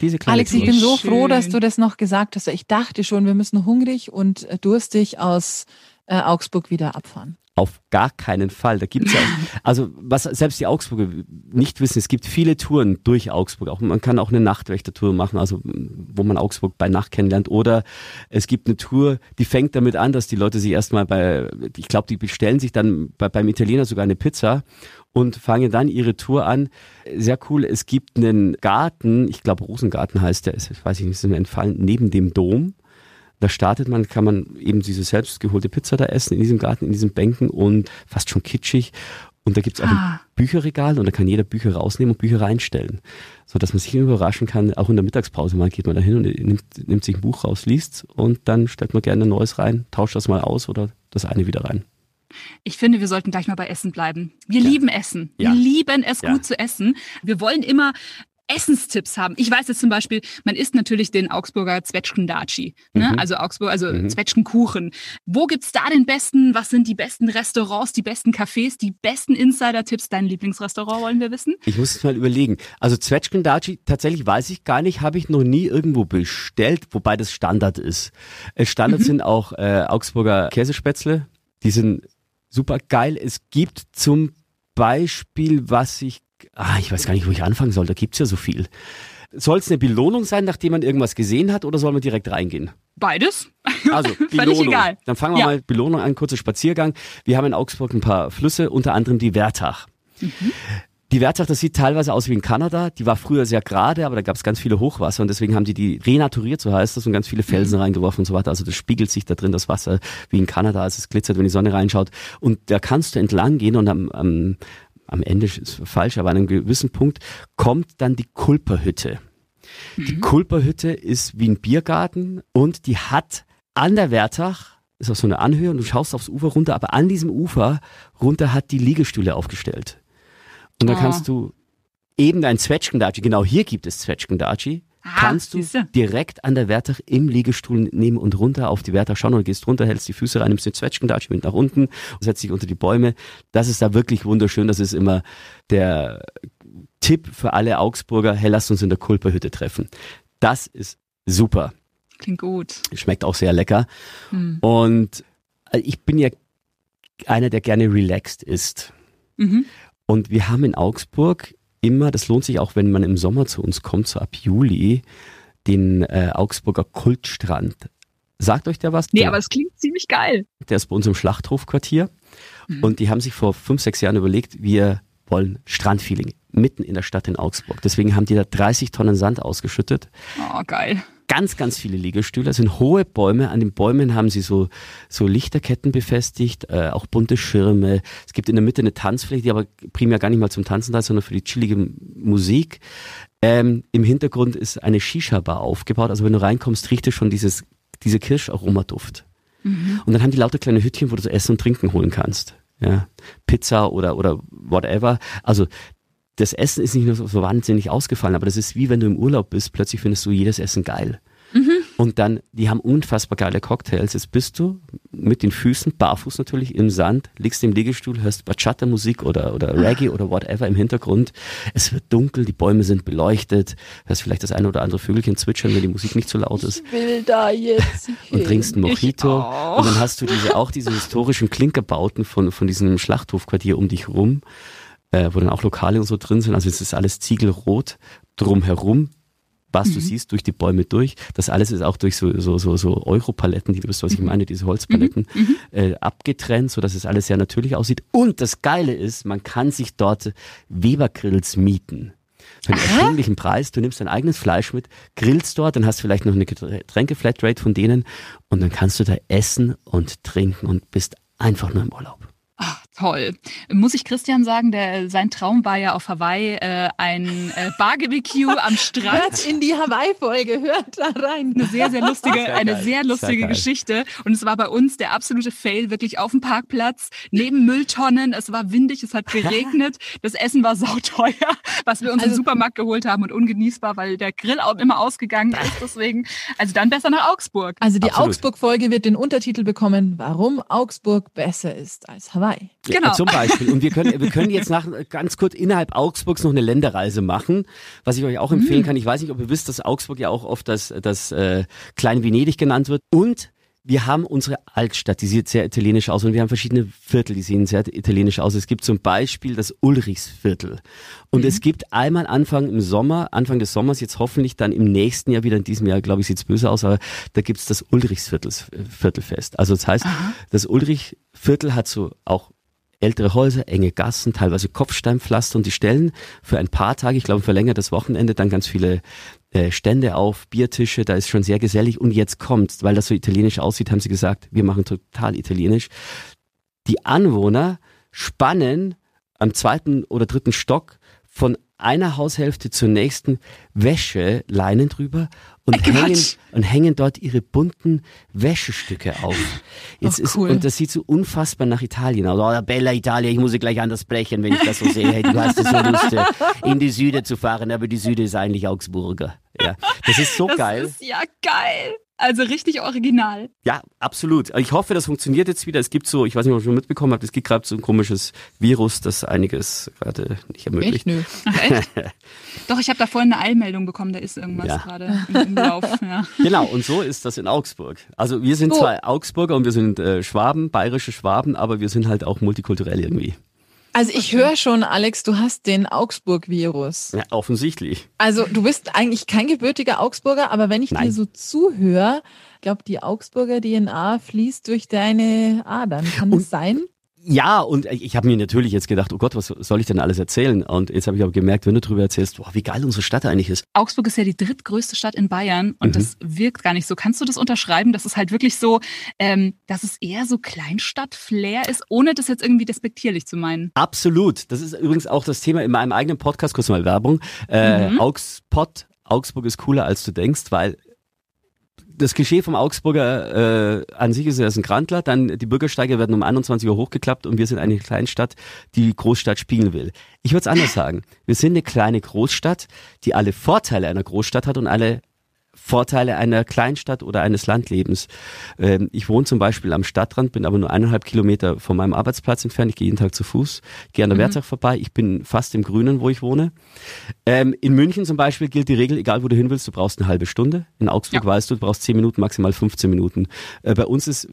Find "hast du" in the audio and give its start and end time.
229.98-230.26, 255.86-256.02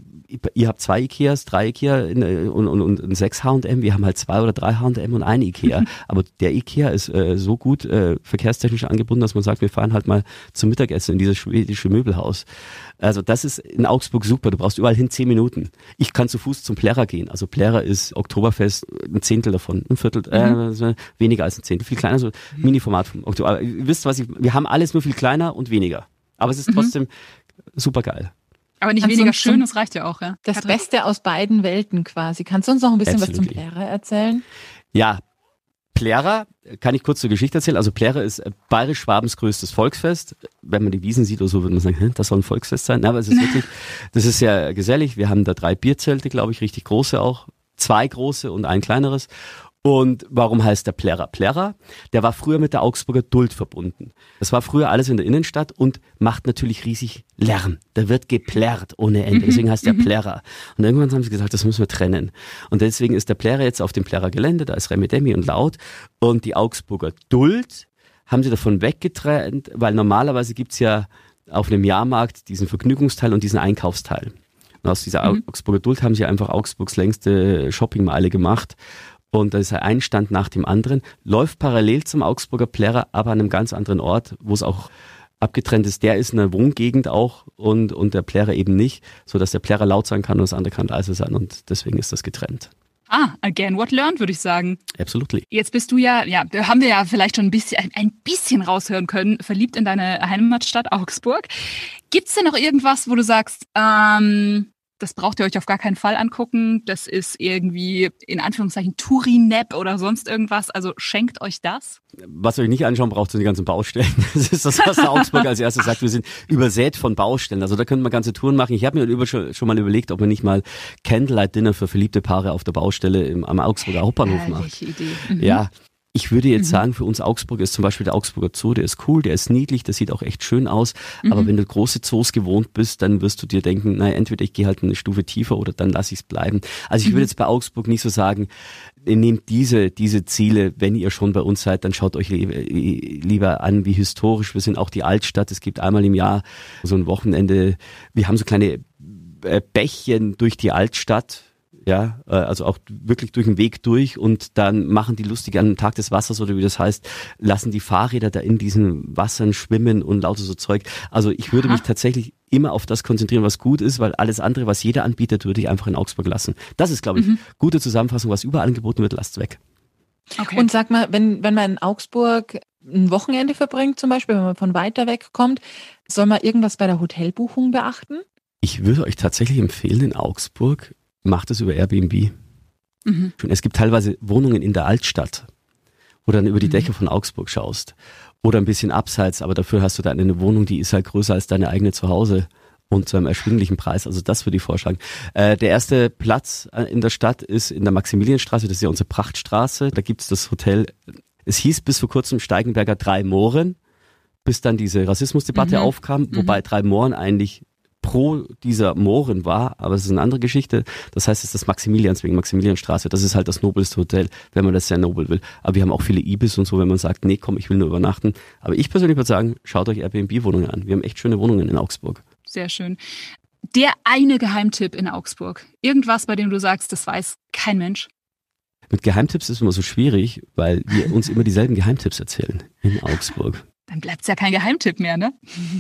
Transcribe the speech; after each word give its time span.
ihr 0.54 0.68
habt 0.68 0.82
zwei 0.82 1.02
Ikeas, 1.02 1.46
drei 1.46 1.68
Ikea 1.68 2.08
äh, 2.08 2.48
und, 2.48 2.68
und, 2.68 2.82
und 2.82 3.16
sechs 3.16 3.44
H&M. 3.44 3.82
Wir 3.82 3.94
haben 3.94 4.06
halt 4.06 4.18
zwei 4.18 4.42
oder 4.42 4.54
drei 4.54 4.76
H&M 4.76 5.14
und 5.14 5.24
ein 5.24 5.42
Ikea. 5.42 5.82
Mhm. 5.82 5.88
Aber 6.08 6.24
der 6.40 6.54
Ikea 6.54 6.90
ist 6.90 7.10
äh, 7.10 7.38
so 7.38 7.58
gut 7.58 7.86
äh, 7.86 8.16
verkehrstechnisch 8.24 8.86
angebunden, 8.86 9.22
dass 9.22 9.36
man 9.36 9.44
sagt, 9.44 9.62
wir 9.62 9.70
fahren 9.70 9.94
halt 9.94 10.08
mal 10.08 10.24
zum 10.54 10.70
Mittagessen 10.70 11.15
in 11.16 11.20
dieses 11.20 11.38
schwedische 11.38 11.90
Möbelhaus. 11.90 12.46
Also 12.98 13.22
das 13.22 13.46
ist 13.46 13.60
in 13.60 13.86
Augsburg 13.86 14.26
super. 14.26 14.52
Du 14.52 14.58
brauchst 14.58 14.78
überall 14.78 14.96
hin 14.96 15.10
zehn 15.10 15.28
Minuten. 15.28 15.70
Ich 15.98 16.14
kann 16.14 16.30
zu 16.30 16.38
Fuß 16.38 16.64
zum 16.64 16.76
Plärrer 16.76 17.06
gehen. 17.06 17.30
Also 17.30 17.48
Plärrer 17.48 17.84
ist 17.84 18.16
Oktoberfest, 18.16 18.86
ein 19.04 19.22
Zehntel 19.22 19.52
davon, 19.52 19.84
ein 19.90 19.98
Viertel, 19.98 20.24
mhm. 20.28 20.82
äh, 20.82 20.96
weniger 21.18 21.44
als 21.44 21.58
ein 21.58 21.64
Zehntel, 21.64 21.86
viel 21.86 21.98
kleiner, 21.98 22.20
so 22.20 22.32
Mini-Format 22.58 23.08
vom 23.08 23.24
Oktober. 23.24 23.50
Aber 23.50 23.62
ihr 23.62 23.88
wisst, 23.88 24.06
was 24.06 24.20
ich, 24.20 24.28
wir 24.38 24.54
haben 24.54 24.68
alles 24.68 24.94
nur 24.94 25.02
viel 25.02 25.14
kleiner 25.14 25.56
und 25.56 25.70
weniger. 25.70 26.08
Aber 26.38 26.52
es 26.52 26.60
ist 26.60 26.70
mhm. 26.70 26.74
trotzdem 26.74 27.08
super 27.76 28.02
geil. 28.02 28.32
Aber 28.82 28.94
nicht 28.94 29.04
Kannst 29.04 29.18
weniger 29.18 29.34
schön, 29.34 29.62
das 29.62 29.76
reicht 29.76 29.96
ja 29.96 30.06
auch, 30.06 30.22
ja. 30.22 30.36
Das 30.44 30.62
Beste 30.62 31.06
aus 31.06 31.24
beiden 31.24 31.64
Welten 31.64 32.04
quasi. 32.04 32.44
Kannst 32.44 32.68
du 32.68 32.74
uns 32.74 32.82
noch 32.82 32.92
ein 32.92 32.98
bisschen 32.98 33.22
Absolutely. 33.22 33.48
was 33.48 33.54
zum 33.56 33.72
Plärrer 33.72 33.90
erzählen? 33.90 34.44
Ja, 34.92 35.20
Plärrer, 35.96 36.46
kann 36.82 36.94
ich 36.94 37.04
kurz 37.04 37.22
zur 37.22 37.30
Geschichte 37.30 37.58
erzählen. 37.58 37.78
Also 37.78 37.92
Plärrer 37.92 38.22
ist 38.22 38.44
bayerisch-schwabens 38.70 39.38
größtes 39.38 39.72
Volksfest. 39.72 40.36
Wenn 40.62 40.84
man 40.84 40.92
die 40.92 41.02
Wiesen 41.02 41.26
sieht 41.26 41.42
oder 41.42 41.48
so, 41.48 41.64
würde 41.64 41.74
man 41.74 41.82
sagen, 41.82 42.12
das 42.14 42.28
soll 42.28 42.40
ein 42.40 42.44
Volksfest 42.44 42.86
sein. 42.86 43.04
aber 43.06 43.18
es 43.20 43.28
ist 43.28 43.42
wirklich, 43.42 43.64
das 44.12 44.26
ist 44.26 44.40
sehr 44.40 44.74
gesellig. 44.74 45.18
Wir 45.18 45.30
haben 45.30 45.44
da 45.46 45.54
drei 45.54 45.74
Bierzelte, 45.74 46.30
glaube 46.30 46.52
ich, 46.52 46.62
richtig 46.62 46.84
große 46.84 47.20
auch. 47.20 47.48
Zwei 47.78 48.08
große 48.08 48.52
und 48.52 48.66
ein 48.66 48.82
kleineres. 48.82 49.28
Und 49.86 50.26
warum 50.32 50.64
heißt 50.64 50.88
der 50.88 50.94
Plärrer 50.94 51.28
Plärrer? 51.28 51.76
Der 52.12 52.24
war 52.24 52.34
früher 52.34 52.58
mit 52.58 52.74
der 52.74 52.82
Augsburger 52.82 53.22
Duld 53.22 53.54
verbunden. 53.54 54.14
Das 54.40 54.52
war 54.52 54.64
früher 54.64 54.90
alles 54.90 55.10
in 55.10 55.18
der 55.18 55.28
Innenstadt 55.28 55.74
und 55.74 56.02
macht 56.18 56.48
natürlich 56.48 56.86
riesig 56.86 57.24
Lärm. 57.38 57.78
Da 57.94 58.10
wird 58.10 58.28
geplärrt 58.28 58.96
ohne 58.98 59.24
Ende. 59.28 59.42
Mhm. 59.42 59.46
Deswegen 59.46 59.70
heißt 59.70 59.86
der 59.86 59.94
mhm. 59.94 60.04
Plärrer. 60.04 60.42
Und 60.76 60.86
irgendwann 60.86 61.12
haben 61.12 61.22
sie 61.22 61.30
gesagt, 61.30 61.54
das 61.54 61.66
müssen 61.66 61.82
wir 61.82 61.88
trennen. 61.88 62.32
Und 62.72 62.82
deswegen 62.82 63.14
ist 63.14 63.30
der 63.30 63.36
Plärrer 63.36 63.62
jetzt 63.62 63.80
auf 63.80 63.94
dem 63.94 64.04
Plärrer 64.04 64.32
Gelände. 64.32 64.66
Da 64.66 64.74
ist 64.74 64.90
Remedemi 64.90 65.36
und 65.36 65.46
Laut. 65.46 65.78
Und 66.18 66.46
die 66.46 66.56
Augsburger 66.56 67.12
Duld 67.30 67.86
haben 68.26 68.42
sie 68.42 68.50
davon 68.50 68.82
weggetrennt, 68.82 69.70
weil 69.76 69.94
normalerweise 69.94 70.56
gibt's 70.56 70.80
ja 70.80 71.06
auf 71.48 71.68
einem 71.68 71.84
Jahrmarkt 71.84 72.50
diesen 72.50 72.68
Vergnügungsteil 72.68 73.34
und 73.34 73.44
diesen 73.44 73.60
Einkaufsteil. 73.60 74.34
Und 74.82 74.90
aus 74.90 75.04
dieser 75.04 75.32
mhm. 75.32 75.44
Augsburger 75.46 75.80
Duld 75.80 76.02
haben 76.02 76.16
sie 76.16 76.26
einfach 76.26 76.50
Augsburgs 76.50 76.96
längste 76.96 77.72
Shoppingmeile 77.72 78.32
gemacht 78.32 78.76
und 79.40 79.54
da 79.54 79.58
ist 79.58 79.74
ein 79.74 80.02
Stand 80.02 80.32
nach 80.32 80.50
dem 80.50 80.66
anderen, 80.66 81.02
läuft 81.24 81.60
parallel 81.60 82.04
zum 82.04 82.24
Augsburger 82.24 82.68
Plärrer, 82.68 83.08
aber 83.12 83.32
an 83.32 83.40
einem 83.40 83.50
ganz 83.50 83.74
anderen 83.74 84.00
Ort, 84.00 84.36
wo 84.40 84.54
es 84.54 84.64
auch 84.64 84.90
abgetrennt 85.40 85.86
ist, 85.86 86.04
der 86.04 86.18
ist 86.18 86.32
in 86.32 86.38
der 86.38 86.54
Wohngegend 86.54 87.08
auch 87.08 87.46
und, 87.56 87.92
und 87.92 88.14
der 88.14 88.22
Plärrer 88.22 88.54
eben 88.54 88.76
nicht, 88.76 89.04
so 89.26 89.38
dass 89.38 89.52
der 89.52 89.60
Plärrer 89.60 89.86
laut 89.86 90.08
sein 90.08 90.22
kann 90.22 90.38
und 90.38 90.44
das 90.44 90.54
andere 90.54 90.74
kann 90.74 90.88
leise 90.88 91.14
sein 91.14 91.34
und 91.36 91.70
deswegen 91.70 91.98
ist 91.98 92.12
das 92.12 92.24
getrennt. 92.24 92.70
Ah, 93.08 93.36
again 93.42 93.78
what 93.78 93.92
learned, 93.92 94.20
würde 94.20 94.32
ich 94.32 94.40
sagen. 94.40 94.80
Absolutely. 94.98 95.44
Jetzt 95.50 95.72
bist 95.72 95.92
du 95.92 95.98
ja, 95.98 96.26
ja, 96.26 96.44
da 96.44 96.68
haben 96.68 96.82
wir 96.82 96.88
ja 96.88 97.06
vielleicht 97.06 97.36
schon 97.36 97.46
ein 97.46 97.52
bisschen, 97.52 97.92
ein 97.94 98.12
bisschen 98.24 98.64
raushören 98.64 99.06
können, 99.06 99.38
verliebt 99.42 99.76
in 99.76 99.86
deine 99.86 100.20
Heimatstadt 100.22 100.92
Augsburg. 100.92 101.48
Gibt's 102.10 102.34
denn 102.34 102.46
noch 102.46 102.58
irgendwas, 102.58 103.08
wo 103.08 103.16
du 103.16 103.24
sagst, 103.24 103.68
ähm, 103.76 104.72
das 105.00 105.14
braucht 105.14 105.40
ihr 105.40 105.46
euch 105.46 105.58
auf 105.58 105.66
gar 105.66 105.78
keinen 105.78 105.96
Fall 105.96 106.16
angucken. 106.16 106.84
Das 106.86 107.08
ist 107.08 107.36
irgendwie 107.40 108.10
in 108.28 108.40
Anführungszeichen 108.40 108.96
Tourinep 108.98 109.74
oder 109.74 109.98
sonst 109.98 110.28
irgendwas. 110.28 110.70
Also 110.70 110.94
schenkt 110.98 111.42
euch 111.42 111.62
das. 111.62 112.02
Was 112.28 112.58
ihr 112.58 112.64
euch 112.64 112.70
nicht 112.70 112.86
anschauen 112.86 113.10
braucht, 113.10 113.32
sind 113.32 113.40
die 113.40 113.46
ganzen 113.46 113.66
Baustellen. 113.66 114.08
Das 114.34 114.50
ist 114.50 114.66
das, 114.66 114.80
was 114.86 114.98
der 114.98 115.12
Augsburg 115.12 115.46
als 115.46 115.60
erstes 115.60 115.86
sagt. 115.86 116.02
Wir 116.02 116.10
sind 116.10 116.26
übersät 116.48 116.96
von 116.96 117.16
Baustellen. 117.16 117.62
Also 117.62 117.76
da 117.76 117.86
könnten 117.86 118.04
wir 118.04 118.10
ganze 118.10 118.34
Touren 118.34 118.56
machen. 118.56 118.74
Ich 118.74 118.86
habe 118.86 119.06
mir 119.06 119.26
schon, 119.26 119.54
schon 119.54 119.68
mal 119.68 119.78
überlegt, 119.78 120.12
ob 120.12 120.20
man 120.20 120.30
nicht 120.30 120.44
mal 120.44 120.62
Candlelight 121.04 121.56
Dinner 121.56 121.74
für 121.74 121.88
verliebte 121.88 122.22
Paare 122.22 122.52
auf 122.52 122.64
der 122.64 122.74
Baustelle 122.74 123.24
im, 123.26 123.44
am 123.44 123.60
Augsburger 123.60 124.02
Hauptbahnhof 124.02 124.48
macht. 124.48 124.82
Idee. 124.82 125.08
Mhm. 125.30 125.42
Ja, 125.42 125.70
ich 126.16 126.32
würde 126.32 126.48
jetzt 126.48 126.68
mhm. 126.68 126.72
sagen, 126.72 126.94
für 126.94 127.04
uns 127.04 127.20
Augsburg 127.20 127.60
ist 127.60 127.74
zum 127.74 127.82
Beispiel 127.82 128.06
der 128.06 128.16
Augsburger 128.16 128.50
Zoo, 128.56 128.74
der 128.74 128.86
ist 128.86 129.06
cool, 129.06 129.22
der 129.22 129.34
ist 129.34 129.50
niedlich, 129.50 129.84
der 129.84 129.94
sieht 129.94 130.14
auch 130.14 130.22
echt 130.22 130.46
schön 130.46 130.66
aus. 130.66 130.94
Mhm. 131.24 131.34
Aber 131.34 131.46
wenn 131.46 131.58
du 131.58 131.66
große 131.66 132.00
Zoos 132.00 132.32
gewohnt 132.32 132.74
bist, 132.74 133.02
dann 133.02 133.20
wirst 133.20 133.44
du 133.44 133.48
dir 133.48 133.62
denken, 133.62 133.98
naja, 133.98 134.14
entweder 134.14 134.46
ich 134.46 134.54
gehe 134.54 134.66
halt 134.66 134.82
eine 134.82 134.96
Stufe 134.96 135.26
tiefer 135.26 135.58
oder 135.58 135.74
dann 135.74 135.90
lasse 135.90 136.14
ich 136.14 136.22
es 136.22 136.24
bleiben. 136.24 136.62
Also 136.90 137.04
ich 137.04 137.10
mhm. 137.10 137.16
würde 137.16 137.24
jetzt 137.24 137.36
bei 137.36 137.46
Augsburg 137.46 137.90
nicht 137.90 138.02
so 138.02 138.08
sagen, 138.08 138.48
nehmt 139.04 139.50
diese, 139.50 139.92
diese 139.92 140.24
Ziele, 140.24 140.74
wenn 140.78 140.96
ihr 140.96 141.12
schon 141.12 141.34
bei 141.34 141.42
uns 141.42 141.64
seid, 141.64 141.84
dann 141.84 141.94
schaut 141.94 142.16
euch 142.16 142.30
lieber 142.30 143.62
an, 143.62 143.84
wie 143.84 143.92
historisch 143.92 144.54
wir 144.54 144.62
sind. 144.62 144.78
Auch 144.78 144.90
die 144.90 145.04
Altstadt, 145.04 145.52
es 145.52 145.60
gibt 145.60 145.82
einmal 145.82 146.06
im 146.06 146.14
Jahr 146.14 146.44
so 146.84 146.96
ein 146.96 147.08
Wochenende, 147.08 147.76
wir 148.14 148.30
haben 148.30 148.38
so 148.38 148.46
kleine 148.46 148.80
äh, 149.44 149.62
Bächchen 149.74 150.38
durch 150.38 150.56
die 150.56 150.72
Altstadt 150.72 151.44
ja, 151.86 152.20
äh, 152.28 152.36
also 152.36 152.66
auch 152.66 152.80
wirklich 152.90 153.32
durch 153.32 153.46
den 153.46 153.58
Weg 153.58 153.84
durch 153.84 154.18
und 154.18 154.58
dann 154.58 154.88
machen 154.88 155.16
die 155.16 155.24
lustig 155.24 155.58
an 155.60 155.66
dem 155.66 155.78
Tag 155.78 155.96
des 155.96 156.12
Wassers 156.12 156.42
oder 156.42 156.58
wie 156.58 156.62
das 156.62 156.80
heißt, 156.80 157.08
lassen 157.38 157.72
die 157.72 157.80
Fahrräder 157.80 158.32
da 158.32 158.40
in 158.40 158.58
diesen 158.58 159.16
Wassern 159.16 159.54
schwimmen 159.54 160.02
und 160.02 160.22
lauter 160.22 160.42
so 160.42 160.56
Zeug. 160.56 160.84
Also 161.12 161.30
ich 161.32 161.54
würde 161.54 161.68
Aha. 161.68 161.74
mich 161.74 161.84
tatsächlich 161.84 162.34
immer 162.50 162.72
auf 162.72 162.86
das 162.86 163.04
konzentrieren, 163.04 163.44
was 163.44 163.60
gut 163.60 163.82
ist, 163.82 164.00
weil 164.00 164.16
alles 164.16 164.40
andere, 164.40 164.66
was 164.66 164.82
jeder 164.84 165.04
anbietet, 165.04 165.46
würde 165.46 165.62
ich 165.62 165.70
einfach 165.70 165.88
in 165.88 165.96
Augsburg 165.96 166.28
lassen. 166.28 166.56
Das 166.78 166.90
ist, 166.90 167.04
glaube 167.04 167.20
ich, 167.20 167.28
mhm. 167.28 167.38
gute 167.60 167.80
Zusammenfassung, 167.80 168.32
was 168.32 168.44
überall 168.44 168.68
angeboten 168.68 169.04
wird, 169.04 169.14
lasst 169.14 169.40
weg. 169.40 169.60
Okay. 170.40 170.60
Und 170.60 170.72
sag 170.72 170.90
mal, 170.90 171.08
wenn, 171.12 171.44
wenn 171.44 171.54
man 171.54 171.72
in 171.72 171.78
Augsburg 171.78 172.60
ein 172.84 173.12
Wochenende 173.12 173.54
verbringt, 173.54 174.00
zum 174.00 174.10
Beispiel, 174.10 174.36
wenn 174.36 174.44
man 174.44 174.56
von 174.56 174.74
weiter 174.74 175.06
weg 175.06 175.28
kommt, 175.34 175.60
soll 176.08 176.26
man 176.26 176.42
irgendwas 176.42 176.78
bei 176.78 176.88
der 176.88 177.00
Hotelbuchung 177.00 177.72
beachten? 177.72 178.20
Ich 178.62 178.86
würde 178.86 179.04
euch 179.04 179.16
tatsächlich 179.16 179.60
empfehlen, 179.60 180.02
in 180.02 180.16
Augsburg 180.16 180.96
macht 181.26 181.52
es 181.52 181.62
über 181.62 181.74
Airbnb. 181.74 182.32
Mhm. 183.06 183.34
Es 183.50 183.62
gibt 183.62 183.76
teilweise 183.76 184.18
Wohnungen 184.22 184.62
in 184.62 184.74
der 184.74 184.86
Altstadt, 184.86 185.46
wo 186.26 186.32
du 186.32 186.38
dann 186.38 186.48
über 186.48 186.60
die 186.60 186.68
mhm. 186.68 186.72
Dächer 186.72 186.94
von 186.94 187.08
Augsburg 187.08 187.50
schaust. 187.50 187.96
Oder 188.44 188.60
ein 188.60 188.66
bisschen 188.66 188.92
abseits, 188.92 189.42
aber 189.42 189.56
dafür 189.56 189.82
hast 189.82 189.98
du 189.98 190.04
dann 190.04 190.20
eine 190.20 190.40
Wohnung, 190.40 190.66
die 190.66 190.80
ist 190.80 190.94
halt 190.94 191.06
größer 191.06 191.34
als 191.34 191.48
deine 191.48 191.70
eigene 191.70 191.92
Zuhause 191.92 192.48
und 192.90 193.10
zu 193.10 193.18
einem 193.18 193.26
erschwinglichen 193.26 193.78
Preis. 193.78 194.06
Also 194.06 194.22
das 194.22 194.46
würde 194.46 194.58
ich 194.58 194.64
vorschlagen. 194.64 195.00
Äh, 195.34 195.58
der 195.58 195.70
erste 195.70 196.10
Platz 196.10 196.70
äh, 196.72 196.84
in 196.84 197.02
der 197.02 197.10
Stadt 197.10 197.42
ist 197.42 197.72
in 197.72 197.84
der 197.84 197.92
Maximilianstraße, 197.92 198.68
das 198.68 198.78
ist 198.78 198.82
ja 198.82 198.90
unsere 198.90 199.08
Prachtstraße. 199.08 199.90
Da 199.92 200.02
gibt's 200.02 200.28
das 200.28 200.52
Hotel, 200.52 200.86
es 201.46 201.58
hieß 201.58 201.82
bis 201.82 202.00
vor 202.00 202.10
kurzem 202.10 202.40
Steigenberger 202.40 202.96
Drei 202.96 203.24
Mohren, 203.24 203.76
bis 204.44 204.62
dann 204.62 204.78
diese 204.78 205.08
Rassismusdebatte 205.08 205.78
mhm. 205.78 205.82
aufkam, 205.82 206.22
mhm. 206.22 206.36
wobei 206.36 206.62
Drei 206.62 206.84
Mohren 206.84 207.14
eigentlich 207.14 207.64
pro 208.06 208.44
dieser 208.64 208.94
Mohren 208.94 209.46
war, 209.46 209.80
aber 209.80 209.96
es 209.96 210.06
ist 210.06 210.12
eine 210.12 210.22
andere 210.22 210.40
Geschichte. 210.40 210.84
Das 211.12 211.28
heißt, 211.28 211.44
es 211.44 211.50
ist 211.50 211.56
das 211.56 211.68
Maximilians 211.68 212.24
wegen 212.24 212.36
Maximilianstraße. 212.36 213.10
Das 213.10 213.24
ist 213.24 213.34
halt 213.34 213.48
das 213.48 213.64
nobelste 213.64 213.98
Hotel, 213.98 214.30
wenn 214.54 214.64
man 214.64 214.76
das 214.76 214.88
sehr 214.88 215.00
nobel 215.00 215.28
will. 215.28 215.42
Aber 215.64 215.74
wir 215.74 215.82
haben 215.82 215.92
auch 215.92 216.04
viele 216.04 216.20
Ibis 216.22 216.58
und 216.60 216.66
so, 216.66 216.78
wenn 216.78 216.88
man 216.88 217.00
sagt, 217.00 217.26
nee, 217.26 217.38
komm, 217.38 217.58
ich 217.58 217.70
will 217.70 217.78
nur 217.78 217.88
übernachten. 217.88 218.34
Aber 218.62 218.76
ich 218.76 218.92
persönlich 218.92 219.18
würde 219.18 219.28
sagen, 219.28 219.56
schaut 219.64 219.90
euch 219.90 219.98
Airbnb-Wohnungen 219.98 220.70
an. 220.70 220.86
Wir 220.86 220.94
haben 220.94 221.04
echt 221.04 221.18
schöne 221.18 221.40
Wohnungen 221.40 221.68
in 221.68 221.78
Augsburg. 221.78 222.24
Sehr 222.46 222.70
schön. 222.70 222.98
Der 223.76 223.92
eine 224.04 224.38
Geheimtipp 224.38 224.94
in 224.94 225.08
Augsburg. 225.08 225.66
Irgendwas, 225.82 226.28
bei 226.28 226.36
dem 226.36 226.52
du 226.52 226.60
sagst, 226.60 226.92
das 226.92 227.08
weiß 227.08 227.38
kein 227.52 227.80
Mensch. 227.80 228.08
Mit 228.92 229.02
Geheimtipps 229.02 229.50
ist 229.50 229.58
es 229.58 229.62
immer 229.62 229.72
so 229.72 229.82
schwierig, 229.82 230.44
weil 230.56 230.84
wir 230.86 231.12
uns 231.14 231.28
immer 231.28 231.44
dieselben 231.44 231.74
Geheimtipps 231.74 232.20
erzählen 232.20 232.64
in 232.84 233.02
Augsburg. 233.02 233.66
Dann 233.88 234.00
bleibt 234.00 234.22
es 234.22 234.28
ja 234.28 234.36
kein 234.36 234.52
Geheimtipp 234.52 235.00
mehr, 235.00 235.18
ne? 235.18 235.34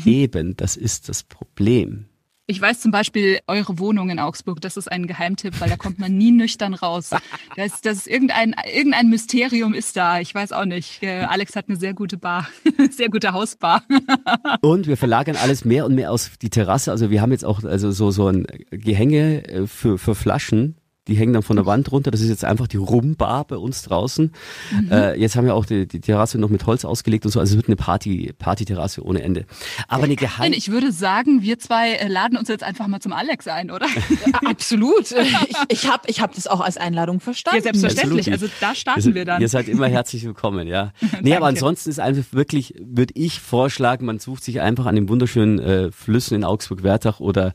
Eben, 0.06 0.56
das 0.58 0.76
ist 0.76 1.10
das 1.10 1.24
Problem. 1.24 2.06
Ich 2.48 2.62
weiß 2.62 2.80
zum 2.80 2.91
Beispiel 2.91 3.39
eure 3.48 3.80
Wohnung 3.80 4.12
in 4.12 4.20
Augsburg, 4.20 4.62
das 4.62 4.78
ist 4.78 4.91
ein 4.91 5.08
Geheimtipp, 5.08 5.60
weil 5.60 5.70
da 5.70 5.78
kommt 5.78 5.98
man 5.98 6.16
nie 6.16 6.32
nüchtern 6.32 6.74
raus. 6.74 7.12
Das, 7.56 7.80
das 7.80 8.00
ist 8.00 8.08
irgendein, 8.08 8.54
irgendein 8.74 9.10
Mysterium 9.10 9.74
ist 9.74 9.96
da. 9.96 10.20
Ich 10.20 10.36
weiß 10.36 10.52
auch 10.52 10.66
nicht. 10.66 11.02
Äh, 11.02 11.22
Alex 11.22 11.56
hat 11.56 11.70
eine 11.70 11.78
sehr 11.78 11.93
gute 11.93 12.18
Bar, 12.18 12.50
sehr 12.91 13.10
gute 13.10 13.32
Hausbar. 13.32 13.84
Und 14.62 14.88
wir 14.88 14.98
verlagern 14.98 15.38
alles 15.41 15.64
mehr 15.64 15.86
und 15.86 15.96
mehr 15.96 16.12
aus 16.12 16.32
die 16.41 16.50
Terrasse. 16.50 16.91
Also 16.91 17.10
wir 17.12 17.22
haben 17.22 17.32
jetzt 17.32 17.46
auch 17.46 17.64
also 17.64 17.91
so, 17.91 18.12
so 18.12 18.28
ein 18.28 18.46
Gehänge 18.72 19.48
äh, 19.48 19.68
für, 19.68 19.98
für 19.98 20.16
Flaschen 20.16 20.76
die 21.08 21.16
hängen 21.16 21.34
dann 21.34 21.43
von 21.43 21.56
der 21.56 21.66
Wand 21.66 21.91
runter. 21.91 22.12
Das 22.12 22.22
ist 22.22 22.30
jetzt 22.30 22.43
einfach 22.43 22.68
die 22.68 22.78
Rumbar 22.78 23.45
bei 23.45 23.58
uns 23.58 23.84
draußen. 23.84 24.32
Mhm. 24.72 24.91
Äh, 24.91 25.16
jetzt 25.16 25.36
haben 25.36 25.45
wir 25.45 25.53
auch 25.53 25.66
die, 25.66 25.88
die 25.88 25.99
Terrasse 25.99 26.38
noch 26.38 26.49
mit 26.49 26.66
Holz 26.66 26.84
ausgelegt 26.84 27.26
und 27.26 27.32
so. 27.32 27.39
Also 27.39 27.53
es 27.53 27.58
wird 27.58 27.68
eine 27.68 27.76
Party, 27.76 28.34
Party-Terrasse 28.38 29.03
ohne 29.03 29.22
Ende. 29.22 29.45
Aber 29.88 30.06
eine 30.06 30.16
Geheim... 30.16 30.53
Ich 30.53 30.72
würde 30.72 30.91
sagen, 30.91 31.41
wir 31.41 31.60
zwei 31.60 31.93
äh, 31.93 32.08
laden 32.08 32.38
uns 32.38 32.47
jetzt 32.49 32.64
einfach 32.64 32.88
mal 32.88 32.99
zum 32.99 33.14
Alex 33.14 33.47
ein, 33.47 33.70
oder? 33.72 33.86
Ja, 33.86 34.39
absolut. 34.49 35.12
Ich, 35.12 35.56
ich 35.70 35.91
habe 35.91 36.03
ich 36.08 36.22
hab 36.22 36.34
das 36.34 36.47
auch 36.47 36.62
als 36.62 36.78
Einladung 36.78 37.20
verstanden. 37.20 37.58
Ja, 37.58 37.64
selbstverständlich. 37.64 38.32
Also 38.32 38.47
da 38.60 38.74
starten 38.74 39.14
wir 39.14 39.26
dann. 39.26 39.41
Ihr 39.41 39.49
seid 39.49 39.68
immer 39.68 39.88
herzlich 39.88 40.24
willkommen, 40.24 40.68
ja. 40.68 40.91
nee, 41.22 41.36
aber 41.36 41.47
ansonsten 41.47 41.89
ist 41.89 41.99
einfach 41.99 42.24
wirklich, 42.32 42.74
würde 42.80 43.14
ich 43.16 43.39
vorschlagen, 43.39 44.06
man 44.06 44.20
sucht 44.20 44.43
sich 44.43 44.62
einfach 44.62 44.86
an 44.86 44.95
den 44.95 45.10
wunderschönen 45.10 45.60
äh, 45.60 45.91
Flüssen 45.91 46.36
in 46.36 46.43
Augsburg-Wertach 46.43 47.20
oder 47.20 47.53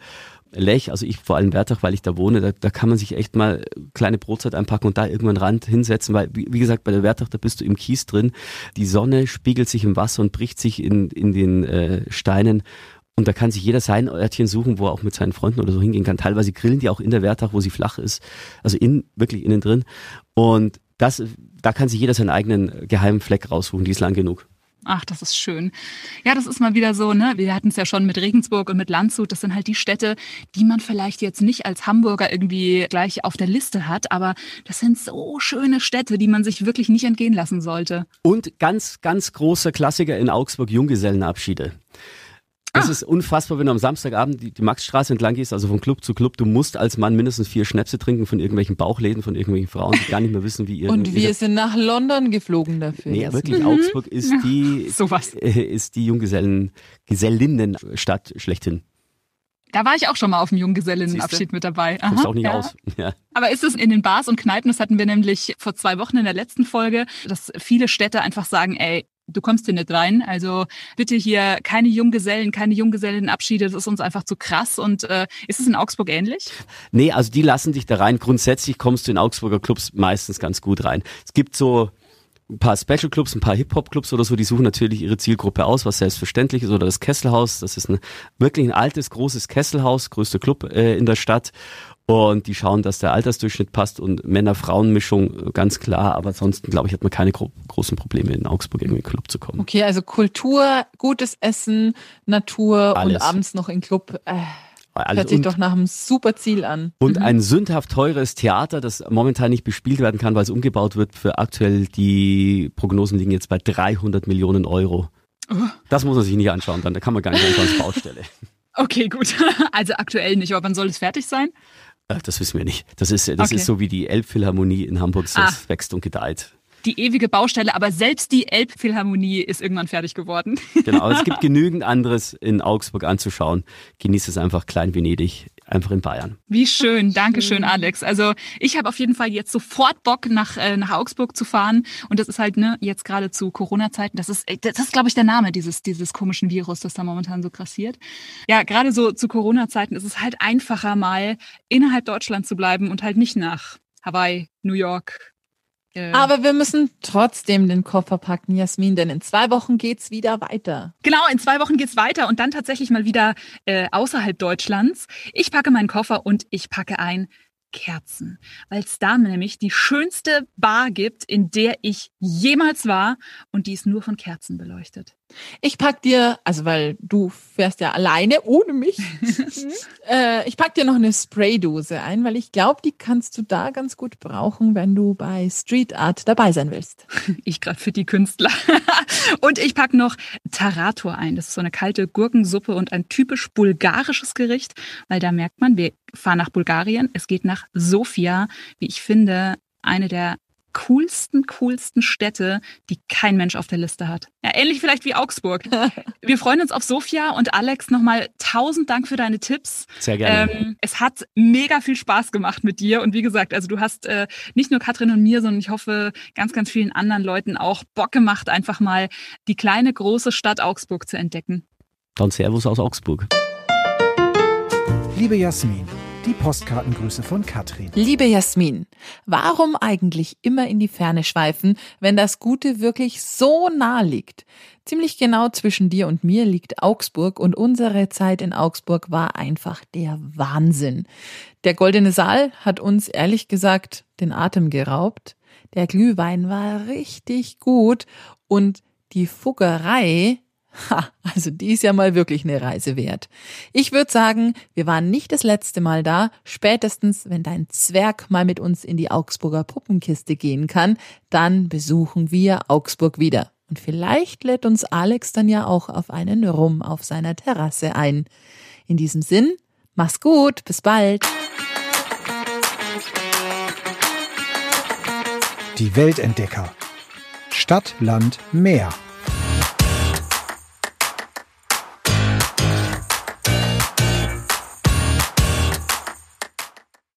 Lech, 0.53 0.91
also 0.91 1.07
ich 1.07 1.19
vor 1.19 1.37
allem 1.37 1.53
Wertach, 1.53 1.83
weil 1.83 1.95
ich 1.95 2.03
da 2.03 2.17
wohne, 2.17 2.41
da, 2.41 2.51
da 2.53 2.71
kann 2.71 2.89
man 2.89 2.99
sich 2.99 3.17
echt 3.17 3.37
mal 3.37 3.65
kleine 3.95 4.19
Brotzeit 4.19 4.55
einpacken 4.55 4.89
und 4.89 4.99
da 4.99 5.07
irgendwann 5.07 5.37
Rand 5.37 5.65
hinsetzen, 5.67 6.13
weil 6.13 6.29
wie, 6.33 6.49
wie 6.51 6.59
gesagt, 6.59 6.83
bei 6.83 6.91
der 6.91 7.05
Wertach, 7.05 7.29
da 7.29 7.39
bist 7.39 7.61
du 7.61 7.65
im 7.65 7.77
Kies 7.77 8.07
drin, 8.07 8.33
die 8.77 8.87
Sonne 8.87 9.27
spiegelt 9.29 9.69
sich 9.69 9.85
im 9.85 9.95
Wasser 9.95 10.23
und 10.23 10.33
bricht 10.33 10.59
sich 10.59 10.83
in, 10.83 11.09
in 11.11 11.33
den 11.33 11.65
äh, 11.65 12.03
Steinen 12.11 12.65
und 13.17 13.29
da 13.29 13.33
kann 13.33 13.53
sich 13.53 13.63
jeder 13.63 13.81
sein 13.81 14.09
Örtchen 14.09 14.49
suchen, 14.49 14.79
wo 14.79 14.87
er 14.87 14.93
auch 14.93 15.03
mit 15.03 15.15
seinen 15.15 15.33
Freunden 15.33 15.61
oder 15.61 15.73
so 15.73 15.81
hingehen 15.81 16.05
kann. 16.05 16.17
Teilweise 16.17 16.53
grillen 16.53 16.81
die 16.81 16.89
auch 16.89 17.01
in 17.01 17.11
der 17.11 17.23
Wertach, 17.23 17.53
wo 17.53 17.61
sie 17.61 17.71
flach 17.71 17.99
ist, 17.99 18.23
also 18.65 18.77
in, 18.77 19.05
wirklich 19.15 19.45
innen 19.45 19.61
drin 19.61 19.85
und 20.35 20.81
das, 20.99 21.23
da 21.63 21.73
kann 21.73 21.89
sich 21.89 22.01
jeder 22.01 22.13
seinen 22.13 22.29
eigenen 22.29 22.87
geheimen 22.89 23.21
Fleck 23.21 23.51
raussuchen, 23.51 23.85
die 23.85 23.93
ist 23.93 24.01
lang 24.01 24.15
genug. 24.15 24.50
Ach, 24.85 25.05
das 25.05 25.21
ist 25.21 25.37
schön. 25.37 25.73
Ja, 26.25 26.35
das 26.35 26.47
ist 26.47 26.61
mal 26.61 26.75
wieder 26.75 26.95
so, 26.95 27.13
ne? 27.13 27.35
Wir 27.37 27.55
hatten 27.55 27.69
es 27.69 27.77
ja 27.77 27.85
schon 27.85 28.07
mit 28.07 28.17
Regensburg 28.17 28.71
und 28.71 28.77
mit 28.79 28.89
Landshut. 28.89 29.31
Das 29.31 29.41
sind 29.41 29.55
halt 29.55 29.67
die 29.67 29.75
Städte, 29.75 30.17
die 30.55 30.65
man 30.65 30.81
vielleicht 30.81 31.21
jetzt 31.21 31.43
nicht 31.43 31.67
als 31.67 31.87
Hamburger 31.87 32.33
irgendwie 32.33 32.87
gleich 32.89 33.25
auf 33.25 33.37
der 33.37 33.47
Liste 33.47 33.89
hat, 33.89 34.11
aber 34.11 34.35
das 34.65 34.81
sind 34.81 34.99
so 34.99 35.39
schöne 35.39 35.81
Städte, 35.81 36.17
die 36.17 36.29
man 36.29 36.45
sich 36.45 36.65
wirklich 36.65 36.89
nicht 36.89 37.05
entgehen 37.05 37.35
lassen 37.35 37.61
sollte. 37.61 38.07
Und 38.23 38.59
ganz, 38.59 39.01
ganz 39.03 39.33
großer 39.33 39.71
Klassiker 39.73 40.17
in 40.19 40.31
Augsburg, 40.31 40.71
Junggesellenabschiede. 40.71 41.73
Das 42.73 42.89
ah. 42.89 42.91
ist 42.93 43.03
unfassbar, 43.03 43.59
wenn 43.59 43.67
du 43.67 43.73
am 43.73 43.79
Samstagabend 43.79 44.41
die, 44.43 44.53
die 44.53 44.63
Maxstraße 44.63 45.13
entlang 45.13 45.35
gehst, 45.35 45.53
also 45.53 45.69
von 45.69 45.81
Club 45.81 46.05
zu 46.05 46.15
Club. 46.15 46.37
Du 46.37 46.45
musst 46.45 46.77
als 46.77 46.99
Mann 46.99 47.17
mindestens 47.17 47.49
vier 47.49 47.65
Schnäpse 47.65 47.99
trinken 47.99 48.27
von 48.27 48.39
irgendwelchen 48.39 48.77
Bauchläden, 48.77 49.23
von 49.23 49.35
irgendwelchen 49.35 49.69
Frauen, 49.69 49.93
die 49.93 50.11
gar 50.11 50.21
nicht 50.21 50.33
mehr 50.33 50.45
wissen, 50.45 50.69
wie 50.69 50.79
ihr. 50.79 50.91
Und 50.91 51.15
wir 51.15 51.35
sind 51.35 51.55
nach 51.55 51.75
London 51.77 52.31
geflogen 52.31 52.81
dafür. 52.81 53.11
Nee, 53.11 53.33
wirklich, 53.33 53.59
mhm. 53.59 53.67
Augsburg 53.67 54.07
ist 54.07 54.33
die. 54.45 54.91
Äh, 55.41 55.63
ist 55.63 55.97
die 55.97 56.05
Junggesellen, 56.05 56.73
Gesellinnenstadt 57.07 58.33
schlechthin. 58.37 58.83
Da 59.73 59.85
war 59.85 59.95
ich 59.95 60.09
auch 60.09 60.17
schon 60.17 60.31
mal 60.31 60.41
auf 60.41 60.51
dem 60.51 60.59
Junggesellinnenabschied 60.59 61.53
mit 61.53 61.65
dabei. 61.65 62.03
Aha, 62.03 62.25
auch 62.25 62.35
nicht 62.35 62.45
ja. 62.45 62.53
aus. 62.53 62.75
Ja. 62.97 63.15
Aber 63.35 63.51
ist 63.51 63.65
es 63.65 63.75
in 63.75 63.91
den 63.91 64.03
Bars 64.03 64.29
und 64.29 64.37
Kneipen, 64.37 64.71
das 64.71 64.81
hatten 64.81 64.99
wir 64.99 65.07
nämlich 65.07 65.55
vor 65.59 65.75
zwei 65.75 65.99
Wochen 65.99 66.17
in 66.17 66.25
der 66.25 66.35
letzten 66.35 66.65
Folge, 66.65 67.07
dass 67.27 67.53
viele 67.59 67.89
Städte 67.89 68.21
einfach 68.21 68.45
sagen, 68.45 68.77
ey, 68.77 69.07
du 69.33 69.41
kommst 69.41 69.67
hier 69.67 69.75
nicht 69.75 69.91
rein. 69.91 70.23
Also 70.27 70.67
bitte 70.97 71.17
hier 71.17 71.59
keine 71.63 71.89
Junggesellen, 71.89 72.53
keine 72.53 72.75
Junggesellenabschiede, 72.75 73.67
das 73.67 73.75
ist 73.75 73.87
uns 73.87 74.01
einfach 74.01 74.25
zu 74.25 74.37
krass. 74.37 74.79
Und 74.79 75.05
äh, 75.05 75.27
ist 75.49 75.61
es 75.61 75.67
in 75.67 75.75
Augsburg 75.75 76.11
ähnlich? 76.11 76.51
Nee, 76.93 77.13
also 77.13 77.31
die 77.31 77.43
lassen 77.43 77.73
dich 77.73 77.87
da 77.87 77.97
rein. 77.97 78.19
Grundsätzlich 78.19 78.79
kommst 78.79 79.07
du 79.07 79.13
in 79.13 79.19
Augsburger 79.19 79.61
Clubs 79.61 79.93
meistens 79.95 80.39
ganz 80.39 80.61
gut 80.61 80.85
rein. 80.85 81.03
Es 81.25 81.33
gibt 81.33 81.57
so 81.57 81.91
ein 82.51 82.59
paar 82.59 82.77
Special 82.77 83.09
Clubs, 83.11 83.35
ein 83.35 83.41
paar 83.41 83.55
Hip-Hop-Clubs 83.55 84.13
oder 84.13 84.25
so, 84.25 84.37
die 84.37 84.45
suchen 84.45 84.65
natürlich 84.65 85.03
ihre 85.03 85.17
Zielgruppe 85.17 85.65
aus, 85.65 85.87
was 85.87 85.99
selbstverständlich 85.99 86.63
ist. 86.63 86.71
Oder 86.71 86.87
das 86.87 87.01
Kesselhaus, 87.01 87.61
das 87.61 87.77
ist 87.77 87.89
ein, 87.89 88.01
wirklich 88.39 88.67
ein 88.67 88.73
altes, 88.73 89.11
großes 89.11 89.49
Kesselhaus, 89.49 90.11
größter 90.11 90.39
Club 90.39 90.65
äh, 90.65 90.97
in 90.97 91.07
der 91.07 91.17
Stadt. 91.17 91.53
Und 92.11 92.47
die 92.47 92.55
schauen, 92.55 92.83
dass 92.83 92.99
der 92.99 93.13
Altersdurchschnitt 93.13 93.73
passt 93.73 94.01
und 94.01 94.27
Männer-Frauen-Mischung 94.27 95.49
äh, 95.49 95.51
ganz 95.53 95.81
klar. 95.81 96.15
Aber 96.15 96.29
ansonsten, 96.29 96.71
glaube 96.71 96.89
ich, 96.89 96.95
hat 96.95 97.03
man 97.03 97.11
keine 97.11 97.33
gro 97.33 97.51
großen 97.69 97.97
Probleme, 97.97 98.33
in 98.33 98.47
Augsburg 98.47 98.83
irgendwie 98.83 98.99
in 98.99 99.05
den 99.05 99.11
Club 99.11 99.31
zu 99.31 99.39
kommen. 99.39 99.61
Okay, 99.61 99.83
also 99.83 100.03
Kultur, 100.03 100.87
gutes 100.99 101.37
Essen, 101.41 101.95
Natur 102.27 102.97
Alles. 102.97 103.17
und 103.17 103.23
abends 103.23 103.55
noch 103.55 103.69
in 103.69 103.81
Club. 103.81 104.21
Äh. 104.25 104.35
Alles. 104.93 105.19
Hört 105.19 105.29
sich 105.29 105.41
doch 105.41 105.57
nach 105.57 105.73
einem 105.73 105.87
super 105.87 106.35
Ziel 106.35 106.65
an. 106.65 106.93
Und 106.99 107.17
mhm. 107.17 107.23
ein 107.23 107.41
sündhaft 107.41 107.93
teures 107.93 108.35
Theater, 108.35 108.81
das 108.81 109.05
momentan 109.09 109.51
nicht 109.51 109.63
bespielt 109.63 110.01
werden 110.01 110.19
kann, 110.19 110.35
weil 110.35 110.43
es 110.43 110.51
umgebaut 110.51 110.97
wird 110.97 111.15
für 111.15 111.39
aktuell, 111.39 111.87
die 111.87 112.73
Prognosen 112.75 113.19
liegen 113.19 113.31
jetzt 113.31 113.49
bei 113.49 113.59
300 113.59 114.27
Millionen 114.27 114.67
Euro. 114.67 115.09
Oh. 115.51 115.55
Das 115.89 116.05
muss 116.05 116.17
man 116.17 116.25
sich 116.25 116.35
nicht 116.35 116.51
anschauen, 116.51 116.83
dann 116.83 116.93
da 116.93 117.01
kann 117.01 117.15
man 117.15 117.23
gar 117.23 117.31
nicht 117.31 117.45
anschauen 117.45 117.69
als 117.69 117.79
Baustelle. 117.79 118.23
Okay, 118.75 119.09
gut. 119.09 119.35
Also 119.73 119.95
aktuell 119.95 120.37
nicht, 120.37 120.53
aber 120.53 120.65
wann 120.65 120.75
soll 120.75 120.87
es 120.87 120.99
fertig 120.99 121.27
sein? 121.27 121.51
Äh, 122.11 122.19
das 122.23 122.41
wissen 122.41 122.59
wir 122.59 122.65
nicht. 122.65 122.87
Das 122.97 123.11
ist, 123.11 123.29
das 123.29 123.39
okay. 123.39 123.55
ist 123.57 123.67
so 123.67 123.79
wie 123.79 123.89
die 123.89 124.09
Elbphilharmonie 124.09 124.85
in 124.85 125.01
Hamburg, 125.01 125.27
das 125.35 125.37
ah. 125.37 125.69
wächst 125.69 125.95
und 125.95 126.01
gedeiht 126.01 126.53
die 126.85 126.99
ewige 126.99 127.29
Baustelle, 127.29 127.75
aber 127.75 127.93
selbst 127.93 128.33
die 128.33 128.49
Elbphilharmonie 128.49 129.41
ist 129.41 129.61
irgendwann 129.61 129.89
fertig 129.89 130.15
geworden. 130.15 130.59
Genau, 130.85 131.11
es 131.11 131.25
gibt 131.25 131.41
genügend 131.43 131.83
anderes 131.83 132.33
in 132.33 132.61
Augsburg 132.61 133.05
anzuschauen. 133.05 133.65
Genießt 133.99 134.29
es 134.29 134.39
einfach 134.39 134.67
Klein 134.67 134.95
Venedig, 134.95 135.49
einfach 135.71 135.91
in 135.91 136.01
Bayern. 136.01 136.39
Wie 136.47 136.67
schön, 136.67 137.13
danke 137.13 137.43
schön, 137.43 137.65
Alex. 137.65 138.03
Also 138.03 138.33
ich 138.59 138.77
habe 138.77 138.89
auf 138.89 138.99
jeden 138.99 139.15
Fall 139.15 139.29
jetzt 139.29 139.53
sofort 139.53 140.03
Bock, 140.03 140.29
nach, 140.29 140.57
äh, 140.57 140.77
nach 140.77 140.91
Augsburg 140.91 141.37
zu 141.37 141.45
fahren. 141.45 141.85
Und 142.09 142.19
das 142.19 142.29
ist 142.29 142.39
halt, 142.39 142.57
ne, 142.57 142.77
jetzt 142.81 143.05
gerade 143.05 143.31
zu 143.31 143.51
Corona-Zeiten, 143.51 144.17
das 144.17 144.29
ist, 144.29 144.47
das 144.63 144.79
ist, 144.79 144.93
glaube 144.93 145.09
ich, 145.09 145.15
der 145.15 145.25
Name 145.25 145.53
dieses, 145.53 145.83
dieses 145.83 146.13
komischen 146.13 146.51
Virus, 146.51 146.81
das 146.81 146.95
da 146.95 147.05
momentan 147.05 147.43
so 147.43 147.51
grassiert. 147.51 147.99
Ja, 148.49 148.63
gerade 148.63 148.93
so 148.93 149.13
zu 149.13 149.29
Corona-Zeiten 149.29 149.95
ist 149.95 150.05
es 150.05 150.21
halt 150.21 150.37
einfacher, 150.41 150.97
mal 150.97 151.37
innerhalb 151.69 152.05
Deutschlands 152.05 152.49
zu 152.49 152.57
bleiben 152.57 152.91
und 152.91 153.03
halt 153.03 153.17
nicht 153.17 153.37
nach 153.37 153.79
Hawaii, 154.03 154.49
New 154.63 154.75
York, 154.75 155.30
Aber 156.13 156.43
wir 156.43 156.53
müssen 156.53 156.91
trotzdem 157.03 157.69
den 157.69 157.83
Koffer 157.83 158.19
packen, 158.19 158.55
Jasmin, 158.55 158.95
denn 158.95 159.11
in 159.11 159.21
zwei 159.21 159.51
Wochen 159.51 159.77
geht's 159.77 160.11
wieder 160.11 160.41
weiter. 160.41 160.95
Genau, 161.03 161.19
in 161.31 161.39
zwei 161.39 161.59
Wochen 161.59 161.77
geht's 161.77 161.97
weiter 161.97 162.29
und 162.29 162.39
dann 162.39 162.53
tatsächlich 162.53 162.91
mal 162.91 163.05
wieder 163.05 163.35
äh, 163.65 163.89
außerhalb 163.91 164.39
Deutschlands. 164.39 165.07
Ich 165.33 165.51
packe 165.51 165.71
meinen 165.71 165.89
Koffer 165.89 166.25
und 166.25 166.47
ich 166.51 166.71
packe 166.71 166.99
ein 166.99 167.29
Kerzen, 167.73 168.39
weil 168.69 168.83
es 168.83 168.99
da 168.99 169.17
nämlich 169.19 169.59
die 169.59 169.71
schönste 169.71 170.47
Bar 170.57 170.91
gibt, 170.91 171.25
in 171.25 171.51
der 171.51 171.79
ich 171.83 172.11
jemals 172.19 172.87
war 172.87 173.17
und 173.53 173.67
die 173.67 173.73
ist 173.73 173.87
nur 173.87 174.03
von 174.03 174.17
Kerzen 174.17 174.59
beleuchtet. 174.59 175.17
Ich 175.61 175.79
pack 175.79 176.03
dir, 176.03 176.39
also 176.45 176.65
weil 176.65 176.97
du 177.01 177.29
fährst 177.29 177.81
ja 177.81 177.93
alleine 177.93 178.43
ohne 178.43 178.73
mich, 178.73 178.99
äh, 180.09 180.49
ich 180.49 180.57
pack 180.57 180.75
dir 180.75 180.85
noch 180.85 180.95
eine 180.95 181.13
Spraydose 181.13 182.01
ein, 182.01 182.25
weil 182.25 182.37
ich 182.37 182.53
glaube, 182.53 182.81
die 182.85 182.93
kannst 182.93 183.37
du 183.39 183.43
da 183.43 183.71
ganz 183.71 183.97
gut 183.97 184.21
brauchen, 184.21 184.75
wenn 184.75 184.95
du 184.95 185.15
bei 185.15 185.49
Street 185.51 185.95
Art 185.95 186.27
dabei 186.29 186.53
sein 186.53 186.71
willst. 186.71 187.07
Ich 187.45 187.61
gerade 187.61 187.79
für 187.79 187.93
die 187.93 188.05
Künstler. 188.05 188.51
und 189.41 189.59
ich 189.59 189.75
pack 189.75 189.95
noch 189.95 190.17
Tarator 190.51 191.17
ein. 191.17 191.37
Das 191.37 191.49
ist 191.49 191.55
so 191.55 191.61
eine 191.61 191.71
kalte 191.71 192.07
Gurkensuppe 192.07 192.75
und 192.75 192.93
ein 192.93 193.09
typisch 193.09 193.49
bulgarisches 193.51 194.35
Gericht, 194.35 194.75
weil 195.09 195.21
da 195.21 195.33
merkt 195.33 195.61
man, 195.61 195.77
wir 195.77 195.93
fahren 196.15 196.39
nach 196.39 196.51
Bulgarien. 196.51 197.09
Es 197.15 197.27
geht 197.27 197.45
nach 197.45 197.67
Sofia, 197.73 198.49
wie 198.79 198.87
ich 198.87 199.01
finde, 199.01 199.57
eine 199.83 200.09
der 200.09 200.37
coolsten, 200.73 201.47
coolsten 201.47 202.03
Städte, 202.03 202.61
die 202.89 202.99
kein 203.09 203.37
Mensch 203.37 203.57
auf 203.57 203.67
der 203.67 203.79
Liste 203.79 204.09
hat. 204.09 204.27
Ja, 204.45 204.53
ähnlich 204.55 204.81
vielleicht 204.81 205.05
wie 205.05 205.15
Augsburg. 205.15 205.65
Wir 206.23 206.39
freuen 206.39 206.61
uns 206.61 206.73
auf 206.73 206.83
Sofia 206.83 207.31
und 207.31 207.55
Alex 207.55 207.91
nochmal 207.91 208.29
tausend 208.39 208.91
Dank 208.91 209.09
für 209.09 209.17
deine 209.17 209.39
Tipps. 209.39 209.87
Sehr 209.99 210.17
gerne. 210.17 210.53
Ähm, 210.53 210.77
es 210.81 211.01
hat 211.01 211.27
mega 211.35 211.81
viel 211.81 211.97
Spaß 211.97 212.33
gemacht 212.33 212.65
mit 212.65 212.81
dir 212.81 213.03
und 213.03 213.15
wie 213.15 213.23
gesagt, 213.23 213.55
also 213.55 213.69
du 213.69 213.81
hast 213.81 214.07
äh, 214.07 214.27
nicht 214.55 214.71
nur 214.71 214.81
Katrin 214.81 215.11
und 215.11 215.23
mir, 215.23 215.41
sondern 215.41 215.59
ich 215.59 215.71
hoffe 215.71 216.13
ganz, 216.35 216.53
ganz 216.53 216.71
vielen 216.71 216.93
anderen 216.93 217.23
Leuten 217.23 217.57
auch 217.57 217.85
Bock 217.95 218.13
gemacht, 218.13 218.49
einfach 218.49 218.81
mal 218.81 219.09
die 219.49 219.57
kleine, 219.57 219.93
große 219.93 220.33
Stadt 220.33 220.61
Augsburg 220.61 221.09
zu 221.09 221.17
entdecken. 221.17 221.67
Dann 222.15 222.31
Servus 222.31 222.67
aus 222.67 222.79
Augsburg. 222.79 223.27
Liebe 225.17 225.37
Jasmin, 225.37 225.87
die 226.27 226.35
Postkartengrüße 226.35 227.23
von 227.23 227.47
Katrin. 227.47 227.91
Liebe 227.95 228.25
Jasmin, 228.25 228.87
warum 229.25 229.75
eigentlich 229.77 230.37
immer 230.43 230.69
in 230.69 230.79
die 230.79 230.89
Ferne 230.89 231.25
schweifen, 231.25 231.79
wenn 231.99 232.17
das 232.17 232.39
Gute 232.39 232.81
wirklich 232.81 233.23
so 233.23 233.71
nah 233.71 234.03
liegt? 234.03 234.45
Ziemlich 234.85 235.17
genau 235.17 235.49
zwischen 235.49 235.89
dir 235.89 236.09
und 236.09 236.23
mir 236.23 236.45
liegt 236.45 236.83
Augsburg 236.83 237.41
und 237.41 237.57
unsere 237.57 238.11
Zeit 238.11 238.43
in 238.43 238.53
Augsburg 238.53 239.11
war 239.11 239.37
einfach 239.37 239.83
der 239.95 240.19
Wahnsinn. 240.21 241.07
Der 241.65 241.73
Goldene 241.75 242.13
Saal 242.13 242.53
hat 242.61 242.81
uns 242.81 243.09
ehrlich 243.09 243.49
gesagt 243.49 244.05
den 244.21 244.33
Atem 244.33 244.69
geraubt. 244.69 245.37
Der 245.75 245.87
Glühwein 245.87 246.51
war 246.51 246.87
richtig 246.87 247.61
gut 247.61 248.05
und 248.47 248.83
die 249.13 249.27
Fuggerei 249.27 250.41
Ha, 250.89 251.09
also 251.35 251.51
die 251.51 251.73
ist 251.73 251.83
ja 251.83 251.93
mal 251.93 252.15
wirklich 252.15 252.45
eine 252.45 252.63
Reise 252.63 252.97
wert. 252.97 253.29
Ich 253.73 253.93
würde 253.93 254.11
sagen, 254.11 254.55
wir 254.75 254.87
waren 254.87 255.11
nicht 255.11 255.33
das 255.33 255.43
letzte 255.43 255.81
Mal 255.81 256.03
da. 256.03 256.31
Spätestens, 256.45 257.29
wenn 257.29 257.43
dein 257.43 257.69
Zwerg 257.69 258.31
mal 258.31 258.45
mit 258.45 258.61
uns 258.61 258.85
in 258.85 258.97
die 258.97 259.11
Augsburger 259.11 259.65
Puppenkiste 259.65 260.37
gehen 260.37 260.67
kann, 260.67 260.97
dann 261.29 261.69
besuchen 261.69 262.31
wir 262.31 262.61
Augsburg 262.69 263.19
wieder. 263.19 263.51
Und 263.69 263.79
vielleicht 263.79 264.43
lädt 264.45 264.67
uns 264.67 264.85
Alex 264.85 265.33
dann 265.33 265.49
ja 265.49 265.67
auch 265.67 265.89
auf 265.89 266.11
einen 266.11 266.47
Rum 266.49 266.83
auf 266.83 267.05
seiner 267.05 267.37
Terrasse 267.37 267.95
ein. 267.95 268.25
In 268.87 268.97
diesem 268.97 269.23
Sinn, 269.23 269.57
mach's 269.95 270.21
gut, 270.21 270.65
bis 270.65 270.83
bald. 270.83 271.25
Die 275.79 275.97
Weltentdecker. 275.97 276.73
Stadt, 277.51 277.95
Land, 278.01 278.39
Meer. 278.53 278.91